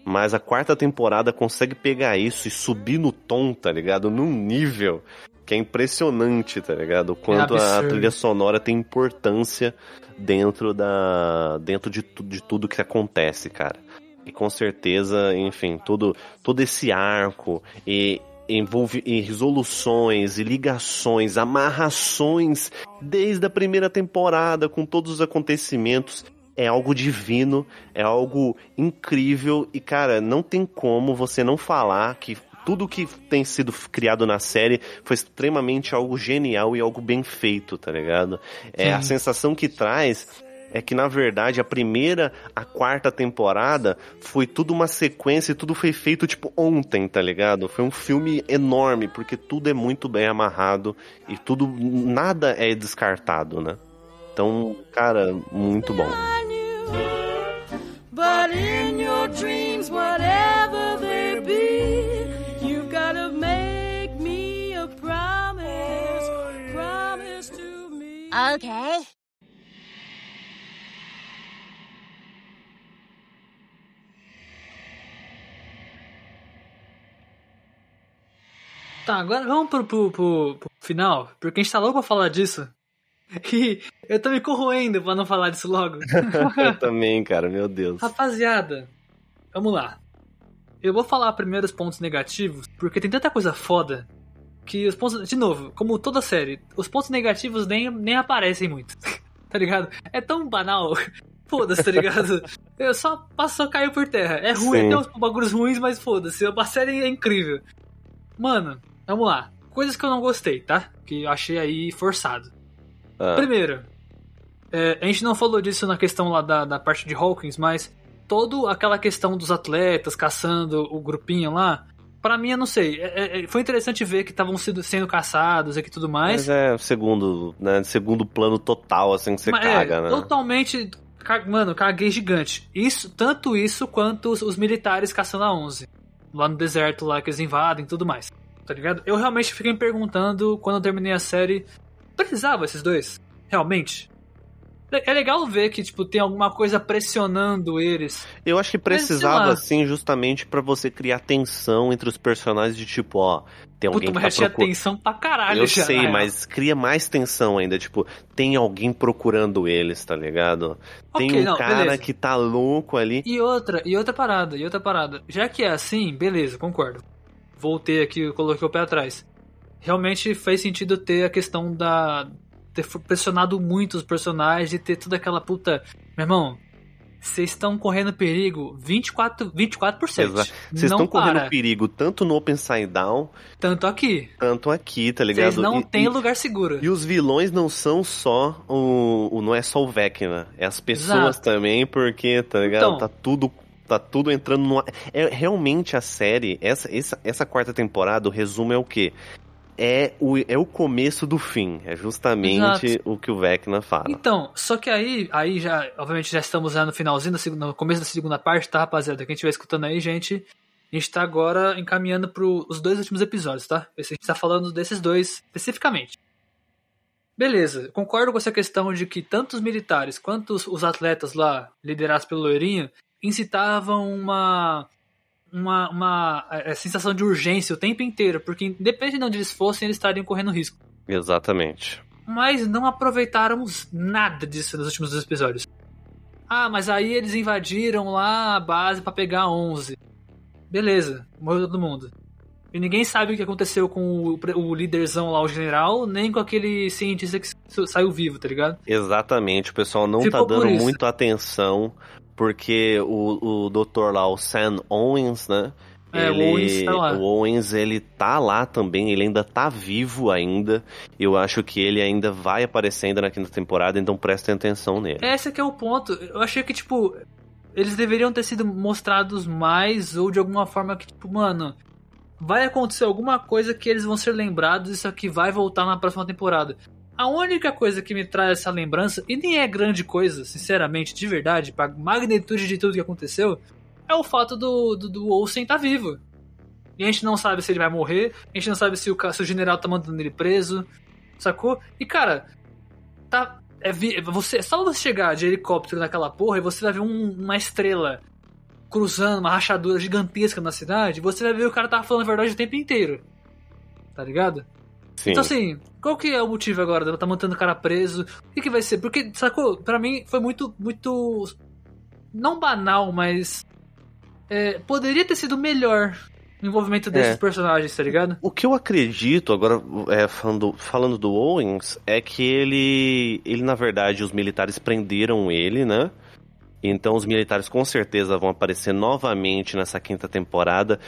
[0.05, 4.09] Mas a quarta temporada consegue pegar isso e subir no tom, tá ligado?
[4.09, 5.03] Num nível
[5.47, 7.11] que é impressionante, tá ligado?
[7.11, 7.89] O quanto a absurdo.
[7.89, 9.73] trilha sonora tem importância
[10.19, 13.79] dentro da dentro de, tu- de tudo que acontece, cara.
[14.25, 22.71] E com certeza, enfim, todo todo esse arco e envolve e resoluções e ligações, amarrações
[23.01, 26.25] desde a primeira temporada com todos os acontecimentos
[26.57, 32.37] é algo divino, é algo incrível e cara, não tem como você não falar que
[32.67, 37.79] tudo que tem sido criado na série foi extremamente algo genial e algo bem feito,
[37.79, 38.41] tá ligado?
[38.73, 39.07] É a Sim.
[39.07, 44.89] sensação que traz é que na verdade a primeira, a quarta temporada foi tudo uma
[44.89, 47.69] sequência e tudo foi feito tipo ontem, tá ligado?
[47.69, 50.97] Foi um filme enorme porque tudo é muito bem amarrado
[51.29, 53.77] e tudo nada é descartado, né?
[54.33, 56.11] Então, cara, muito bom.
[58.13, 58.51] But
[68.37, 69.07] Okay.
[79.07, 82.29] Tá, agora vamos pro, pro, pro- pro final, porque a gente tá louco pra falar
[82.29, 82.69] disso.
[83.53, 85.99] E eu tô me corroendo pra não falar disso logo.
[86.57, 88.01] Eu também, cara, meu Deus.
[88.01, 88.89] Rapaziada,
[89.53, 89.99] vamos lá.
[90.81, 94.07] Eu vou falar primeiro os pontos negativos, porque tem tanta coisa foda
[94.67, 95.29] que os pontos.
[95.29, 98.95] De novo, como toda série, os pontos negativos nem, nem aparecem muito.
[99.49, 99.89] tá ligado?
[100.13, 100.93] É tão banal.
[101.49, 102.43] Foda-se, tá ligado?
[102.77, 104.35] Eu só passou, caiu por terra.
[104.39, 104.89] É ruim, Sim.
[104.89, 106.45] tem uns bagulhos ruins, mas foda-se.
[106.45, 107.61] A série é incrível.
[108.37, 109.53] Mano, vamos lá.
[109.71, 110.91] Coisas que eu não gostei, tá?
[111.07, 112.51] Que eu achei aí forçado.
[113.17, 113.85] Ah, Primeiro,
[114.73, 117.95] é, a gente não falou disso na questão lá da, da parte de Hawkins, mas
[118.27, 121.87] toda aquela questão dos atletas caçando o grupinho lá,
[122.27, 123.01] pra mim eu não sei.
[123.01, 126.33] É- é- foi interessante ver que estavam sendo, sendo caçados aqui e tudo mais.
[126.33, 130.09] mas é o segundo, né, segundo plano total, assim, que você mas caga, é, né?
[130.09, 130.91] totalmente.
[131.47, 132.69] Mano, caguei gigante.
[132.75, 135.89] Isso, tanto isso quanto os, os militares caçando a 11.
[136.35, 138.31] Lá no deserto, lá que eles invadem e tudo mais.
[138.65, 139.03] Tá ligado?
[139.07, 141.65] Eu realmente fiquei me perguntando quando eu terminei a série.
[142.17, 143.21] Precisava esses dois?
[143.49, 144.11] Realmente?
[144.91, 148.27] É legal ver que, tipo, tem alguma coisa pressionando eles.
[148.45, 153.19] Eu acho que precisava, assim, justamente pra você criar tensão entre os personagens de tipo,
[153.19, 153.43] ó,
[153.81, 154.69] tem alguém Puta, mas tá tinha procurando.
[154.71, 156.13] tensão pra caralho Eu já, sei, real.
[156.13, 157.79] mas cria mais tensão ainda.
[157.79, 158.07] Tipo,
[158.37, 160.79] tem alguém procurando eles, tá ligado?
[161.17, 161.99] Tem Ok, um não, cara beleza.
[161.99, 163.23] que tá louco ali.
[163.27, 165.21] E outra, e outra parada, e outra parada.
[165.29, 167.03] Já que é assim, beleza, concordo.
[167.59, 169.27] Voltei aqui, coloquei o pé atrás.
[169.81, 172.29] Realmente faz sentido ter a questão da.
[172.83, 175.83] Ter pressionado muito os personagens e ter toda aquela puta.
[176.17, 176.59] Meu irmão,
[177.21, 179.51] vocês estão correndo perigo 24%.
[179.53, 180.23] 24%.
[180.23, 180.53] Exato.
[180.71, 184.29] Vocês estão correndo perigo tanto no Open Side Down, Tanto aqui.
[184.39, 185.53] tanto aqui, tá ligado?
[185.55, 186.79] Vocês não têm lugar seguro.
[186.83, 190.79] E os vilões não são só o, o- não é só o Vecna, é as
[190.79, 191.43] pessoas Exato.
[191.43, 192.83] também, porque, tá ligado?
[192.85, 192.99] Então.
[192.99, 193.51] tá tudo
[193.89, 194.83] tá tudo entrando no
[195.13, 199.13] é realmente a série, essa, essa essa quarta temporada, o resumo é o quê?
[199.79, 203.03] É o, é o começo do fim, é justamente Exato.
[203.05, 204.07] o que o Vecna fala.
[204.09, 208.07] Então, só que aí, aí já, obviamente já estamos já no finalzinho, no começo da
[208.07, 209.27] segunda parte, tá, rapaziada?
[209.27, 210.45] Quem estiver escutando aí, gente,
[210.93, 213.87] a gente tá agora encaminhando para os dois últimos episódios, tá?
[213.99, 216.19] A gente tá falando desses dois especificamente.
[217.37, 221.71] Beleza, concordo com essa questão de que tanto os militares quanto os, os atletas lá,
[221.85, 222.91] liderados pelo Loirinho,
[223.23, 224.89] incitavam uma,
[225.57, 229.87] uma, uma eh, sensação de urgência o tempo inteiro, porque independente de onde eles fossem,
[229.87, 230.79] eles estariam correndo risco
[231.09, 232.03] Exatamente.
[232.27, 235.67] mas não aproveitáramos nada disso nos últimos dois episódios.
[236.49, 239.97] Ah, mas aí eles invadiram lá a base pra pegar 11.
[240.71, 242.11] Beleza, morreu todo mundo.
[242.73, 246.39] E ninguém sabe o que aconteceu com o, o líderzão lá, o general, nem com
[246.39, 247.49] aquele cientista que
[247.87, 248.79] saiu vivo, tá ligado?
[248.87, 251.95] Exatamente, o pessoal não Ficou tá dando muito atenção,
[252.37, 255.73] porque o, o doutor lá, o Sam Owens, né?
[256.13, 257.13] É, o Owens tá lá.
[257.13, 260.85] o Owens, ele tá lá também, ele ainda tá vivo ainda.
[261.19, 265.19] Eu acho que ele ainda vai aparecer ainda na quinta temporada, então prestem atenção nele.
[265.23, 266.13] Esse que é o ponto.
[266.13, 267.17] Eu achei que, tipo,
[267.75, 271.75] eles deveriam ter sido mostrados mais, ou de alguma forma que, tipo, mano,
[272.41, 276.27] vai acontecer alguma coisa que eles vão ser lembrados, isso aqui vai voltar na próxima
[276.27, 276.77] temporada.
[277.17, 281.27] A única coisa que me traz essa lembrança, e nem é grande coisa, sinceramente, de
[281.27, 283.59] verdade, pra magnitude de tudo que aconteceu,
[284.09, 286.19] é o fato do, do, do Olsen estar vivo.
[286.99, 289.17] E a gente não sabe se ele vai morrer, a gente não sabe se o,
[289.33, 290.87] se o general tá mandando ele preso,
[291.39, 291.81] sacou?
[291.99, 292.47] E cara,
[293.31, 293.61] tá.
[293.81, 297.31] É, vi- você, só você chegar de helicóptero naquela porra e você vai ver um-
[297.33, 298.21] uma estrela
[298.91, 302.53] cruzando uma rachadura gigantesca na cidade, você vai ver o cara tava falando a verdade
[302.53, 303.23] o tempo inteiro.
[304.15, 304.65] Tá ligado?
[305.17, 305.31] Sim.
[305.31, 308.23] Então assim, qual que é o motivo agora de ela tá mantendo o cara preso?
[308.23, 308.99] O que, que vai ser?
[308.99, 309.77] Porque, sacou?
[309.79, 311.45] Pra mim foi muito, muito.
[312.33, 313.65] Não banal, mas.
[314.49, 316.17] é, poderia ter sido melhor
[316.63, 317.37] o envolvimento desses É.
[317.37, 318.37] personagens, tá ligado?
[318.41, 323.75] O que eu acredito, agora é, falando, falando do Owens, é que ele, ele, na
[323.75, 326.11] verdade, os militares prenderam ele, né?
[326.83, 331.01] Então os militares com certeza vão aparecer novamente nessa quinta temporada.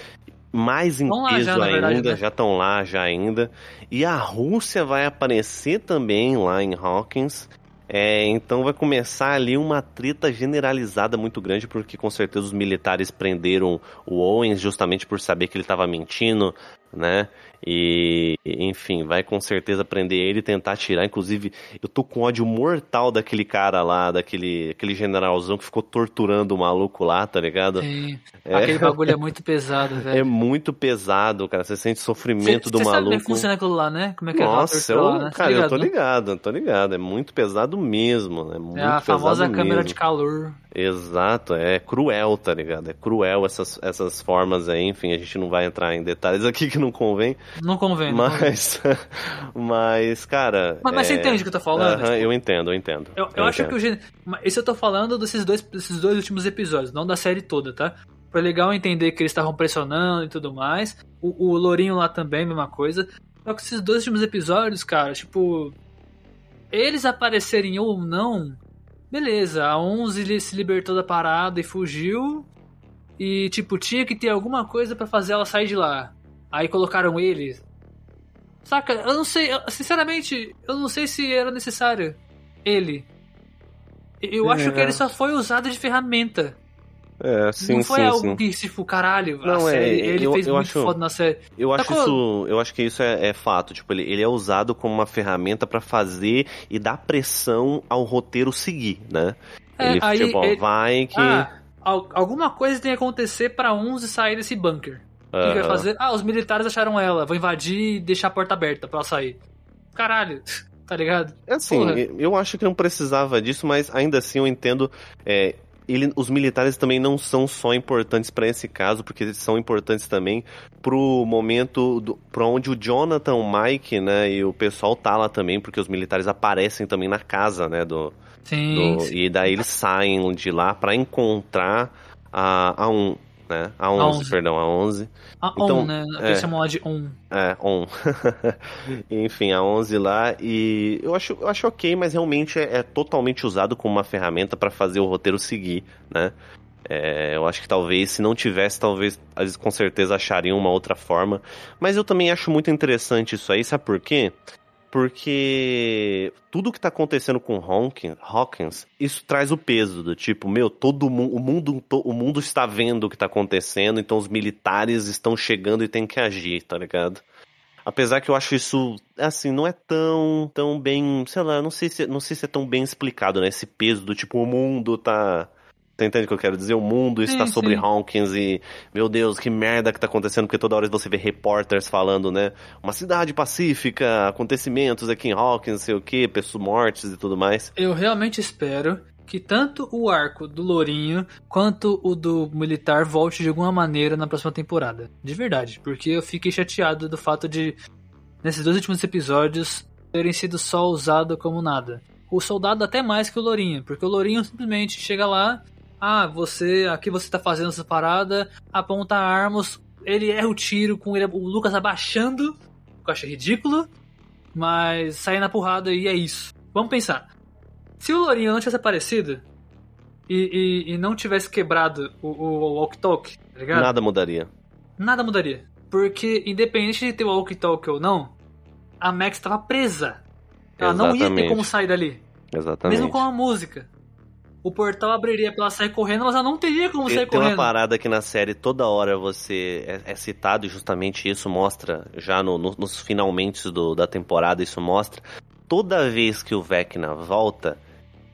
[0.51, 2.17] Mais em peso já, ainda, verdade, né?
[2.17, 3.51] já estão lá já ainda.
[3.91, 7.49] E a Rússia vai aparecer também lá em Hawkins.
[7.91, 13.11] É, então vai começar ali uma treta generalizada muito grande, porque com certeza os militares
[13.11, 16.55] prenderam o Owens justamente por saber que ele estava mentindo,
[16.93, 17.29] né?
[17.67, 21.05] E, enfim, vai com certeza prender ele e tentar tirar.
[21.05, 21.53] Inclusive,
[21.83, 26.59] eu tô com ódio mortal daquele cara lá, daquele aquele generalzão que ficou torturando o
[26.59, 27.81] maluco lá, tá ligado?
[27.83, 28.19] Sim.
[28.45, 28.55] É.
[28.55, 30.25] Aquele bagulho é muito pesado, É velho.
[30.27, 31.65] muito pesado, cara.
[31.65, 33.19] Você sente sofrimento Cê- do cê sabe como é maluco.
[33.19, 34.15] que funciona aquilo lá, né?
[34.17, 35.31] Como é que é Nossa, aquela eu, lá, né?
[35.31, 35.83] Tá cara, eu tô né?
[35.85, 36.95] ligado, tô ligado.
[36.95, 39.85] É muito pesado mesmo, é muito É a famosa câmera mesmo.
[39.85, 40.53] de calor.
[40.81, 42.89] Exato, é cruel, tá ligado?
[42.91, 46.71] É cruel essas, essas formas aí, enfim, a gente não vai entrar em detalhes aqui
[46.71, 48.13] que não convém, Não convém.
[48.13, 48.41] não convém.
[48.41, 48.81] mas,
[49.55, 50.79] mas, cara...
[50.83, 51.95] Mas, mas você é- entende o que eu tô falando?
[51.95, 53.11] Aham, Tipo, eu entendo, eu entendo.
[53.17, 54.01] Eu, eu acho que o gênero.
[54.45, 57.95] Isso eu tô falando desses dois, desses dois últimos episódios, não da série toda, tá?
[58.31, 60.97] Foi legal entender que eles estavam pressionando e tudo mais.
[61.21, 63.09] O, o Lourinho lá também, mesma coisa.
[63.43, 65.73] Só que esses dois últimos episódios, cara, tipo.
[66.71, 68.53] Eles aparecerem ou não.
[69.11, 72.45] Beleza, a 11 ele se libertou da parada e fugiu.
[73.19, 76.13] E, tipo, tinha que ter alguma coisa pra fazer ela sair de lá.
[76.53, 77.59] Aí colocaram ele.
[78.63, 78.93] Saca?
[78.93, 82.15] Eu não sei, eu- sinceramente, eu não sei se era necessário
[82.65, 83.05] ele.
[84.21, 84.73] Eu acho É.
[84.73, 86.57] que ele só foi usado de ferramenta.
[87.21, 88.37] É, sim, não foi sim, algo sim.
[88.37, 91.39] que, tipo, caralho, Não, é, série, ele eu- fez eu muito acho- foda na série.
[91.59, 92.03] Eu acho Sacou?
[92.03, 93.75] isso, eu acho que isso é, é fato.
[93.75, 98.53] Tipo, ele, ele é usado como uma ferramenta pra fazer e dar pressão ao roteiro
[98.53, 99.35] seguir, né?
[99.79, 101.21] É, ele, aí tipo, ele- vai que.
[101.21, 105.01] Ah, al- alguma coisa tem que acontecer pra 11 sair desse bunker.
[105.33, 105.97] O que, que vai fazer?
[105.99, 109.37] Ah, os militares acharam ela, vou invadir e deixar a porta aberta pra ela sair.
[109.95, 110.41] Caralho.
[110.87, 111.35] tá ligado?
[111.47, 111.99] É assim, Porra.
[112.19, 114.91] eu acho que não precisava disso, mas ainda assim eu entendo.
[115.27, 115.55] é,
[115.89, 120.07] ele- os militares também não são só importantes pra esse caso, porque eles são importantes
[120.07, 120.45] também
[120.83, 125.59] pro momento pra onde o Jonathan, o Mike, né, e o pessoal tá lá também,
[125.61, 128.13] porque os militares aparecem também na casa, né, do,
[128.45, 129.17] Sim, do- sim.
[129.17, 131.93] e daí eles saem de lá pra encontrar
[132.33, 133.17] a, a um,
[133.49, 134.31] né, a 11, 11.
[134.31, 135.09] perdão, a 11.
[135.41, 136.05] A Então, ON, né?
[136.21, 136.27] é.
[136.27, 137.07] Eles chamam lá de ON.
[137.31, 137.87] É, on.
[139.11, 143.47] Enfim, a 11 lá e eu acho, eu acho ok, mas realmente é, é totalmente
[143.47, 146.33] usado como uma ferramenta pra fazer o roteiro seguir, né?
[146.89, 150.95] É, eu acho que talvez, se não tivesse, talvez eles com certeza achariam uma outra
[150.95, 151.43] forma.
[151.79, 154.33] Mas eu também acho muito interessante isso aí, sabe por quê?
[154.91, 160.71] Porque tudo que tá acontecendo com Hawkins, Hawkins, isso traz o peso do tipo, meu,
[160.71, 165.07] todo mundo, o mundo, o mundo está vendo o que tá acontecendo, então os militares
[165.07, 167.21] estão chegando e tem que agir, tá ligado?
[167.85, 171.89] Apesar que eu acho isso, assim, não é tão, tão bem, sei lá, não sei
[171.89, 173.49] se, não sei se é tão bem explicado, né?
[173.49, 175.49] Esse peso do tipo, o mundo tá.
[175.99, 176.75] Tá o que eu quero dizer?
[176.75, 177.81] O mundo está Sim, sobre sim.
[177.83, 178.63] Hawkins e,
[178.95, 182.53] meu Deus, que merda que tá acontecendo, porque toda hora você vê repórteres falando, né?
[182.81, 187.37] Uma cidade pacífica, acontecimentos aqui em Hawkins, não sei o que, pessoas mortes e tudo
[187.37, 187.73] mais.
[187.77, 193.49] Eu realmente espero que tanto o arco do Lourinho quanto o do militar volte de
[193.49, 195.11] alguma maneira na próxima temporada.
[195.23, 197.75] De verdade, porque eu fiquei chateado do fato de,
[198.45, 202.01] nesses dois últimos episódios, terem sido só usado como nada.
[202.31, 205.65] O soldado até mais que o Lourinho, porque o Lourinho simplesmente chega lá,
[206.01, 211.17] ah, você, aqui você tá fazendo essa parada, aponta armas, ele erra o tiro com
[211.17, 213.89] ele, o Lucas abaixando, que eu achei ridículo,
[214.55, 216.55] mas sair na porrada e é isso.
[216.73, 217.29] Vamos pensar.
[217.99, 219.41] Se o Lourinho não tivesse aparecido
[220.29, 223.81] e, e, e não tivesse quebrado o, o walk-talk, tá ligado?
[223.81, 224.49] Nada mudaria.
[224.97, 225.65] Nada mudaria.
[225.91, 228.33] Porque, independente de ter o walk-talk ou não,
[229.01, 230.23] a Max estava presa.
[230.79, 231.49] Ela não ia ter Exatamente.
[231.49, 232.23] como sair dali.
[232.55, 232.99] Exatamente.
[232.99, 233.89] Mesmo com a música.
[234.63, 237.39] O portal abriria pra ela sair correndo, mas ela não teria como Tem, sair tem
[237.39, 237.57] uma correndo.
[237.57, 242.43] parada que na série toda hora você é, é citado e justamente isso mostra, já
[242.43, 245.23] no- no- nos finalmente do- da temporada, isso mostra.
[245.69, 247.79] Toda vez que o Vecna volta,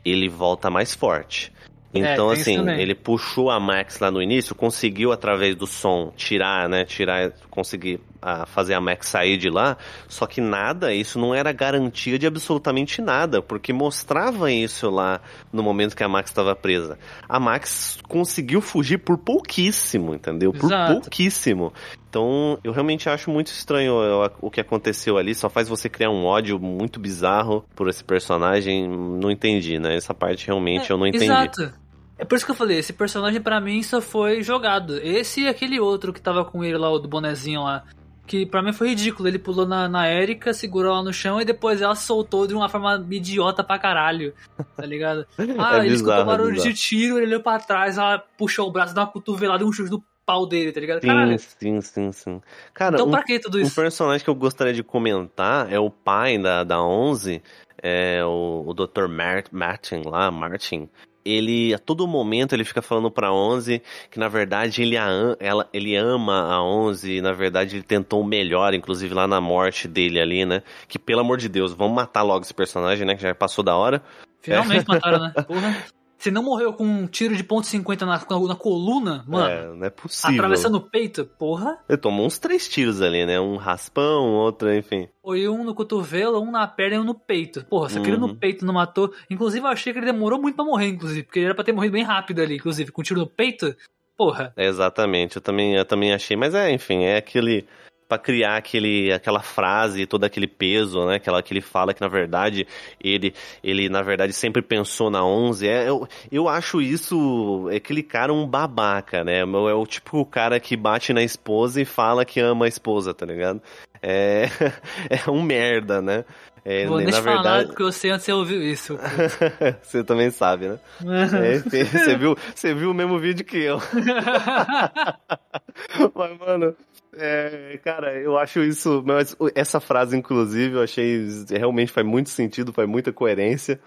[0.04, 1.52] ele volta mais forte.
[1.92, 5.66] É, Então, tem isso assim, ele puxou a Max lá no início, conseguiu através do
[5.66, 6.84] som tirar, né?
[6.84, 9.76] Tirar, conseguir ah, fazer a Max sair de lá.
[10.08, 15.20] Só que nada, isso não era garantia de absolutamente nada, porque mostrava isso lá
[15.52, 16.98] no momento que a Max estava presa.
[17.28, 20.52] A Max conseguiu fugir por pouquíssimo, entendeu?
[20.52, 20.92] Por Exato.
[21.00, 21.72] pouquíssimo.
[22.08, 25.34] Então, eu realmente acho muito estranho o- o que aconteceu ali.
[25.34, 28.88] Só faz você criar um ódio muito bizarro por esse personagem.
[28.88, 29.96] Não entendi, né?
[29.96, 31.24] Essa parte realmente eu não entendi.
[31.24, 31.72] Exato.
[32.16, 34.96] É por isso que eu falei, esse personagem pra mim só foi jogado.
[35.02, 37.82] Esse e aquele outro que tava com ele lá, o do bonezinho lá.
[38.26, 39.28] Que pra mim foi ridículo.
[39.28, 42.68] Ele pulou na, na Erika, segurou ela no chão e depois ela soltou de uma
[42.68, 44.32] forma idiota pra caralho.
[44.76, 45.26] Tá ligado?
[45.58, 48.72] Ah, É ele escutou é barulho de tiro, ele olhou pra trás, ela puxou o
[48.72, 51.00] braço, deu uma cotovelada e um chute no pau dele, tá ligado?
[51.02, 51.38] Sim, Caralho.
[51.38, 52.40] sim, sim, sim.
[52.72, 53.74] Cara, Então um, pra que tudo um isso?
[53.74, 57.42] personagem que eu gostaria de comentar é o pai da, da 11,
[57.82, 59.06] é o, o Dr.
[59.06, 60.88] Mart, Martin lá, Martin.
[61.24, 65.08] Ele, a todo momento, ele fica falando pra 11 que, na verdade, ele, a,
[65.40, 69.40] ela, ele ama a 11 e, na verdade, ele tentou o melhor, inclusive lá na
[69.40, 70.62] morte dele ali, né?
[70.86, 73.14] Que, pelo amor de Deus, vamos matar logo esse personagem, né?
[73.14, 74.02] Que já passou da hora.
[74.40, 75.32] Finalmente mataram, né?
[75.46, 75.84] Porra.
[76.24, 79.74] Se não morreu com um tiro de ponto .50 na, na, na coluna, mano, É,
[79.76, 80.36] não é possível.
[80.36, 81.78] atravessando o peito, porra.
[81.86, 83.38] Ele tomou uns três tiros ali, né?
[83.38, 85.06] Um raspão, outro, enfim.
[85.22, 87.62] Foi um no cotovelo, um na perna e um no peito.
[87.66, 88.28] Porra, se aquele Uhum.
[88.28, 89.12] no peito não matou.
[89.28, 91.24] Inclusive, eu achei que ele demorou muito pra morrer, inclusive.
[91.24, 92.90] Porque ele era pra ter morrido bem rápido ali, inclusive.
[92.90, 93.76] Com um tiro no peito.
[94.16, 94.50] Porra.
[94.56, 97.66] É, Exatamente, eu também, eu também achei, mas é, enfim, é aquele
[98.14, 102.06] Pra criar aquele, aquela frase, todo aquele peso, né, aquela que ele fala que na
[102.06, 102.64] verdade
[103.02, 105.66] ele, ele na verdade sempre pensou na 11.
[105.66, 109.40] É, eu, eu acho isso é aquele cara um babaca, né?
[109.40, 113.12] É o tipo o cara que bate na esposa e fala que ama a esposa,
[113.12, 113.60] tá ligado?
[114.06, 114.50] É,
[115.08, 116.26] é um merda, né?
[116.62, 118.98] É, Vou nem na te falar verdade, porque eu sei onde você ouviu isso.
[119.82, 120.78] você também sabe, né?
[121.42, 123.78] É, você viu, você viu o mesmo vídeo que eu.
[126.14, 126.76] Mas, mano,
[127.14, 129.02] é, cara, eu acho isso.
[129.06, 131.26] Mas essa frase, inclusive, eu achei.
[131.50, 133.80] Realmente faz muito sentido, faz muita coerência.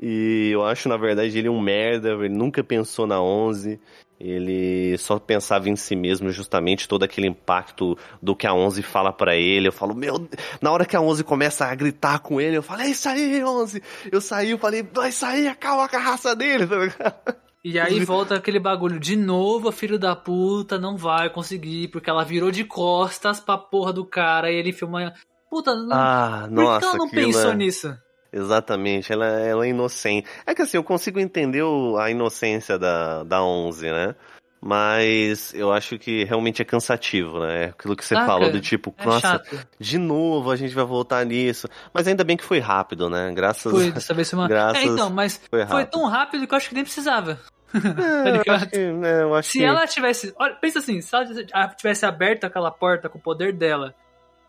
[0.00, 2.10] E eu acho, na verdade, ele um merda.
[2.10, 3.80] Ele nunca pensou na 11.
[4.18, 9.12] Ele só pensava em si mesmo, justamente todo aquele impacto do que a 11 fala
[9.12, 9.68] pra ele.
[9.68, 10.26] Eu falo, meu,
[10.60, 13.44] na hora que a 11 começa a gritar com ele, eu falo, é isso aí,
[13.44, 13.82] 11.
[14.10, 17.36] Eu saí, eu falei, vai sair, com a raça dele, tá ligado?
[17.62, 22.24] E aí volta aquele bagulho de novo, filho da puta não vai conseguir, porque ela
[22.24, 25.12] virou de costas pra porra do cara e ele filma
[25.50, 27.96] Puta, não, Ah, por que nossa, ela não pensou é- nisso?
[28.36, 30.28] Exatamente, ela, ela é inocente.
[30.46, 31.62] É que assim, eu consigo entender
[31.98, 34.14] a inocência da, da 11, né?
[34.60, 37.64] Mas eu acho que realmente é cansativo, né?
[37.64, 38.26] É Aquilo que você Saca?
[38.26, 39.66] falou do tipo, É nossa, chato.
[39.78, 41.68] de novo a gente vai voltar nisso.
[41.94, 43.30] Mas ainda bem que foi rápido, né?
[43.34, 44.48] Graças Foi dessa vez foi uma.
[44.48, 45.90] Graças- É, então, mas foi foi, rápido.
[45.92, 47.38] tão rápido que eu acho que nem precisava.
[47.74, 50.34] É, tá eu acho que, né, eu acho Se que- ela tivesse.
[50.38, 53.94] Olha, pensa assim, se ela tivesse aberto aquela porta com o poder dela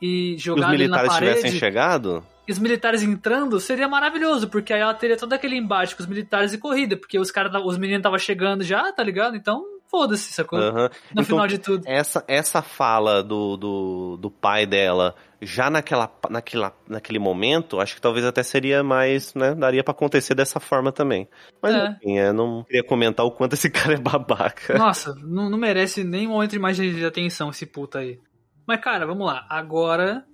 [0.01, 4.73] e os jogado na militares tivessem parede, chegado, e os militares entrando, seria maravilhoso, porque
[4.73, 7.77] aí ela teria todo aquele embate com os militares e corrida, porque os caras, os
[7.77, 9.35] meninos estavam chegando já, tá ligado?
[9.35, 10.59] Então, foda-se, sacou?
[10.59, 10.83] aham.
[10.83, 11.83] No Então, final de tudo.
[11.85, 18.01] essa, essa fala do, do, do pai dela, já naquela, naquela, naquele momento, acho que
[18.01, 19.53] talvez até seria mais, né?
[19.53, 21.27] Daria pra acontecer dessa forma também.
[21.61, 21.89] Mas É.
[21.89, 24.77] enfim, eu não queria comentar o quanto esse cara é babaca.
[24.77, 28.19] Nossa, não, não merece nem um momento de mais de atenção esse puta aí.
[28.65, 29.45] Mas, cara, vamos lá.
[29.49, 30.25] Agora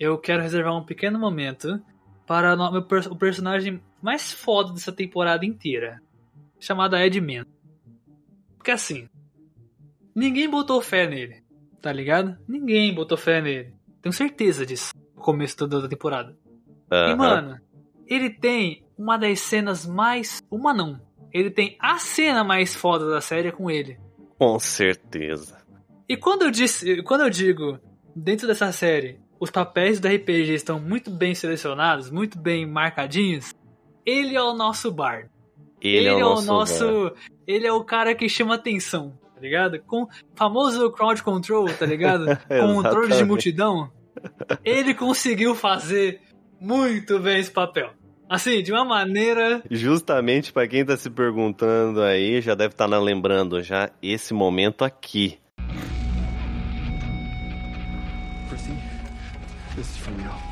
[0.00, 1.80] eu quero reservar um pequeno momento
[2.26, 6.00] para per- o personagem mais foda dessa temporada inteira.
[6.58, 7.44] Chamado Ed Man.
[8.56, 9.08] Porque assim,
[10.14, 11.42] ninguém botou fé nele,
[11.80, 12.36] tá ligado?
[12.48, 13.74] Ninguém botou fé nele.
[14.02, 14.92] Tenho certeza disso.
[15.14, 16.36] No começo toda da temporada.
[16.90, 17.16] E, Aham.
[17.16, 17.60] mano,
[18.06, 20.42] ele tem uma das cenas mais.
[20.50, 21.00] Uma não.
[21.32, 23.98] Ele tem a cena mais foda da série com ele.
[24.38, 25.60] Com certeza.
[26.08, 27.78] E quando eu, disse, quando eu digo,
[28.16, 33.54] dentro dessa série, os papéis do RPG estão muito bem selecionados, muito bem marcadinhos,
[34.04, 35.30] ele é o nosso bar.
[35.80, 36.84] Ele, é o nosso.
[36.84, 37.14] velho.
[37.46, 39.80] Ele é o cara que chama atenção, tá ligado?
[39.80, 42.26] Com o famoso crowd control, tá ligado?
[42.48, 43.90] Controle de multidão.
[44.62, 46.20] Ele conseguiu fazer
[46.60, 47.90] muito bem esse papel.
[48.28, 49.62] Assim, de uma maneira.
[49.70, 55.38] Justamente pra quem tá se perguntando aí, já deve estar lembrando já esse momento aqui.
[60.16, 60.49] This is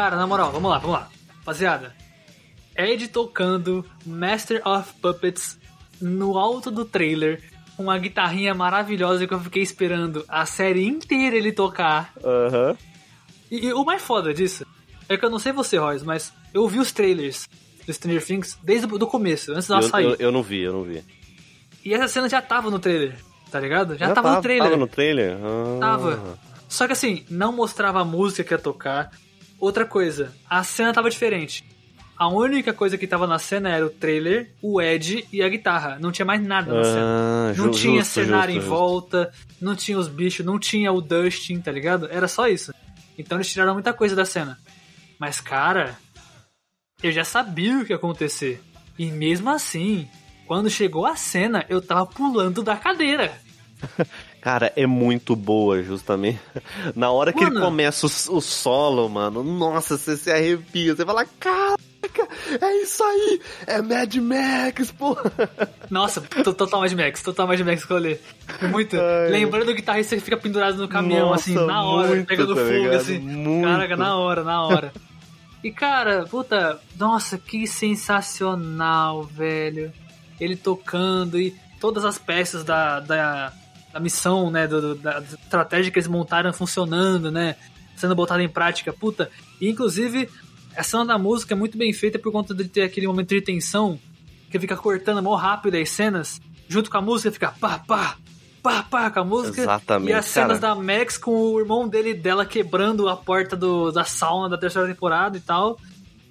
[0.00, 1.10] Cara, na moral, vamos lá, vamos lá.
[1.40, 1.94] Rapaziada,
[2.74, 5.58] Ed tocando Master of Puppets
[6.00, 7.42] no alto do trailer,
[7.76, 12.14] com uma guitarrinha maravilhosa que eu fiquei esperando a série inteira ele tocar.
[12.24, 12.78] Aham.
[13.50, 14.64] E, e o mais foda disso
[15.06, 17.46] é que eu não sei você, Royce, mas eu vi os trailers
[17.86, 20.04] do Stranger Things desde o do começo, antes Eu, sair.
[20.06, 21.04] eu, eu não vi, eu não vi.
[21.84, 23.18] E essa cena já tava no trailer,
[23.50, 23.98] tá ligado?
[23.98, 24.64] Já, tava, no trailer.
[24.64, 25.36] Tava no trailer?
[25.36, 25.78] Ah.
[25.78, 26.38] Tava.
[26.70, 29.10] Só que assim, não mostrava a música que ia tocar.
[29.60, 31.64] Outra coisa, a cena tava diferente.
[32.16, 35.98] A única coisa que tava na cena era o trailer, o Ed e a guitarra.
[36.00, 37.46] Não tinha mais nada na Ah, cena.
[37.48, 38.68] Não ju- tinha justo, cenário justo, em justo.
[38.70, 42.08] volta, não tinha os bichos, não tinha o Dustin, tá ligado?
[42.10, 42.74] Era só isso.
[43.18, 44.58] Então eles tiraram muita coisa da cena.
[45.18, 45.98] Mas, cara,
[47.02, 48.62] eu já sabia o que ia acontecer.
[48.98, 50.06] E mesmo assim,
[50.46, 53.32] quando chegou a cena, eu tava pulando da cadeira.
[54.40, 56.40] Cara, é muito boa, justamente.
[56.96, 57.66] Na hora que ele Mano.
[57.66, 60.96] começa o, o solo, mano, nossa, você se arrepia.
[60.96, 61.78] Você fala, caraca,
[62.60, 65.14] é isso aí, é Mad Max, pô.
[65.90, 68.20] Nossa, to- total Mad Max, total Mad Max que eu olhei.
[68.70, 68.96] Muito.
[68.98, 69.30] Ai.
[69.30, 72.60] Lembrando do guitarrista que fica pendurado no caminhão, Nossa, assim, na hora, muito, pegando tá
[72.62, 72.94] fogo, ligado?
[72.96, 73.18] assim.
[73.18, 73.66] Muito.
[73.68, 74.92] Caraca, na hora, na hora.
[75.62, 79.92] E cara, puta, nossa, que sensacional, velho.
[80.40, 83.52] Ele tocando e todas as peças da, da,
[83.92, 87.56] da missão, né, do, da estratégia que eles montaram funcionando, né,
[87.96, 89.30] sendo botada em prática, puta.
[89.60, 90.28] E inclusive,
[90.76, 93.40] a cena da música é muito bem feita por conta de ter aquele momento de
[93.40, 93.98] tensão
[94.50, 98.16] que fica cortando mó rápido as cenas, junto com a música fica pá, pá,
[98.62, 99.60] pá, pá com a música.
[99.60, 100.74] Exatamente, E as cenas cara.
[100.74, 104.88] da Max com o irmão dele dela quebrando a porta do, da sauna da terceira
[104.88, 105.78] temporada e tal.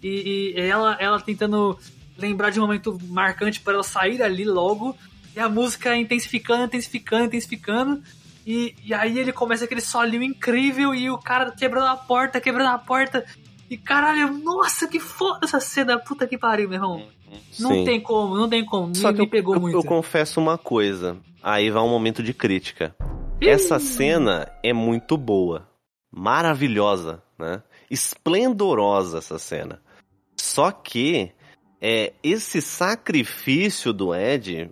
[0.02, 1.78] E, e ela, ela tentando
[2.18, 4.96] lembrar de um momento marcante para ela sair ali logo.
[5.36, 8.04] E a música intensificando, intensificando, intensificando.
[8.46, 12.70] E, e aí ele começa aquele solinho incrível e o cara quebrando a porta, quebrando
[12.70, 13.26] a porta.
[13.70, 17.08] E caralho, nossa, que foda essa cena, puta que pariu, meu irmão.
[17.60, 17.86] Não Sim.
[17.86, 18.96] tem como, não tem como.
[18.96, 19.78] Só me, que me pegou eu- muito.
[19.78, 21.18] eu confesso uma coisa.
[21.44, 22.96] Aí vai um momento de crítica.
[23.40, 25.70] Essa cena é muito boa.
[26.12, 27.62] Maravilhosa, né?
[27.90, 29.82] esplendorosa essa cena.
[30.36, 31.32] Só que
[31.82, 34.70] é, esse sacrifício do Ed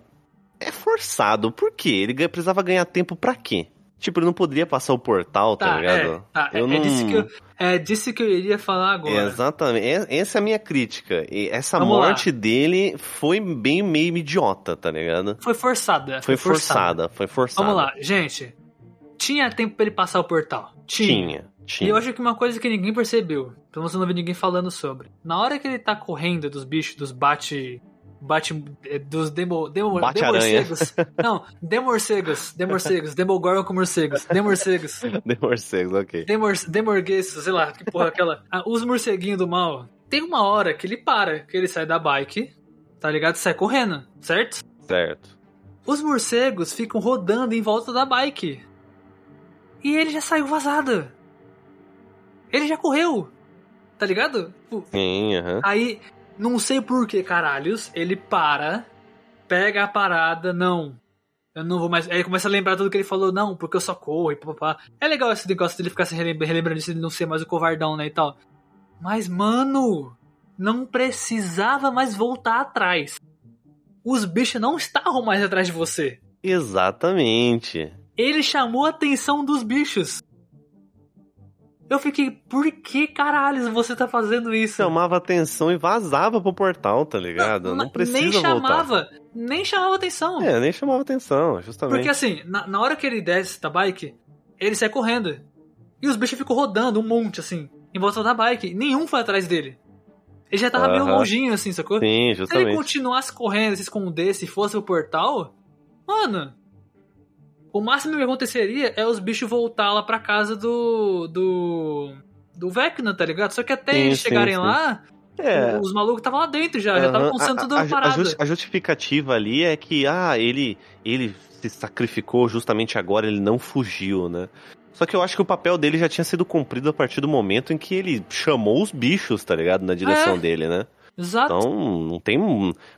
[0.60, 1.50] é forçado.
[1.52, 1.90] Por quê?
[1.90, 3.68] Ele precisava ganhar tempo pra quê?
[3.98, 5.98] Tipo, ele não poderia passar o portal, tá, Tá, ligado?
[5.98, 6.80] é, tá, é, eu é não...
[6.80, 7.28] disso que eu,
[7.58, 9.24] é disso que eu iria falar agora.
[9.24, 9.84] Exatamente.
[9.84, 11.26] É- Essa é a minha crítica.
[11.28, 12.06] E essa Vamos lá.
[12.06, 15.36] morte dele foi bem meio idiota, tá ligado?
[15.40, 16.22] Foi forçada.
[16.22, 17.66] Foi forçada, foi forçada.
[17.68, 18.54] Vamos lá, gente.
[19.18, 20.72] Tinha tempo pra ele passar o portal?
[20.86, 21.90] Tinha, E tinha.
[21.90, 24.70] eu acho que uma coisa que ninguém percebeu, pelo menos eu não vi ninguém falando
[24.70, 25.08] sobre.
[25.24, 27.82] Na hora que ele tá correndo dos bichos, dos bate.
[28.20, 28.64] Bate.
[28.84, 29.68] eh, dos demo.
[29.68, 30.62] demo Bate-aranha.
[30.62, 30.94] demorcegos.
[31.22, 32.52] Não, demorcegos.
[32.54, 33.14] Demorcegos.
[33.14, 34.24] Demogorgon com morcegos.
[34.26, 35.00] Demorcegos.
[35.24, 36.24] De morcegos, ok.
[36.24, 38.42] Demor, demorgueços, sei lá, que porra, aquela.
[38.50, 39.88] Ah, os morceguinhos do mal.
[40.08, 42.52] Tem uma hora que ele para, que ele sai da bike,
[42.98, 43.36] tá ligado?
[43.36, 44.64] Sai correndo, certo?
[44.80, 45.38] Certo.
[45.86, 48.60] Os morcegos ficam rodando em volta da bike.
[49.84, 51.08] E ele já saiu vazado.
[52.52, 53.28] Ele já correu.
[53.98, 54.52] Tá ligado?
[54.64, 55.60] Tipo, Sim, aham.
[55.62, 56.00] Aí,
[56.38, 58.86] não sei por que, caralhos, ele para,
[59.46, 60.98] pega a parada, não.
[61.54, 62.08] Eu não vou mais.
[62.08, 64.36] Aí ele começa a lembrar tudo que ele falou, não, porque eu só corro e
[64.36, 64.78] papapá.
[65.00, 67.46] É legal esse negócio dele ficar se relembra- relembrando disso, ele não ser mais o
[67.46, 68.36] covardão, né, e tal.
[69.00, 70.16] Mas, mano,
[70.56, 73.18] não precisava mais voltar atrás.
[74.04, 76.20] Os bichos não estavam mais atrás de você.
[76.42, 77.92] Exatamente.
[78.16, 80.22] Ele chamou a atenção dos bichos.
[81.90, 84.76] Eu fiquei, por que caralhos você tá fazendo isso?
[84.76, 87.70] Chamava atenção e vazava pro portal, tá ligado?
[87.74, 88.48] Não, Ma- precisa nem voltar.
[88.50, 90.42] chamava, nem chamava atenção.
[90.42, 91.96] É, nem chamava atenção, justamente.
[91.96, 94.14] Porque assim, na, na hora que ele desce da bike,
[94.60, 95.40] ele sai correndo.
[96.02, 98.74] E os bichos ficam rodando um monte, assim, em volta da bike.
[98.74, 99.78] Nenhum foi atrás dele.
[100.50, 101.98] Ele já tava meio longinho, assim, sacou?
[101.98, 102.76] Sim, Se ele justamente.
[102.76, 105.54] continuasse correndo, se escondesse e fosse o portal,
[106.06, 106.54] mano.
[107.78, 111.28] O máximo que aconteceria é os bichos voltar lá pra casa do.
[111.28, 112.12] do.
[112.56, 113.52] do Vecna, tá ligado?
[113.52, 114.60] Só que até Sim, eles sim, chegarem sim.
[114.60, 115.02] lá,
[115.38, 115.78] É.
[115.80, 118.22] os malucos estavam lá dentro já, já estavam A- tudo a, a, parado.
[118.38, 124.28] a justificativa ali é que, ah, ele, ele se sacrificou justamente agora, ele não fugiu,
[124.28, 124.48] né?
[124.92, 127.28] Só que eu acho que o papel dele já tinha sido cumprido a partir do
[127.28, 129.82] momento em que ele chamou os bichos, tá ligado?
[129.86, 130.38] Na direção É.
[130.38, 130.86] dele, né?
[131.18, 131.52] Exato.
[131.52, 132.38] Então, não tem.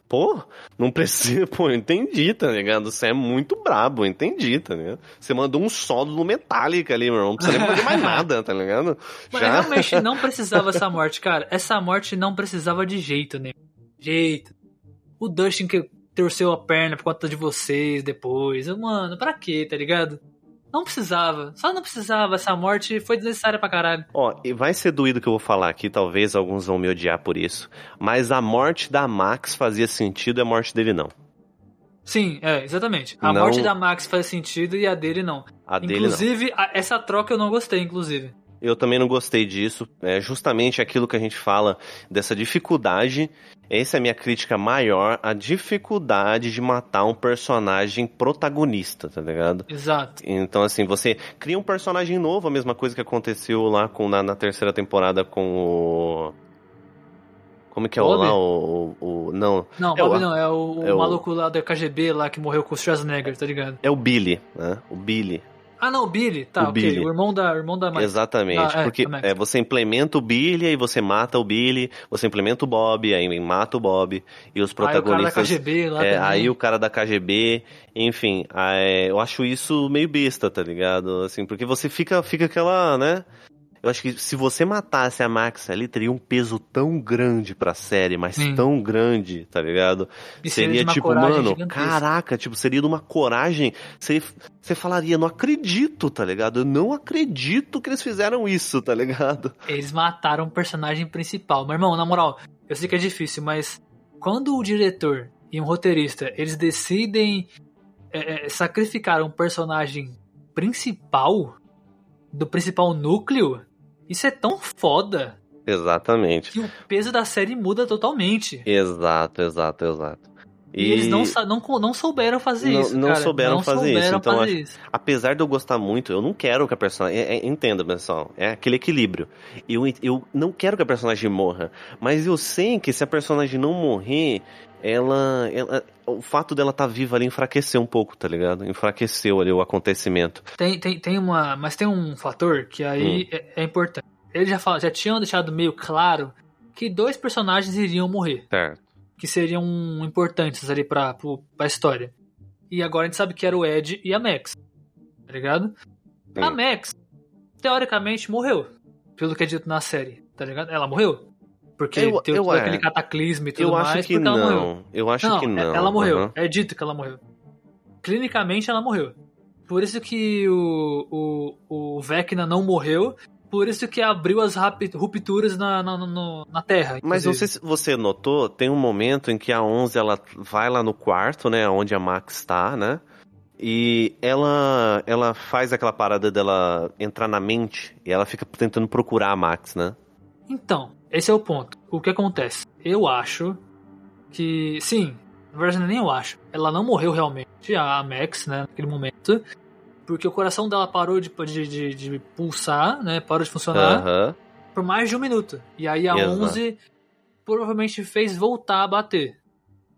[0.07, 0.43] Pô,
[0.79, 1.47] não precisa.
[1.47, 2.91] Pô, eu entendi, tá ligado?
[2.91, 4.99] Você é muito brabo, entendi, tá ligado?
[5.19, 7.31] Você mandou um solo no Metallica ali, meu irmão.
[7.31, 8.99] Não precisa nem fazer mais nada, tá ligado?
[9.33, 9.61] Mas Já.
[9.61, 11.49] realmente não precisava essa morte, cara.
[11.51, 13.53] Essa morte não precisava de jeito, né?
[13.99, 14.55] Jeito.
[15.19, 18.69] O Dustin que torceu a perna por conta de vocês depois.
[18.69, 20.21] Mano, pra quê, tá ligado?
[20.73, 21.53] Não precisava.
[21.57, 22.35] Só não precisava.
[22.37, 24.05] Essa morte foi desnecessária pra caralho.
[24.15, 27.19] Ó, e vai ser doído que eu vou falar aqui, talvez alguns vão me odiar
[27.19, 27.69] por isso.
[27.99, 31.09] Mas a morte da Max fazia sentido e a morte dele não.
[32.05, 33.17] Sim, é, exatamente.
[33.21, 35.45] A Não- morte da Max faz sentido e a dele não.
[35.67, 35.99] A dele não.
[36.07, 38.33] inclusive, a- essa troca eu não gostei, inclusive.
[38.61, 39.89] Eu também não gostei disso.
[40.03, 41.79] É justamente aquilo que a gente fala
[42.11, 43.31] dessa dificuldade.
[43.71, 49.65] Essa é a minha crítica maior, a dificuldade de matar um personagem protagonista, tá ligado?
[49.69, 50.23] Exato.
[50.27, 54.23] Então, assim, você cria um personagem novo, a mesma coisa que aconteceu lá com, na,
[54.23, 56.33] na terceira temporada com o.
[57.71, 58.25] Como que é o Bobby?
[58.27, 58.35] lá?
[58.35, 59.65] O, o, o- Não.
[59.79, 62.41] Não, é Bob o, não, é o, é o- maluco lá da KGB lá que
[62.41, 63.79] morreu com o Schwarzenegger, tá ligado?
[63.83, 64.79] É o Billy, né?
[64.91, 65.41] O Billy.
[65.81, 66.45] Ah, não, o Billy.
[66.45, 66.83] Tá, O ok.
[66.83, 67.01] Billy.
[67.05, 68.05] O irmão da, o irmão da Max.
[68.05, 72.27] Exatamente, Ah, é, porque é, você implementa o Billy, aí você mata o Billy, você
[72.27, 74.23] implementa o Bob, aí mata o Bob,
[74.55, 75.49] e os Aí o cara da protagonistas...
[75.49, 76.29] KGB lá é, também.
[76.29, 77.63] aí o cara da KGB,
[77.95, 81.23] enfim, é, eu acho isso meio besta, tá ligado?
[81.23, 83.25] Assim, porque você fica, fica aquela, né?
[83.83, 87.73] Eu acho que se você matasse a Max ali, teria um peso tão grande pra
[87.73, 88.55] série, mas Sim.
[88.55, 90.09] tão grande, tá ligado?
[90.45, 91.67] E seria seria tipo, mano, gigantesca.
[91.67, 93.73] caraca, tipo, seria de uma coragem.
[93.99, 94.23] Você,
[94.61, 96.61] você falaria, não acredito, tá ligado?
[96.61, 99.55] Eu não acredito que eles fizeram isso, tá ligado?
[99.67, 101.65] Eles mataram o personagem principal.
[101.65, 102.39] Meu irmão, na moral,
[102.69, 103.81] eu sei que é difícil, mas
[104.19, 107.49] quando o diretor e um roteirista, eles decidem
[108.13, 110.17] é, é, sacrificar um personagem
[110.55, 111.57] principal,
[112.33, 113.65] do principal núcleo,
[114.11, 116.51] isso é tão foda Exatamente.
[116.51, 118.61] que o peso da série muda totalmente.
[118.67, 120.31] Exato, exato, exato.
[120.73, 123.21] E, eles não, não, não souberam fazer não, isso, não cara.
[123.21, 124.15] souberam não fazer souberam isso.
[124.17, 124.79] Então, fazer acho- isso.
[124.93, 127.19] apesar de eu gostar muito, eu não quero que a personagem.
[127.19, 129.27] é- é- entenda, pessoal, é aquele equilíbrio.
[129.69, 133.59] Eu, eu não quero que a personagem morra, mas eu sei que se a personagem
[133.59, 134.43] não morrer,
[134.81, 135.51] ela.
[135.53, 135.83] ela
[136.19, 138.65] o fato dela estar viva ali enfraqueceu um pouco, tá ligado?
[138.65, 140.43] Enfraqueceu ali o acontecimento.
[140.57, 141.57] Tem, tem, tem uma.
[141.57, 143.29] Mas tem um fator que aí Hum.
[143.33, 144.07] é, é importante.
[144.33, 146.33] Eles já, falam, já tinham deixado meio claro
[146.75, 148.47] que dois personagens iriam morrer.
[148.49, 148.81] Certo.
[149.19, 149.65] Que seriam
[150.05, 151.15] importantes ali pra,
[151.57, 152.13] pra história.
[152.71, 154.55] E agora a gente sabe que era o Ed e a Max.
[155.27, 155.75] Tá ligado?
[156.37, 156.55] A Sim.
[156.57, 156.95] Max,
[157.61, 158.67] teoricamente, morreu.
[159.17, 160.71] pelo que é dito na série, tá ligado?
[160.71, 161.30] Ela morreu.
[161.81, 162.61] Porque Eu- tem eu- todo é.
[162.61, 164.61] aquele cataclismo e tudo Eu mais, acho que porque ela morreu.
[164.61, 164.85] não.
[164.93, 165.75] Eu acho que não.
[165.75, 166.19] Ela morreu.
[166.19, 166.33] Aham.
[166.35, 167.19] É dito que ela morreu.
[168.03, 169.13] Clinicamente ela morreu.
[169.67, 173.17] Por isso que o, o, o Vecna não morreu.
[173.51, 174.57] Por isso que abriu as
[174.95, 176.99] rupturas na, na, no- na Terra.
[177.03, 180.69] Mas não sei se você notou, tem um momento em que a 11 ela vai
[180.69, 183.01] lá no quarto, né, onde a Max tá, né?
[183.59, 189.31] E ela ela faz aquela parada dela entrar na mente e ela fica tentando procurar
[189.33, 189.97] a Max, né?
[190.49, 191.77] Então, esse é o ponto.
[191.91, 192.67] O que acontece?
[192.85, 193.57] Eu acho
[194.31, 194.79] que.
[194.81, 195.17] Sim,
[195.53, 196.39] na verdade nem eu acho.
[196.53, 199.43] Ela não morreu realmente, a Max, né, naquele momento.
[200.07, 203.21] Porque o coração dela parou de, de, de, de pulsar, né?
[203.21, 204.35] Parou de funcionar Aham.
[204.75, 205.63] por mais de um minuto.
[205.79, 206.43] E aí a Exato.
[206.43, 206.79] 11
[207.45, 209.40] provavelmente fez voltar a bater.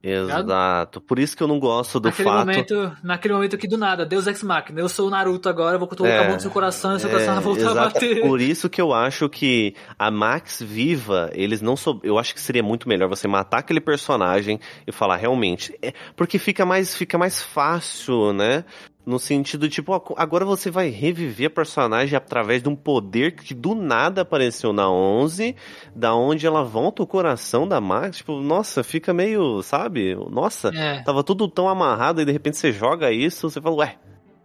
[0.02, 1.00] Exato.
[1.00, 2.38] Por isso que eu não gosto do naquele fato.
[2.38, 5.78] momento, naquele momento que do nada, Deus Ex Machina, eu sou o Naruto agora, eu
[5.78, 7.94] vou colocar a mão no seu coração e seu coração vai voltar a É, exato.
[7.94, 8.20] bater.
[8.22, 12.40] Por isso que eu acho que a Max viva, eles não sou, eu acho que
[12.40, 17.16] seria muito melhor você matar aquele personagem e falar realmente, é, porque fica mais fica
[17.16, 18.64] mais fácil, né?
[19.04, 23.74] No sentido tipo, agora você vai reviver a personagem através de um poder que do
[23.74, 25.56] nada apareceu na 11,
[25.94, 30.14] da onde ela volta o coração da Max, tipo, nossa, fica meio, sabe?
[30.30, 31.02] Nossa, É.
[31.02, 33.98] tava tudo tão amarrado e de repente você joga isso, você fala, ué,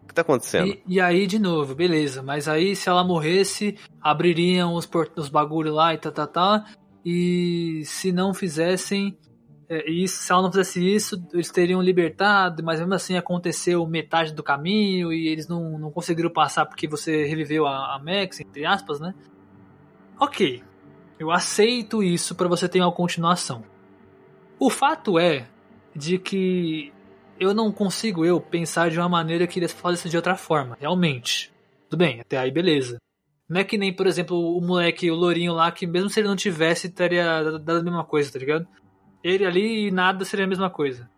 [0.03, 0.69] o que tá acontecendo?
[0.69, 2.23] E, e aí, de novo, beleza.
[2.23, 6.65] Mas aí, se ela morresse, abririam os, os bagulho lá e tá, tá, tá.
[7.05, 9.15] E se não fizessem
[9.69, 14.33] é, isso, se ela não fizesse isso, eles teriam libertado, mas mesmo assim aconteceu metade
[14.33, 18.65] do caminho e eles não, não conseguiram passar porque você reviveu a, a Max, entre
[18.65, 19.13] aspas, né?
[20.19, 20.63] Ok,
[21.19, 23.63] eu aceito isso pra você ter uma continuação.
[24.57, 25.47] O fato é
[25.93, 26.93] de que
[27.39, 30.77] eu não consigo eu pensar de uma maneira que eles fazem isso de outra forma,
[30.79, 31.53] realmente.
[31.89, 32.97] Tudo bem, até aí beleza.
[33.49, 36.27] Não é que nem, por exemplo, o moleque, o lourinho lá, que mesmo se ele
[36.27, 38.67] não tivesse, teria dado a mesma coisa, tá ligado?
[39.27, 41.09] Ele ali e nada seria a mesma coisa.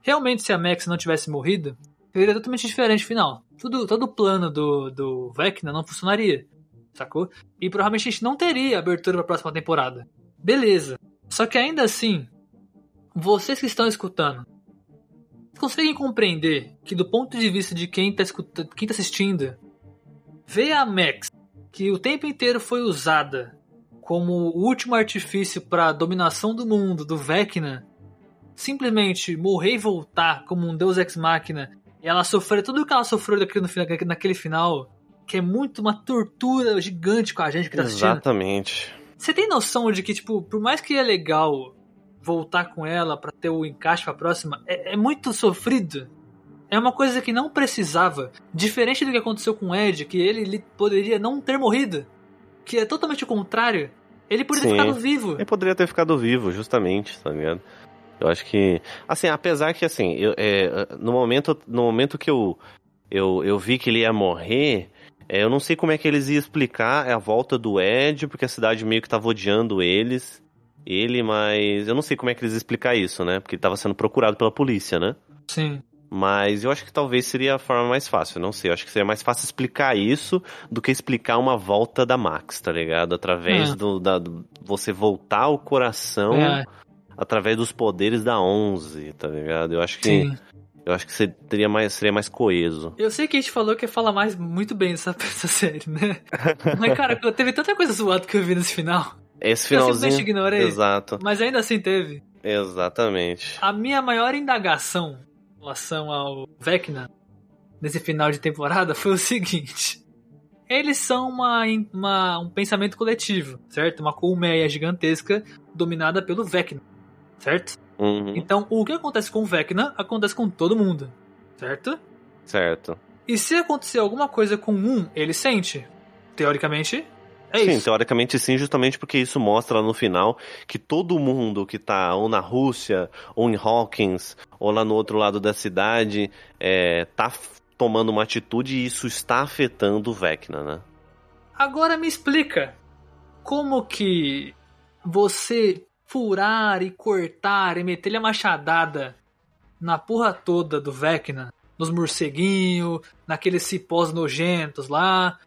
[0.00, 1.76] Realmente, se a Max não tivesse morrido,
[2.10, 3.44] seria totalmente diferente o final.
[3.58, 6.46] Tudo, todo o plano do, do Vecna não funcionaria,
[6.94, 7.28] sacou?
[7.60, 10.08] E provavelmente a gente não teria abertura pra próxima temporada.
[10.38, 10.98] Beleza.
[11.28, 12.26] Só que ainda assim,
[13.14, 14.46] vocês que estão escutando,
[15.58, 19.54] conseguem compreender que do ponto de vista de quem tá, escuta, quem tá assistindo,
[20.46, 21.30] ver a Max,
[21.70, 23.60] que o tempo inteiro foi usada
[24.02, 27.86] como o último artifício para dominação do mundo, do Vecna,
[28.54, 31.70] simplesmente morrer e voltar como um deus ex-máquina,
[32.02, 34.90] e ela sofrer tudo o que ela sofreu naquele, naquele final,
[35.26, 38.10] que é muito uma tortura gigante com a gente que tá assistindo.
[38.10, 38.92] Exatamente.
[39.16, 41.76] Você tem noção de que, tipo, por mais que é legal
[42.20, 46.08] voltar com ela pra ter o encaixe pra próxima, é, é muito sofrido.
[46.68, 48.32] É uma coisa que não precisava.
[48.52, 52.04] Diferente do que aconteceu com o Ed, que ele, ele poderia não ter morrido.
[52.64, 53.90] Que é totalmente o contrário.
[54.28, 54.80] Ele poderia ter Sim.
[54.80, 55.34] ficado vivo.
[55.34, 57.60] Ele poderia ter ficado vivo, justamente, tá ligado?
[58.18, 58.80] Eu acho que.
[59.06, 62.58] Assim, apesar que, assim, eu, é, no, momento, no momento que eu,
[63.10, 64.88] eu, eu vi que ele ia morrer,
[65.28, 68.44] é, eu não sei como é que eles iam explicar a volta do Ed, porque
[68.44, 70.42] a cidade meio que tava odiando eles.
[70.86, 71.86] Ele, mas.
[71.86, 73.38] Eu não sei como é que eles iam explicar isso, né?
[73.40, 75.14] Porque ele tava sendo procurado pela polícia, né?
[75.48, 75.82] Sim.
[76.14, 78.68] Mas eu acho que talvez seria a forma mais fácil, não sei.
[78.68, 82.60] Eu acho que seria mais fácil explicar isso do que explicar uma volta da Max,
[82.60, 83.14] tá ligado?
[83.14, 83.74] Através É.
[83.74, 86.64] do, da, do- você voltar o coração É.
[87.16, 89.72] através dos poderes da 11, tá ligado?
[89.72, 90.38] Eu acho que Sim.
[90.84, 92.92] eu acho que seria mais seria mais coeso.
[92.98, 95.80] Eu sei que a gente falou que ia falar mais muito bem dessa, dessa série,
[95.88, 96.18] né?
[96.78, 99.14] Mas, cara, teve tanta coisa zoada que eu vi nesse final.
[99.40, 99.94] Esse Eu finalzinho.
[100.12, 100.60] simplesmente ignorei.
[100.62, 101.18] Exato.
[101.22, 102.22] Mas ainda assim teve.
[102.44, 103.56] Exatamente.
[103.62, 105.18] A minha maior indagação
[105.62, 107.08] relação ao Vecna
[107.80, 110.02] nesse final de temporada foi o seguinte:
[110.68, 111.62] eles são uma,
[111.92, 114.00] uma- um pensamento coletivo, certo?
[114.00, 115.42] Uma colmeia gigantesca
[115.74, 116.80] dominada pelo Vecna,
[117.38, 117.76] certo?
[117.98, 121.12] Uhum, Então, o que acontece com o Vecna acontece com todo mundo,
[121.56, 121.98] certo?
[122.44, 122.98] certo.
[123.28, 125.86] E se acontecer alguma coisa com um, ele sente.
[126.34, 127.06] Teoricamente,
[127.52, 127.84] é sim, isso.
[127.84, 132.28] teoricamente sim, justamente porque isso mostra lá no final que todo mundo que tá ou
[132.28, 137.32] na Rússia, ou em Hawkins, ou lá no outro lado da cidade, é, tá
[137.76, 140.80] tomando uma atitude e isso está afetando o Vecna, né?
[141.54, 142.74] Agora me explica
[143.42, 144.54] como que
[145.04, 149.16] você furar e cortar e meter a machadada
[149.80, 155.38] na porra toda do Vecna, nos morceguinhos, naqueles cipós nojentos lá.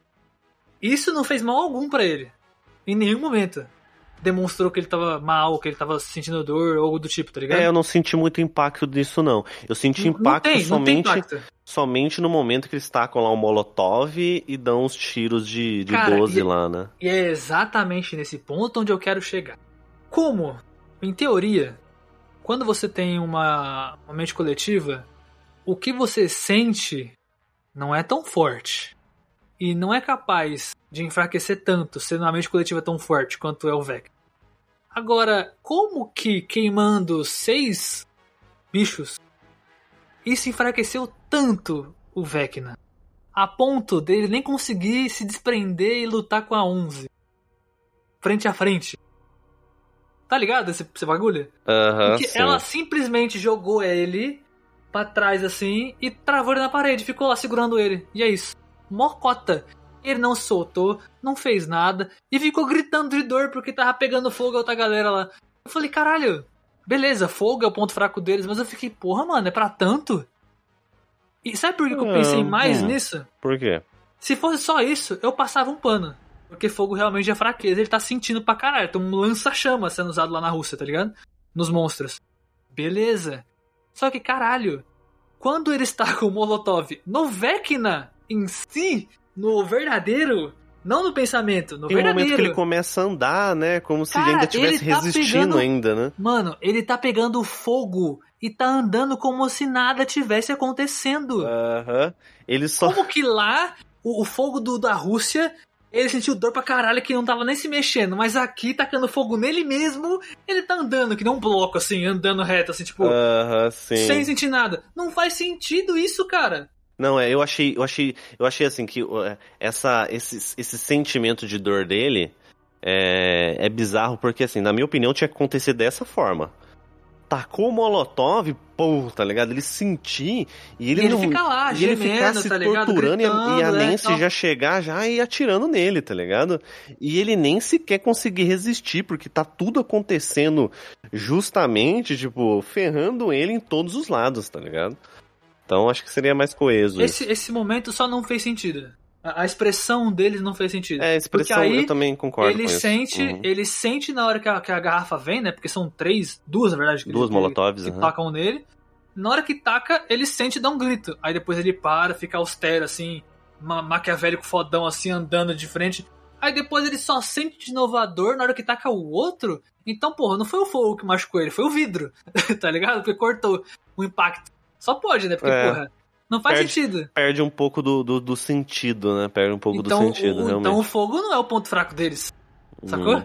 [0.82, 2.32] Isso não fez mal algum pra ele.
[2.86, 3.66] Em nenhum momento.
[4.22, 7.40] demonstrou que ele tava mal, que ele tava sentindo dor, ou algo do tipo, tá
[7.42, 7.60] ligado?
[7.60, 9.46] É, eu não senti muito impacto disso, não.
[9.70, 11.44] Eu senti Não- impacto não tem, não tem somente, impacto.
[11.64, 15.92] somente no momento que eles tacam lá o Molotov e dão uns tiros de, de
[15.92, 16.90] Cara, 12 e- lá, né?
[17.00, 19.60] E é exatamente nesse ponto onde eu quero chegar.
[20.10, 20.58] Como,
[21.04, 21.78] em teoria,
[22.42, 25.06] quando você tem uma, uma mente coletiva,
[25.66, 27.12] o que você sente
[27.76, 28.95] não é tão forte.
[29.60, 33.74] E não é capaz de enfraquecer tanto sendo uma mente coletiva tão forte quanto é
[33.74, 34.10] o Vec.
[34.90, 38.08] Agora, como que queimando seis
[38.72, 39.20] bichos,
[40.26, 42.78] isso enfraqueceu tanto o Vecna?
[43.34, 47.10] A ponto dele nem conseguir se desprender e lutar com a 11.
[48.22, 48.98] Frente a frente.
[50.30, 51.52] Tá ligado esse, esse bagulho?
[51.68, 54.42] Aham, ela simplesmente jogou ele
[54.92, 58.08] pra trás assim e travou ele na parede, ficou lá segurando ele.
[58.14, 58.56] E é isso.
[58.96, 59.66] Mocota.
[60.04, 64.56] Ele não soltou, não fez nada e ficou gritando de dor porque tava pegando fogo
[64.56, 65.30] a outra galera lá.
[65.64, 66.46] Eu falei, caralho,
[66.86, 70.26] beleza, fogo é o ponto fraco deles, mas eu fiquei, porra, mano, é pra tanto?
[71.44, 72.88] E sabe por que, eu pensei Ah, mais hum.
[72.88, 73.26] nisso?
[73.42, 73.82] Por quê?
[74.20, 76.16] Se fosse só isso, eu passava um pano.
[76.48, 78.90] Porque fogo realmente é fraqueza, ele tá sentindo pra caralho.
[78.92, 81.14] Tem um lança-chama sendo usado lá na Rússia, tá ligado?
[81.54, 82.20] Nos monstros.
[82.70, 83.44] Beleza.
[83.94, 84.84] Só que, caralho,
[85.40, 90.54] quando ele está com o Molotov no Vecna em si, no verdadeiro,
[90.84, 92.30] não no pensamento, no Tem um verdadeiro.
[92.30, 93.80] momento que ele começa a andar, né?
[93.80, 96.12] Como se Cara, ainda estivesse ele tá resistindo pegando- ainda, né?
[96.18, 101.46] Mano, ele tá pegando fogo e tá andando como se nada tivesse acontecendo.
[101.46, 102.14] Aham.
[102.48, 102.92] Ele só.
[102.92, 105.52] Como que lá, o, o fogo do, da Rússia,
[105.92, 109.38] ele sentiu dor pra caralho que não tava nem se mexendo, mas aqui, tacando fogo
[109.38, 113.72] nele mesmo, ele tá andando, que nem um bloco, assim, andando reto, assim, tipo, Aham,
[113.72, 113.96] sim.
[113.96, 114.84] sem sentir nada.
[114.96, 116.70] Não faz sentido isso, cara.
[116.98, 121.46] Não, é, eu achei, eu achei, eu achei assim que uh, essa, esse, esse sentimento
[121.46, 122.32] de dor dele
[122.82, 126.52] é, é bizarro porque assim, na minha opinião, tinha que acontecer dessa forma.
[127.28, 129.52] Tacou o Molotov, pô, tá ligado?
[129.52, 130.48] Ele sentir
[130.80, 132.86] e ele E ele não, fica lá, e ele ficar se tá ligado?
[132.86, 136.14] torturando e a, e a Gritando, né, Nancy já chegar já e atirando nele, tá
[136.14, 136.62] ligado?
[137.02, 140.72] E ele nem sequer conseguir resistir porque tá tudo acontecendo
[141.12, 144.96] justamente, tipo, ferrando ele em todos os lados, tá ligado?
[145.66, 147.02] Então acho que seria mais coeso.
[147.02, 148.92] Esse, esse momento só não fez sentido.
[149.24, 151.04] A, a expressão deles não fez sentido.
[151.04, 153.40] É, a expressão Porque aí, eu também concordo ele sente, Uhum.
[153.44, 155.52] ele sente na hora que a, que a garrafa vem, né?
[155.52, 157.04] Porque são três, duas na verdade.
[157.04, 158.00] Que Duas ele- molotovs, que aham.
[158.00, 158.64] tacam nele.
[159.16, 161.18] Na hora que taca, ele sente e dá um grito.
[161.24, 163.24] Aí depois ele para, fica austero, assim,
[163.62, 166.06] ma maquiavélico fodão, assim, andando de frente.
[166.40, 169.64] Aí depois ele só sente de novo a dor na hora que taca o outro.
[169.88, 172.12] Então, porra, não foi o fogo que machucou ele, foi o vidro.
[172.60, 172.98] tá ligado?
[172.98, 173.64] Porque cortou
[173.96, 174.52] o impacto.
[174.86, 175.36] Só pode, né?
[175.36, 175.68] Porque, É.
[175.68, 175.92] porra,
[176.30, 177.10] não faz Perde- sentido.
[177.14, 179.28] Perde um pouco do, do, do sentido, né?
[179.28, 180.68] Perde um pouco Então, do sentido, o, realmente.
[180.68, 182.32] então o fogo não é o ponto fraco deles.
[182.86, 183.18] Sacou?
[183.18, 183.24] Hum.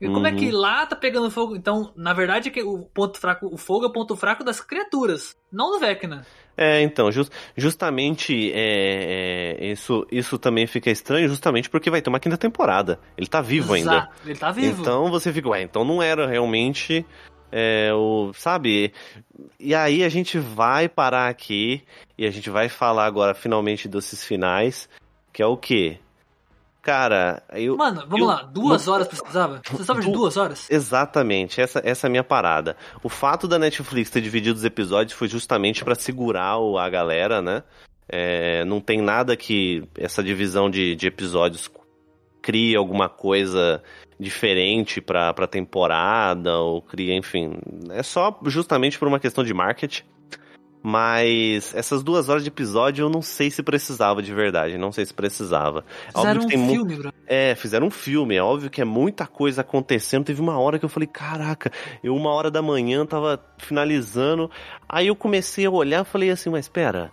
[0.00, 0.36] E como é Uhum.
[0.36, 1.56] que lá tá pegando fogo?
[1.56, 5.34] Então, na verdade, que o ponto fraco, o fogo é o ponto fraco das criaturas,
[5.50, 6.24] não do Vecna.
[6.56, 12.10] É, então, jus- justamente é, é, isso, isso também fica estranho, justamente porque vai ter
[12.10, 13.00] uma quinta temporada.
[13.16, 13.90] Ele tá vivo ainda.
[13.92, 14.82] Exato, ele tá vivo.
[14.82, 17.04] Então você fica, ué, então não era realmente
[17.52, 18.32] é, o.
[18.34, 18.92] Sabe?
[19.58, 21.82] E aí a gente vai parar aqui
[22.16, 24.88] e a gente vai falar agora finalmente desses finais,
[25.32, 25.98] que é o quê?
[26.80, 27.76] Cara, eu.
[27.76, 29.58] Mano, vamos eu- lá, duas no- horas precisava?
[29.60, 30.70] Precisava de Du- duas horas?
[30.70, 32.76] Exatamente, essa, essa é a minha parada.
[33.02, 37.42] O fato da Netflix ter dividido os episódios foi justamente pra segurar o- a galera,
[37.42, 37.62] né?
[38.08, 41.70] É, não tem nada que essa divisão de, de episódios
[42.40, 43.82] crie alguma coisa
[44.18, 47.52] diferente pra, pra temporada, ou cria, enfim.
[47.90, 50.02] É só justamente por uma questão de marketing.
[50.80, 55.04] Mas essas duas horas de episódio eu não sei se precisava de verdade, não sei
[55.04, 55.84] se precisava.
[56.14, 57.12] Fizeram Óbvio um que tem mu- filme, bro.
[57.26, 58.36] é, fizeram um filme.
[58.36, 60.24] É óbvio que é muita coisa acontecendo.
[60.24, 61.70] Teve uma hora que eu falei, caraca,
[62.02, 64.48] eu uma hora da manhã tava finalizando.
[64.88, 67.10] Aí eu comecei a olhar e falei assim, mas espera.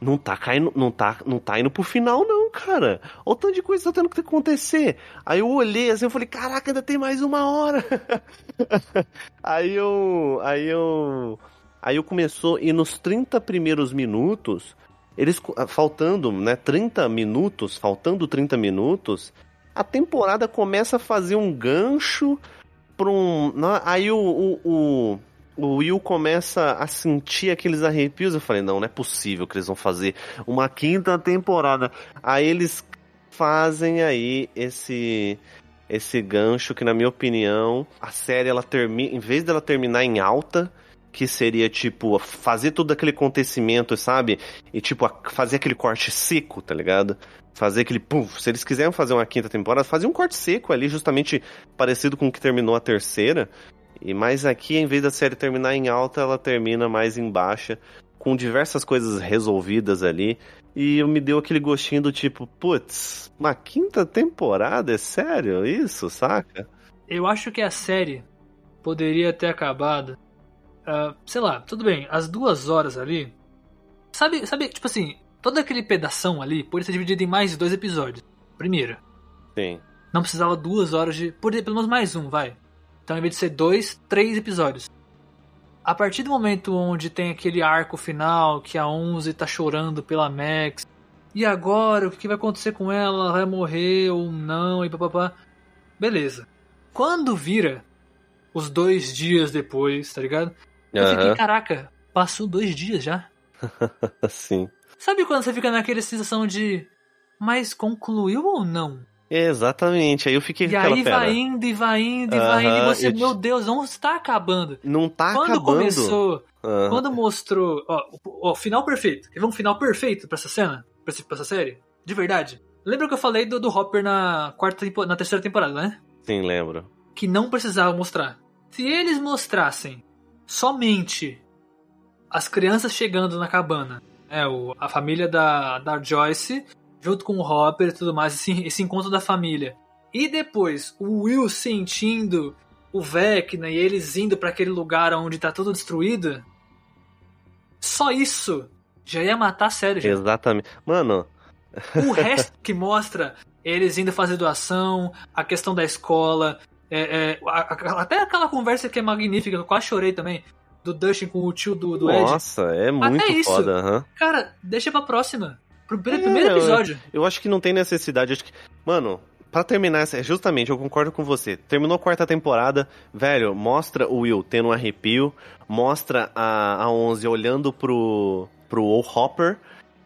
[0.00, 3.00] Não tá caindo, não tá, não tá indo pro final, não, cara.
[3.24, 4.96] Olha o tanto de coisa que tá tendo que acontecer.
[5.26, 7.84] Aí eu olhei assim, eu falei, caraca, ainda tem mais uma hora.
[9.42, 10.40] aí eu.
[10.42, 11.38] Aí eu.
[11.82, 14.76] Aí eu começou, e nos 30 primeiros minutos,
[15.16, 19.32] eles ah, faltando, né, 30 minutos, faltando 30 minutos,
[19.74, 22.38] a temporada começa a fazer um gancho
[22.96, 23.52] pra um.
[23.54, 25.18] na- Aí o, o, o,
[25.56, 28.34] o Will começa a sentir aqueles arrepios.
[28.34, 30.14] Eu falei, não, não é possível que eles vão fazer
[30.46, 31.90] uma quinta temporada.
[32.22, 32.84] Aí eles
[33.30, 35.38] fazem aí esse.
[35.88, 39.12] Esse gancho que, na minha opinião, a série ela termina.
[39.12, 40.72] Em vez dela terminar em alta,
[41.12, 44.38] que seria tipo fazer todo aquele acontecimento, sabe?
[44.72, 47.16] E tipo fazer aquele corte seco, tá ligado?
[47.54, 48.26] Fazer aquele pum.
[48.28, 51.42] Se eles quiserem fazer uma quinta temporada, fazer um corte seco ali, justamente
[51.76, 53.48] parecido com o que terminou a terceira.
[54.00, 57.78] E mais aqui, em vez da série terminar em alta, ela termina mais em baixa,
[58.18, 60.38] com diversas coisas resolvidas ali.
[60.74, 64.92] E eu me deu aquele gostinho do tipo, putz, uma quinta temporada?
[64.92, 66.68] É sério isso, saca?
[67.08, 68.24] Eu acho que a série
[68.82, 70.16] poderia ter acabado.
[70.86, 73.32] ah, sei lá, tudo bem, as duas horas ali.
[74.12, 78.24] Sabe, sabe, tipo assim, todo aquele pedação ali poderia ser dividido em mais dois episódios.
[78.56, 78.96] Primeiro,
[79.58, 79.80] Sim.
[80.12, 81.32] não precisava duas horas de.
[81.32, 82.56] Poderia pelo menos mais um, vai.
[83.10, 84.88] Então, em vez de ser dois, três episódios.
[85.82, 90.30] A partir do momento onde tem aquele arco final, que a 11 tá chorando pela
[90.30, 90.86] Max.
[91.34, 93.24] E agora, o que vai acontecer com ela?
[93.24, 94.84] Ela vai morrer ou não?
[94.84, 95.32] E papapá.
[95.98, 96.46] Beleza.
[96.92, 97.84] Quando vira
[98.54, 100.54] os dois dias depois, tá ligado?
[100.92, 101.36] Eu fiquei, Aham.
[101.36, 103.28] caraca, passou dois dias já.
[104.30, 104.68] Sim.
[105.00, 106.86] Sabe quando você fica naquela sensação de.
[107.40, 109.04] Mas concluiu ou não?
[109.30, 110.28] Exatamente.
[110.28, 111.18] Aí eu fiquei E aí pera.
[111.18, 112.76] vai indo e vai indo e vai indo.
[112.76, 114.78] E você, te- meu Deus, não está acabando.
[114.82, 115.64] Não tá quando acabando.
[115.78, 116.88] começou, Aham.
[116.90, 117.84] quando mostrou.
[118.42, 119.28] Ó, final perfeito.
[119.32, 120.84] Ver um final perfeito pra essa cena?
[121.04, 121.78] Pra, pra essa série?
[122.04, 122.60] De verdade.
[122.84, 126.00] Lembra que eu falei do, do Hopper na, quarta na terceira temporada, né?
[126.22, 126.90] Sim, lembro.
[127.14, 128.38] que não precisava mostrar.
[128.70, 130.02] Se eles mostrassem
[130.46, 131.40] somente
[132.30, 136.64] as crianças chegando na cabana, é o, a família da, da Joyce,
[137.00, 139.74] junto com o Hopper e tudo mais, esse, esse encontro da família.
[140.12, 142.54] E depois o Will sentindo
[142.92, 146.44] o Vecna e eles indo para aquele lugar onde tá tudo destruído.
[147.80, 148.68] Só isso
[149.04, 150.00] já ia matar a série.
[150.00, 150.10] Já.
[150.10, 150.68] Exatamente.
[150.84, 151.26] Mano,
[151.94, 156.58] O resto que mostra eles indo fazer doação, a questão da escola,
[156.90, 157.00] é,
[157.32, 160.42] é, a- a- até aquela conversa que é magnífica, eu quase chorei também,
[160.82, 162.20] do Dustin com o tio do, do Ed.
[162.22, 163.50] nossa, é muito Até isso.
[163.50, 163.78] foda.
[163.78, 164.04] aham.
[164.16, 165.60] Cara, deixa pra próxima.
[165.90, 166.98] Pro primeiro, É, primeiro eu- episódio.
[167.12, 168.32] Eu acho que não tem necessidade.
[168.32, 168.52] Acho que,
[168.86, 171.56] mano, pra terminar, essa- justamente, eu concordo com você.
[171.56, 175.34] Terminou a quarta temporada, velho, mostra o Will tendo um arrepio,
[175.68, 179.56] mostra a, a 11 olhando pro, pro Hopper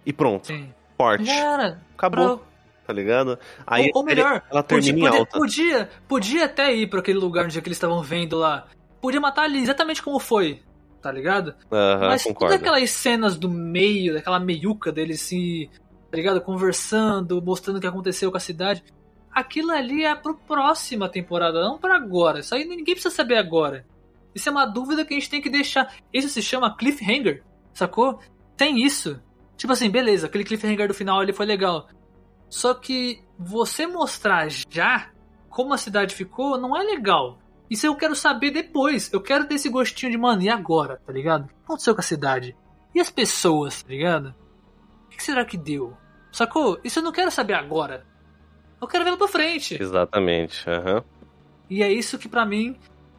[0.07, 0.47] e pronto.
[0.47, 0.73] Sim.
[0.97, 1.25] Corte.
[1.27, 2.47] Cara, Acabou, pra-
[2.87, 3.39] tá ligado?
[3.67, 5.39] Aí ou, ou melhor, ela termina podia, em podia, alta.
[5.39, 8.67] podia, podia até ir pra aquele lugar onde é eles estavam vendo lá.
[9.03, 10.63] Podia matar ali exatamente como foi,
[11.05, 11.55] tá ligado?
[11.71, 12.55] Aham, Mas concordo.
[12.55, 15.69] todas aquelas cenas do meio, daquela meiuca deles se,
[16.11, 16.41] tá ligado?
[16.41, 18.83] Conversando, mostrando o que aconteceu com a cidade.
[19.31, 22.41] Aquilo ali é pro próxima temporada, não pra agora.
[22.41, 23.85] Isso aí ninguém precisa saber agora.
[24.35, 25.95] Isso é uma dúvida que a gente tem que deixar.
[26.11, 27.43] Isso se chama cliffhanger,
[27.75, 28.19] sacou?
[28.57, 29.21] Tem isso.
[29.59, 31.87] Tipo assim, beleza, aquele cliffhanger do final ali foi legal.
[32.49, 35.11] Só que você mostrar já
[35.51, 37.39] como a cidade ficou não é legal.
[37.71, 39.13] Isso eu quero saber depois.
[39.13, 41.45] Eu quero ter esse gostinho de, mano, e agora, tá ligado?
[41.45, 42.57] O que aconteceu com a cidade?
[42.95, 44.35] E as pessoas, tá ligado?
[45.07, 45.97] O que será que deu?
[46.31, 46.79] Sacou?
[46.85, 48.05] Isso eu não quero saber agora.
[48.81, 49.81] Eu quero vê-lo pra frente.
[49.81, 51.03] Exatamente, aham.
[51.71, 52.77] E é isso que pra mim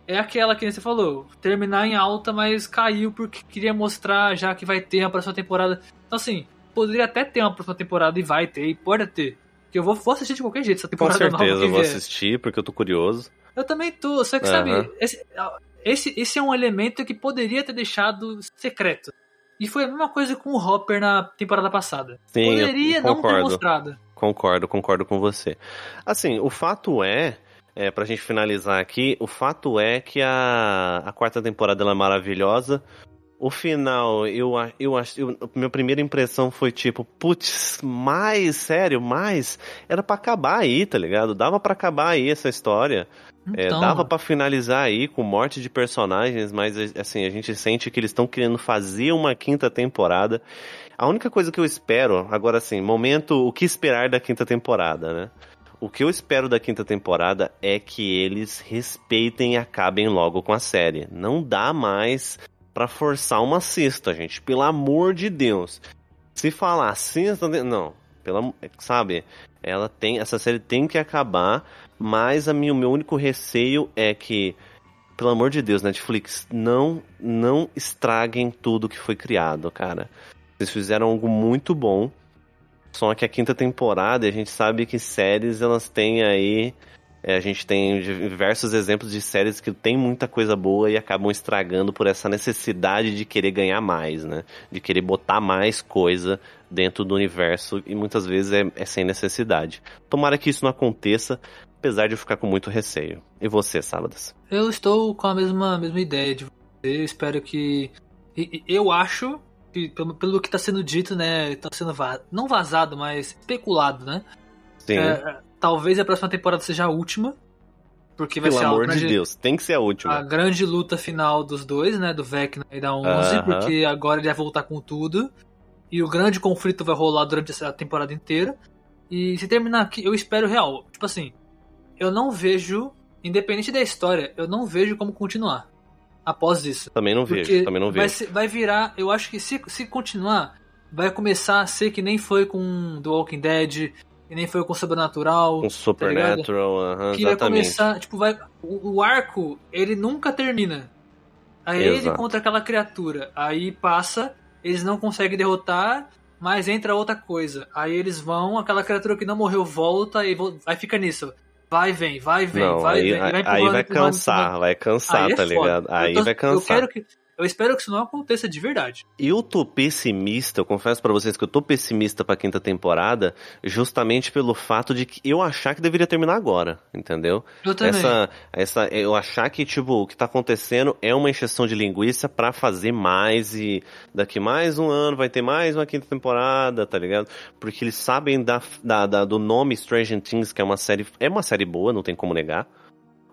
[0.08, 1.26] é aquela que você falou.
[1.42, 5.82] Terminar em alta, mas caiu porque queria mostrar já que vai ter a próxima temporada.
[6.06, 9.38] Então assim, poderia até ter uma próxima temporada e vai ter, e pode ter.
[9.72, 11.72] Que eu vou, vou assistir de qualquer jeito essa Com temporada nova certeza que eu
[11.72, 13.32] vou assistir, porque eu tô curioso.
[13.56, 14.84] Eu também tô, só que Aham.
[14.84, 15.26] sabe, esse,
[15.84, 19.14] esse, esse é um elemento que poderia ter deixado secreto.
[19.60, 22.20] E foi a mesma coisa com o Hopper na temporada passada.
[22.26, 23.98] Sim, poderia não ter mostrado.
[24.14, 25.58] Concordo, concordo com você.
[26.06, 27.38] Assim, o fato é,
[27.76, 31.96] é pra gente finalizar aqui, o fato é que a, a quarta temporada ela é
[31.96, 32.84] maravilhosa.
[33.38, 39.60] O final, eu eu acho, eu, minha primeira impressão foi tipo, putz, mais, sério, mais,
[39.88, 41.36] era pra acabar aí, tá ligado?
[41.36, 43.08] Dava pra acabar aí essa história.
[43.54, 47.92] É, Então, dava pra finalizar aí com morte de personagens, mas assim, a gente sente
[47.92, 50.42] que eles estão querendo fazer uma quinta temporada.
[50.98, 55.14] A única coisa que eu espero, agora assim, momento, o que esperar da quinta temporada,
[55.14, 55.32] né?
[55.80, 60.54] O que eu espero da quinta temporada é que eles respeitem e acabem logo com
[60.54, 61.08] a série.
[61.12, 62.40] Não dá mais
[62.74, 64.42] pra forçar uma sexta, gente.
[64.42, 65.82] Pelo amor de Deus.
[66.34, 67.94] Se falar sexta, não.
[68.24, 69.24] Pela, sabe?
[69.62, 71.64] Ela tem, essa série tem que acabar,
[71.98, 74.56] mas a minha, o meu único receio é que
[75.16, 80.10] pelo amor de Deus, Netflix, não não estraguem tudo que foi criado, cara.
[80.58, 82.12] Vocês fizeram algo muito bom.
[82.92, 86.74] Só que a quinta temporada, a gente sabe que séries elas têm aí.
[87.24, 91.32] é, a gente tem diversos exemplos de séries que tem muita coisa boa e acabam
[91.32, 94.44] estragando por essa necessidade de querer ganhar mais, né?
[94.72, 96.40] De querer botar mais coisa
[96.70, 99.82] dentro do universo e muitas vezes é, é sem necessidade.
[100.10, 101.40] Tomara que isso não aconteça,
[101.86, 103.22] apesar de eu ficar com muito receio.
[103.40, 104.36] E você, Sábadas?
[104.50, 106.48] Eu estou com a mesma, mesma ideia de
[106.82, 107.92] Eu espero que.
[108.68, 109.40] Eu acho
[109.72, 111.56] que, pelo, que tá sendo dito, né?
[111.56, 111.94] Tá sendo
[112.32, 114.24] não vazado, mas especulado, né?
[114.80, 114.98] Sim.
[114.98, 117.36] É, talvez a próxima temporada seja a última.
[118.18, 120.14] Porque vai Pelo ser a amor grande, de Deus, tem que ser a última.
[120.14, 122.14] a grande luta final dos dois, né?
[122.14, 123.44] Do Vecna e da 11, Aham.
[123.44, 125.30] porque agora ele vai voltar com tudo.
[125.92, 128.58] E o grande conflito vai rolar durante essa temporada inteira.
[129.12, 130.86] E se terminar aqui, eu espero real.
[130.92, 131.32] Tipo assim,
[132.00, 132.92] eu não vejo,
[133.24, 135.70] independente da história, eu não vejo como continuar
[136.26, 136.90] após isso.
[136.92, 138.16] Também não vejo, Porque também não vai, vejo.
[138.16, 140.60] ser- vai virar, eu acho que se, se continuar,
[140.92, 143.92] vai começar a ser que nem foi com The Walking Dead,
[144.28, 145.58] que nem foi com Sobrenatural.
[145.62, 145.70] Com tá?
[145.70, 147.62] Supernatural, aham, que vai exatamente.
[147.64, 148.38] começar, tipo, vai.
[148.62, 150.90] O, o arco, ele nunca termina.
[151.66, 152.18] Aí ele Exato.
[152.18, 153.32] contra aquela criatura.
[153.36, 156.10] Aí passa, eles não conseguem derrotar,
[156.40, 157.68] mas entra outra coisa.
[157.74, 160.36] Aí eles vão, aquela criatura que não morreu volta e
[160.66, 161.32] aí fica nisso.
[161.76, 163.20] Vai, vem, vai, vem, Não, vai, aí, vem.
[163.20, 163.42] e aí vai
[163.82, 164.60] empurrando, cansar, empurrando.
[164.62, 165.88] vai cansar, Aí é tá ligado?
[165.90, 166.68] Eu Aí tô- vai Eu cansar.
[166.78, 167.06] quero que.
[167.38, 169.06] Eu espero que isso não aconteça de verdade.
[169.20, 174.32] Eu tô pessimista, eu confesso pra vocês que eu tô pessimista pra quinta temporada, justamente
[174.32, 177.44] pelo fato de que eu achar que deveria terminar agora, entendeu?
[177.66, 177.90] Eu também.
[178.00, 182.30] Essa, essa, eu achar que, tipo, o que tá acontecendo é uma encheção de linguiça
[182.30, 183.84] pra fazer mais e
[184.14, 187.28] daqui mais um ano vai ter mais uma quinta temporada, tá ligado?
[187.60, 191.28] Porque eles sabem da, da, da- do nome Stranger Things, que é uma série, é
[191.28, 192.66] uma série boa, não tem como negar,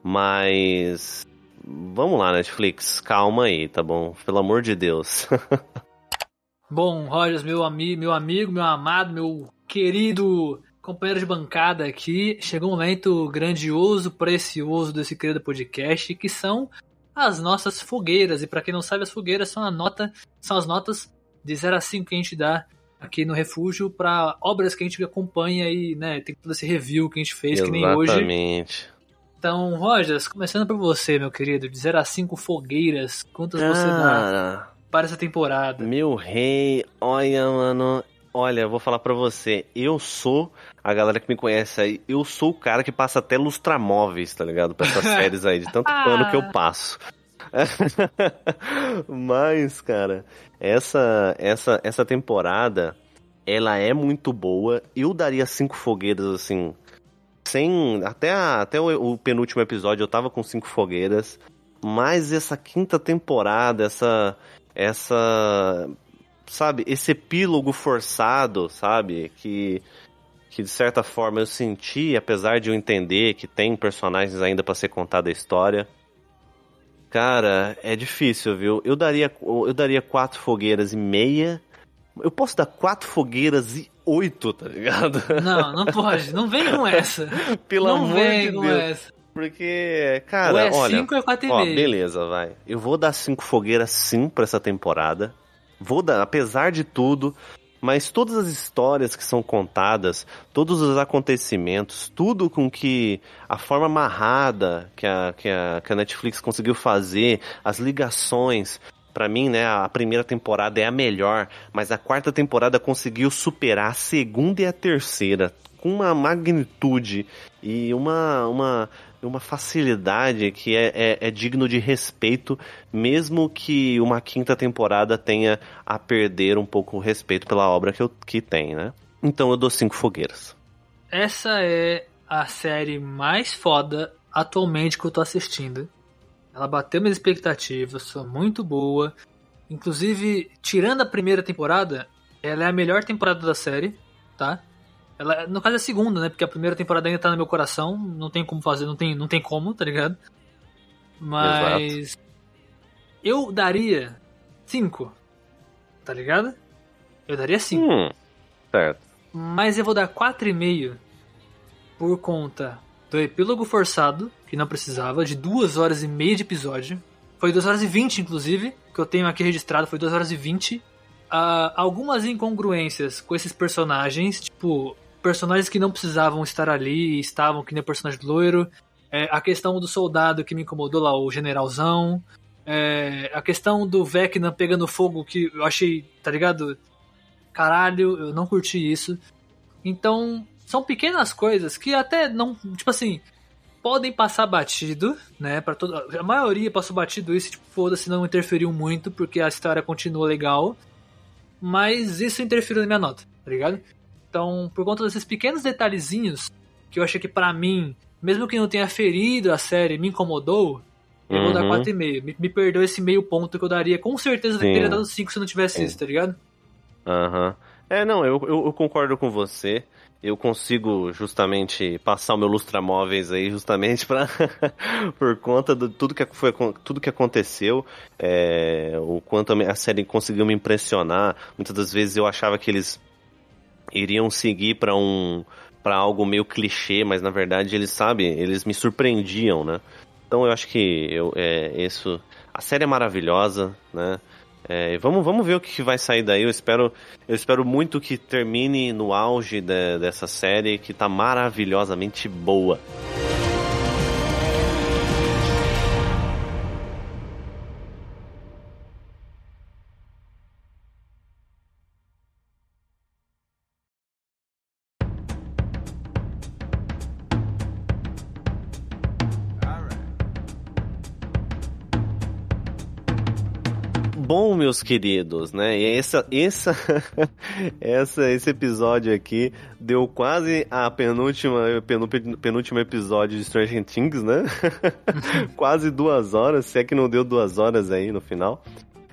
[0.03, 1.25] mas...
[1.65, 4.15] Vamos lá, Netflix, calma aí, tá bom?
[4.27, 5.29] Pelo amor de Deus.
[6.69, 12.71] Bom, Rogers, meu, ami meu amigo, meu amado, meu querido companheiro de bancada aqui, chegou
[12.71, 16.71] um momento grandioso, precioso desse querido podcast, que são
[17.15, 18.43] as nossas fogueiras.
[18.43, 21.13] E pra quem não sabe, as fogueiras são a nota, são as notas
[21.45, 22.67] de 0 a 5 que a gente dá
[22.99, 27.11] aqui no refúgio para obras que a gente acompanha e, né, tem todo esse review
[27.11, 28.13] que a gente fez, que nem hoje.
[29.43, 34.69] Então, Rogers, começando por você, meu querido, de 0 a 5 fogueiras, quantas você dá
[34.89, 35.83] para essa temporada?
[35.83, 38.05] meu rei, olha, mano.
[38.33, 39.67] Olha, eu vou falar pra você.
[39.75, 40.53] Eu sou,
[40.85, 44.45] a galera que me conhece aí, eu sou o cara que passa até lustramóveis, tá
[44.45, 44.77] ligado?
[44.77, 46.97] Pra essas séries aí, de tanto pano que eu passo.
[49.09, 50.25] Mas, cara,
[50.61, 52.95] essa, essa, essa temporada,
[53.45, 54.81] ela é muito boa.
[54.95, 56.73] Eu daria cinco fogueiras, assim,
[57.45, 58.01] sem.
[58.05, 61.39] Até, a- até o, o penúltimo episódio eu tava com cinco fogueiras.
[61.85, 64.37] Mas essa quinta temporada, essa.
[64.75, 65.89] Essa.
[66.47, 69.31] Sabe, esse epílogo forçado, sabe?
[69.37, 69.83] Que.
[70.51, 74.75] Que de certa forma eu senti, apesar de eu entender que tem personagens ainda pra
[74.75, 75.89] ser contada a história.
[77.09, 78.83] Cara, é difícil, viu?
[78.85, 81.61] Eu daria, eu daria quatro fogueiras e meia.
[82.23, 85.23] Eu posso dar quatro fogueiras e oito, tá ligado?
[85.43, 86.33] Não, não pode.
[86.33, 87.29] Não vem com essa.
[87.69, 88.83] Pelo não amor vem de com Deus.
[88.83, 89.13] essa.
[89.33, 90.99] Porque, cara, é olha.
[90.99, 91.51] 5 ou é 4,5.
[91.51, 92.53] Ó, beleza, vai.
[92.67, 95.35] Eu vou dar cinco fogueiras sim pra essa temporada.
[95.81, 97.35] Vou dar, apesar de tudo.
[97.81, 103.87] Mas todas as histórias que são contadas, todos os acontecimentos, tudo com que a forma
[103.87, 108.81] amarrada que a, que a, que a Netflix conseguiu fazer, as ligações.
[109.13, 113.91] Pra mim, né, a primeira temporada é a melhor, mas a quarta temporada conseguiu superar
[113.91, 115.53] a segunda e a terceira
[115.83, 117.27] com uma magnitude
[117.61, 118.91] e uma, uma,
[119.21, 122.57] uma facilidade que é, é, é digno de respeito,
[122.93, 128.01] mesmo que uma quinta temporada tenha a perder um pouco o respeito pela obra que,
[128.01, 128.93] eu, que tem, né?
[129.21, 130.57] Então eu dou cinco fogueiras.
[131.11, 135.89] Essa é a série mais foda atualmente que eu tô assistindo.
[136.55, 139.15] Ela bateu minhas expectativas, foi muito boa.
[139.71, 142.07] Inclusive, tirando a primeira temporada,
[142.43, 143.99] ela é a melhor temporada da série,
[144.37, 144.63] tá?
[145.19, 146.29] Ela, no caso é a segunda, né?
[146.29, 149.15] Porque a primeira temporada ainda tá no meu coração, não tem como fazer, não tem,
[149.15, 150.17] não tem como, tá ligado?
[151.19, 152.19] Mas
[153.23, 154.21] eu daria
[154.67, 155.13] 5,
[156.05, 156.55] tá ligado?
[157.29, 157.85] Eu daria 5.
[157.85, 158.11] Hum,
[158.71, 159.01] certo.
[159.33, 160.97] Mas eu vou dar 4,5
[161.97, 162.79] por conta
[163.11, 167.03] do epílogo forçado, que não precisava, de 2 horas e meia de episódio.
[167.39, 170.37] Foi 2 horas e 20, inclusive, que eu tenho aqui registrado, foi 2 horas e
[170.37, 170.83] 20.
[171.31, 177.73] Ah, algumas incongruências com esses personagens, tipo, personagens que não precisavam estar ali estavam, que
[177.73, 178.71] nem o personagem loiro.
[179.11, 182.23] É, a questão do soldado que me incomodou lá, o generalzão.
[182.67, 186.77] É, a questão do Vecna pegando fogo, que eu achei, tá ligado?
[187.55, 189.19] Caralho, eu não curti isso.
[189.83, 193.19] Então, são pequenas coisas que até não, tipo assim,
[193.83, 195.61] podem passar batido, né?
[195.61, 199.83] Para toda a maioria passou batido isso, tipo, foda-se, não interferiu muito porque a história
[199.83, 200.77] continua legal.
[201.61, 203.81] Mas isso interferiu na minha nota, tá ligado?
[204.29, 206.51] Então, por conta desses pequenos detalhezinhos
[206.91, 210.81] que eu achei que pra mim, mesmo que não tenha ferido a série, me incomodou,
[211.31, 211.71] Eu vou dar Uhum.
[211.71, 211.95] 4,5.
[212.23, 213.99] Me, me perdoa esse meio ponto que eu daria.
[213.99, 214.73] Com certeza eu Sim.
[214.73, 216.35] teria dado 5 se não tivesse isso, tá ligado?
[217.07, 217.57] Aham.
[217.89, 219.83] É, não, eu, eu, eu concordo com você.
[220.23, 224.29] Eu consigo justamente passar o meu lustramóveis aí justamente para
[225.19, 226.55] por conta de tudo que foi
[226.85, 227.85] tudo que aconteceu,
[228.17, 231.35] é, o quanto a série conseguiu me impressionar.
[231.59, 233.01] Muitas das vezes eu achava que eles
[233.93, 235.45] iriam seguir para um
[235.83, 239.81] para algo meio clichê, mas na verdade eles sabem, eles me surpreendiam, né?
[240.29, 242.21] Então eu acho que eu, é, isso
[242.55, 244.21] a série é maravilhosa, né?
[244.69, 246.43] É, vamos, vamos ver o que vai sair daí.
[246.43, 246.93] Eu espero,
[247.29, 252.79] eu espero muito que termine no auge de- dessa série, que tá maravilhosamente boa.
[274.73, 275.79] Meus queridos, né?
[275.79, 276.75] E essa, essa,
[277.79, 284.45] essa, esse episódio aqui deu quase a penúltima, penúltimo, penúltimo episódio de Stranger Things, né?
[285.55, 288.65] quase duas horas, se é que não deu duas horas aí no final.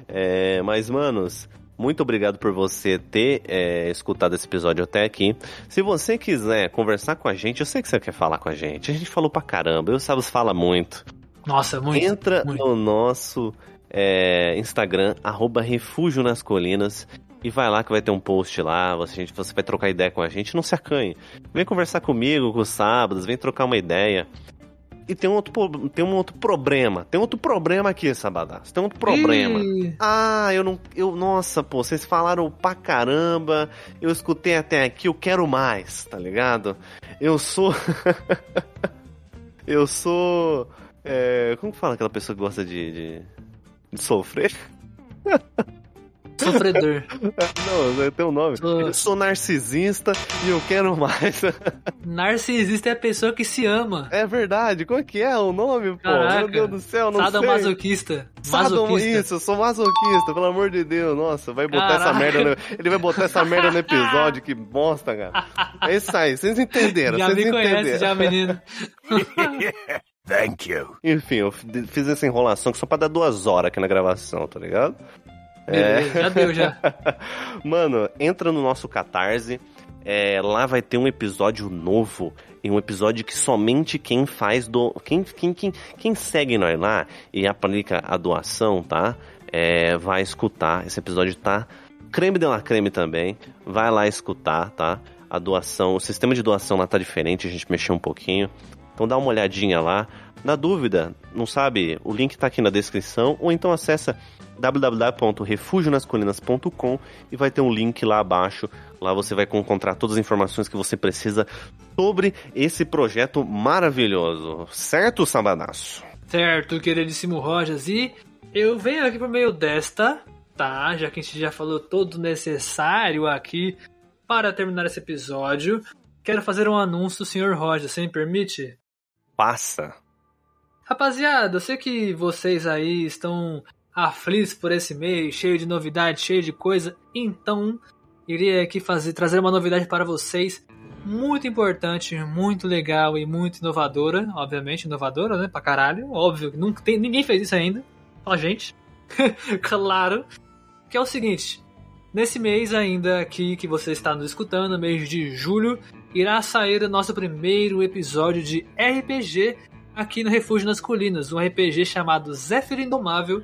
[0.07, 5.36] É, mas, manos, muito obrigado por você ter é, escutado esse episódio até aqui.
[5.68, 8.56] Se você quiser conversar com a gente, eu sei que você quer falar com a
[8.56, 8.91] gente.
[8.91, 11.06] A gente falou pra caramba, eu Sabes fala muito.
[11.45, 12.06] Nossa, muito.
[12.06, 12.65] Entra muito.
[12.65, 13.53] no nosso
[13.90, 17.07] é, Instagram, arroba Refúgio nas Colinas,
[17.44, 20.22] e vai lá que vai ter um post lá, você, você vai trocar ideia com
[20.22, 21.16] a gente, não se acanhe.
[21.53, 24.28] Vem conversar comigo com os sábados, vem trocar uma ideia.
[25.07, 27.07] E tem um outro, tem um outro problema.
[27.10, 28.72] Tem outro problema aqui, Sabadaço.
[28.72, 29.60] Tem outro problema.
[29.60, 30.80] Ih, Ah, eu não.
[30.95, 33.72] Eu, nossa, pô, vocês falaram pra caramba.
[33.99, 36.78] Eu escutei até aqui, eu quero mais, tá ligado?
[37.20, 37.74] Eu sou.
[39.66, 40.70] eu sou.
[41.03, 43.22] é, como que fala aquela pessoa que gosta de, de
[43.95, 44.52] sofrer?
[46.40, 47.03] Sofredor.
[47.99, 48.56] Não, tem um nome.
[48.56, 50.14] Sou- Eu sou narcisista
[50.45, 51.41] e eu quero mais.
[52.06, 54.07] Narcisista é a pessoa que se ama.
[54.10, 56.03] É verdade, qual que é o nome, pô?
[56.03, 56.38] Caraca.
[56.40, 57.32] Meu Deus do céu, não sei.
[57.32, 58.30] Sadomasoquista.
[58.41, 59.20] Sadom- Masoquista.
[59.20, 61.18] Isso, eu sou masoquista, pelo amor de Deus.
[61.18, 62.20] Nossa, vai botar essa Caraca.
[62.20, 62.56] merda no...
[62.80, 65.45] Ele vai botar essa merda no episódio, que bosta, cara.
[65.82, 67.82] É isso aí, vocês entenderam, Já vocês me entenderam.
[67.82, 68.61] conhece, já, menino.
[70.30, 70.95] Thank you.
[71.03, 74.95] Enfim, eu fiz essa enrolação só pra dar duas horas aqui na gravação, tá ligado?
[75.65, 76.03] É.
[76.03, 76.77] Já deu, já.
[77.65, 79.60] Mano, entra no nosso Catarse.
[80.06, 82.34] é, lá vai ter um episódio novo.
[82.64, 84.93] E um episódio que somente quem faz do.
[85.03, 89.15] Quem, quem, quem, quem segue nós lá e aplica a doação, tá?
[89.51, 90.85] É, vai escutar.
[90.85, 91.65] Esse episódio tá
[92.11, 93.38] creme de la creme também.
[93.65, 94.99] Vai lá escutar, tá?
[95.30, 98.49] A doação, o sistema de doação lá tá diferente, a gente mexeu um pouquinho.
[98.99, 100.09] Então dá uma olhadinha lá.
[100.43, 101.97] Na dúvida, não sabe?
[102.03, 103.38] O link tá aqui na descrição.
[103.39, 104.19] Ou então acessa
[104.59, 106.99] www.refugionascolinas.com
[107.31, 108.69] e vai ter um link lá abaixo.
[108.99, 111.47] Lá você vai encontrar todas as informações que você precisa
[111.95, 114.67] sobre esse projeto maravilhoso.
[114.69, 116.03] Certo, Sabadaço?
[116.27, 117.88] Certo, queridíssimo Rojas.
[117.88, 118.13] E
[118.53, 120.21] eu venho aqui por meio desta,
[120.57, 120.97] tá?
[120.97, 123.77] Já que a gente já falou todo o necessário aqui
[124.27, 125.81] para terminar esse episódio.
[126.21, 128.77] Quero fazer um anúncio, senhor Rojas, você me permite?
[129.40, 129.95] Passa.
[130.84, 133.64] Rapaziada, eu sei que vocês aí estão
[133.95, 136.98] aflitos por esse mês, cheio de novidade, cheio de coisa.
[137.16, 137.80] Então,
[138.28, 140.68] iria aqui fazer, trazer uma novidade para vocês
[141.06, 144.28] muito importante, muito legal e muito inovadora.
[144.36, 145.48] Obviamente, inovadora, né?
[145.48, 146.11] Pra caralho.
[146.11, 147.82] Óbvio, nunca tem, ninguém fez isso ainda.
[148.26, 148.76] A gente.
[149.64, 150.26] claro.
[150.90, 151.64] Que é o seguinte.
[152.14, 155.80] Nesse mês ainda aqui que você está nos escutando, mês de julho,
[156.14, 159.57] irá sair o nosso primeiro episódio de RPG
[159.95, 163.44] aqui no Refúgio nas Colinas, um RPG chamado Zephyr Indomável,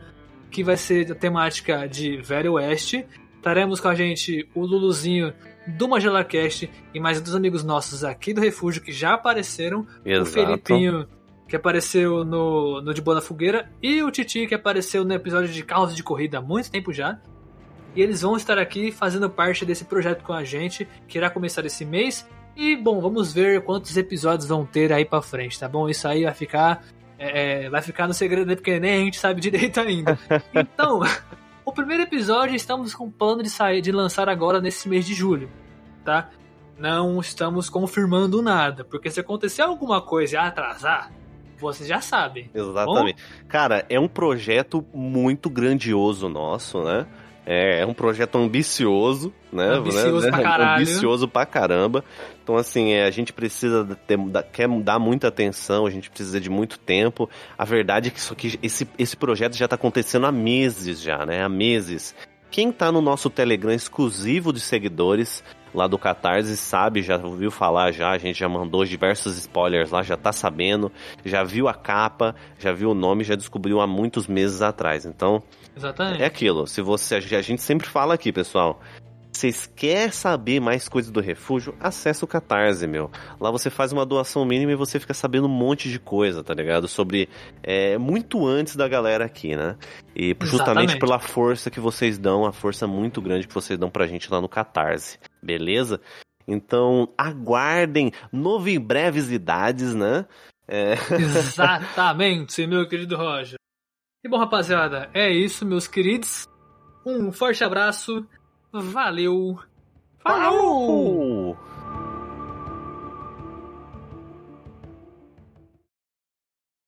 [0.49, 3.05] que vai ser a temática de Velho Oeste.
[3.35, 5.33] Estaremos com a gente o Luluzinho
[5.67, 9.85] do MagelaCast e mais dois amigos nossos aqui do Refúgio que já apareceram.
[10.03, 10.31] O Exato.
[10.31, 11.07] Felipinho,
[11.47, 15.49] que apareceu no, no De Boa na Fogueira, e o Titi, que apareceu no episódio
[15.49, 17.19] de Carros de Corrida há muito tempo já.
[17.95, 21.65] E eles vão estar aqui fazendo parte desse projeto com a gente, que irá começar
[21.65, 22.27] esse mês.
[22.55, 25.89] E, bom, vamos ver quantos episódios vão ter aí pra frente, tá bom?
[25.89, 26.83] Isso aí vai ficar.
[27.17, 28.55] é, vai ficar no segredo, né?
[28.55, 30.17] porque nem a gente sabe direito ainda.
[30.53, 31.01] Então,
[31.65, 35.49] o primeiro episódio estamos com plano de sair, de lançar agora nesse mês de julho,
[36.03, 36.29] tá?
[36.77, 41.11] Não estamos confirmando nada, porque se acontecer alguma coisa e atrasar,
[41.57, 42.49] vocês já sabem.
[42.53, 43.21] Exatamente.
[43.47, 47.05] Cara, é um projeto muito grandioso nosso, né?
[47.45, 49.75] É, é um projeto ambicioso, né?
[49.75, 50.31] Ambicioso né?
[50.31, 50.81] pra caralho.
[50.81, 52.03] Ambicioso pra caramba.
[52.43, 54.17] Então, assim, é, a gente precisa ter,
[54.51, 57.29] quer dar muita atenção, a gente precisa de muito tempo.
[57.57, 61.25] A verdade é que, isso aqui, esse, esse projeto já tá acontecendo há meses já,
[61.25, 61.43] né?
[61.43, 62.15] Há meses.
[62.49, 65.43] Quem tá no nosso Telegram exclusivo de seguidores
[65.73, 70.01] lá do Catarse sabe, já ouviu falar já, a gente já mandou diversos spoilers lá,
[70.01, 70.89] já tá sabendo,
[71.23, 75.05] já viu a capa, já viu o nome, já descobriu há muitos meses atrás.
[75.05, 75.43] Então,
[75.75, 76.21] Exatamente.
[76.21, 76.65] é aquilo.
[76.67, 78.81] Se você, a gente sempre fala aqui, pessoal.
[79.35, 81.75] Vocês querem saber mais coisas do refúgio?
[81.77, 83.11] Acesse o Catarse, meu.
[83.37, 86.53] Lá você faz uma doação mínima e você fica sabendo um monte de coisa, tá
[86.53, 86.87] ligado?
[86.87, 87.27] Sobre.
[87.61, 89.75] é, muito antes da galera aqui, né?
[90.15, 90.99] E justamente Exatamente.
[90.99, 94.39] pela força que vocês dão, a força muito grande que vocês dão pra gente lá
[94.39, 95.19] no Catarse.
[95.43, 95.99] Beleza?
[96.47, 100.25] Então, aguardem novo breves idades, né?
[100.65, 103.57] É, Exatamente, meu querido Roger.
[104.25, 106.47] E bom, rapaziada, é isso, meus queridos.
[107.05, 108.25] Um forte abraço.
[108.71, 109.59] Valeu.
[110.17, 111.55] Falou!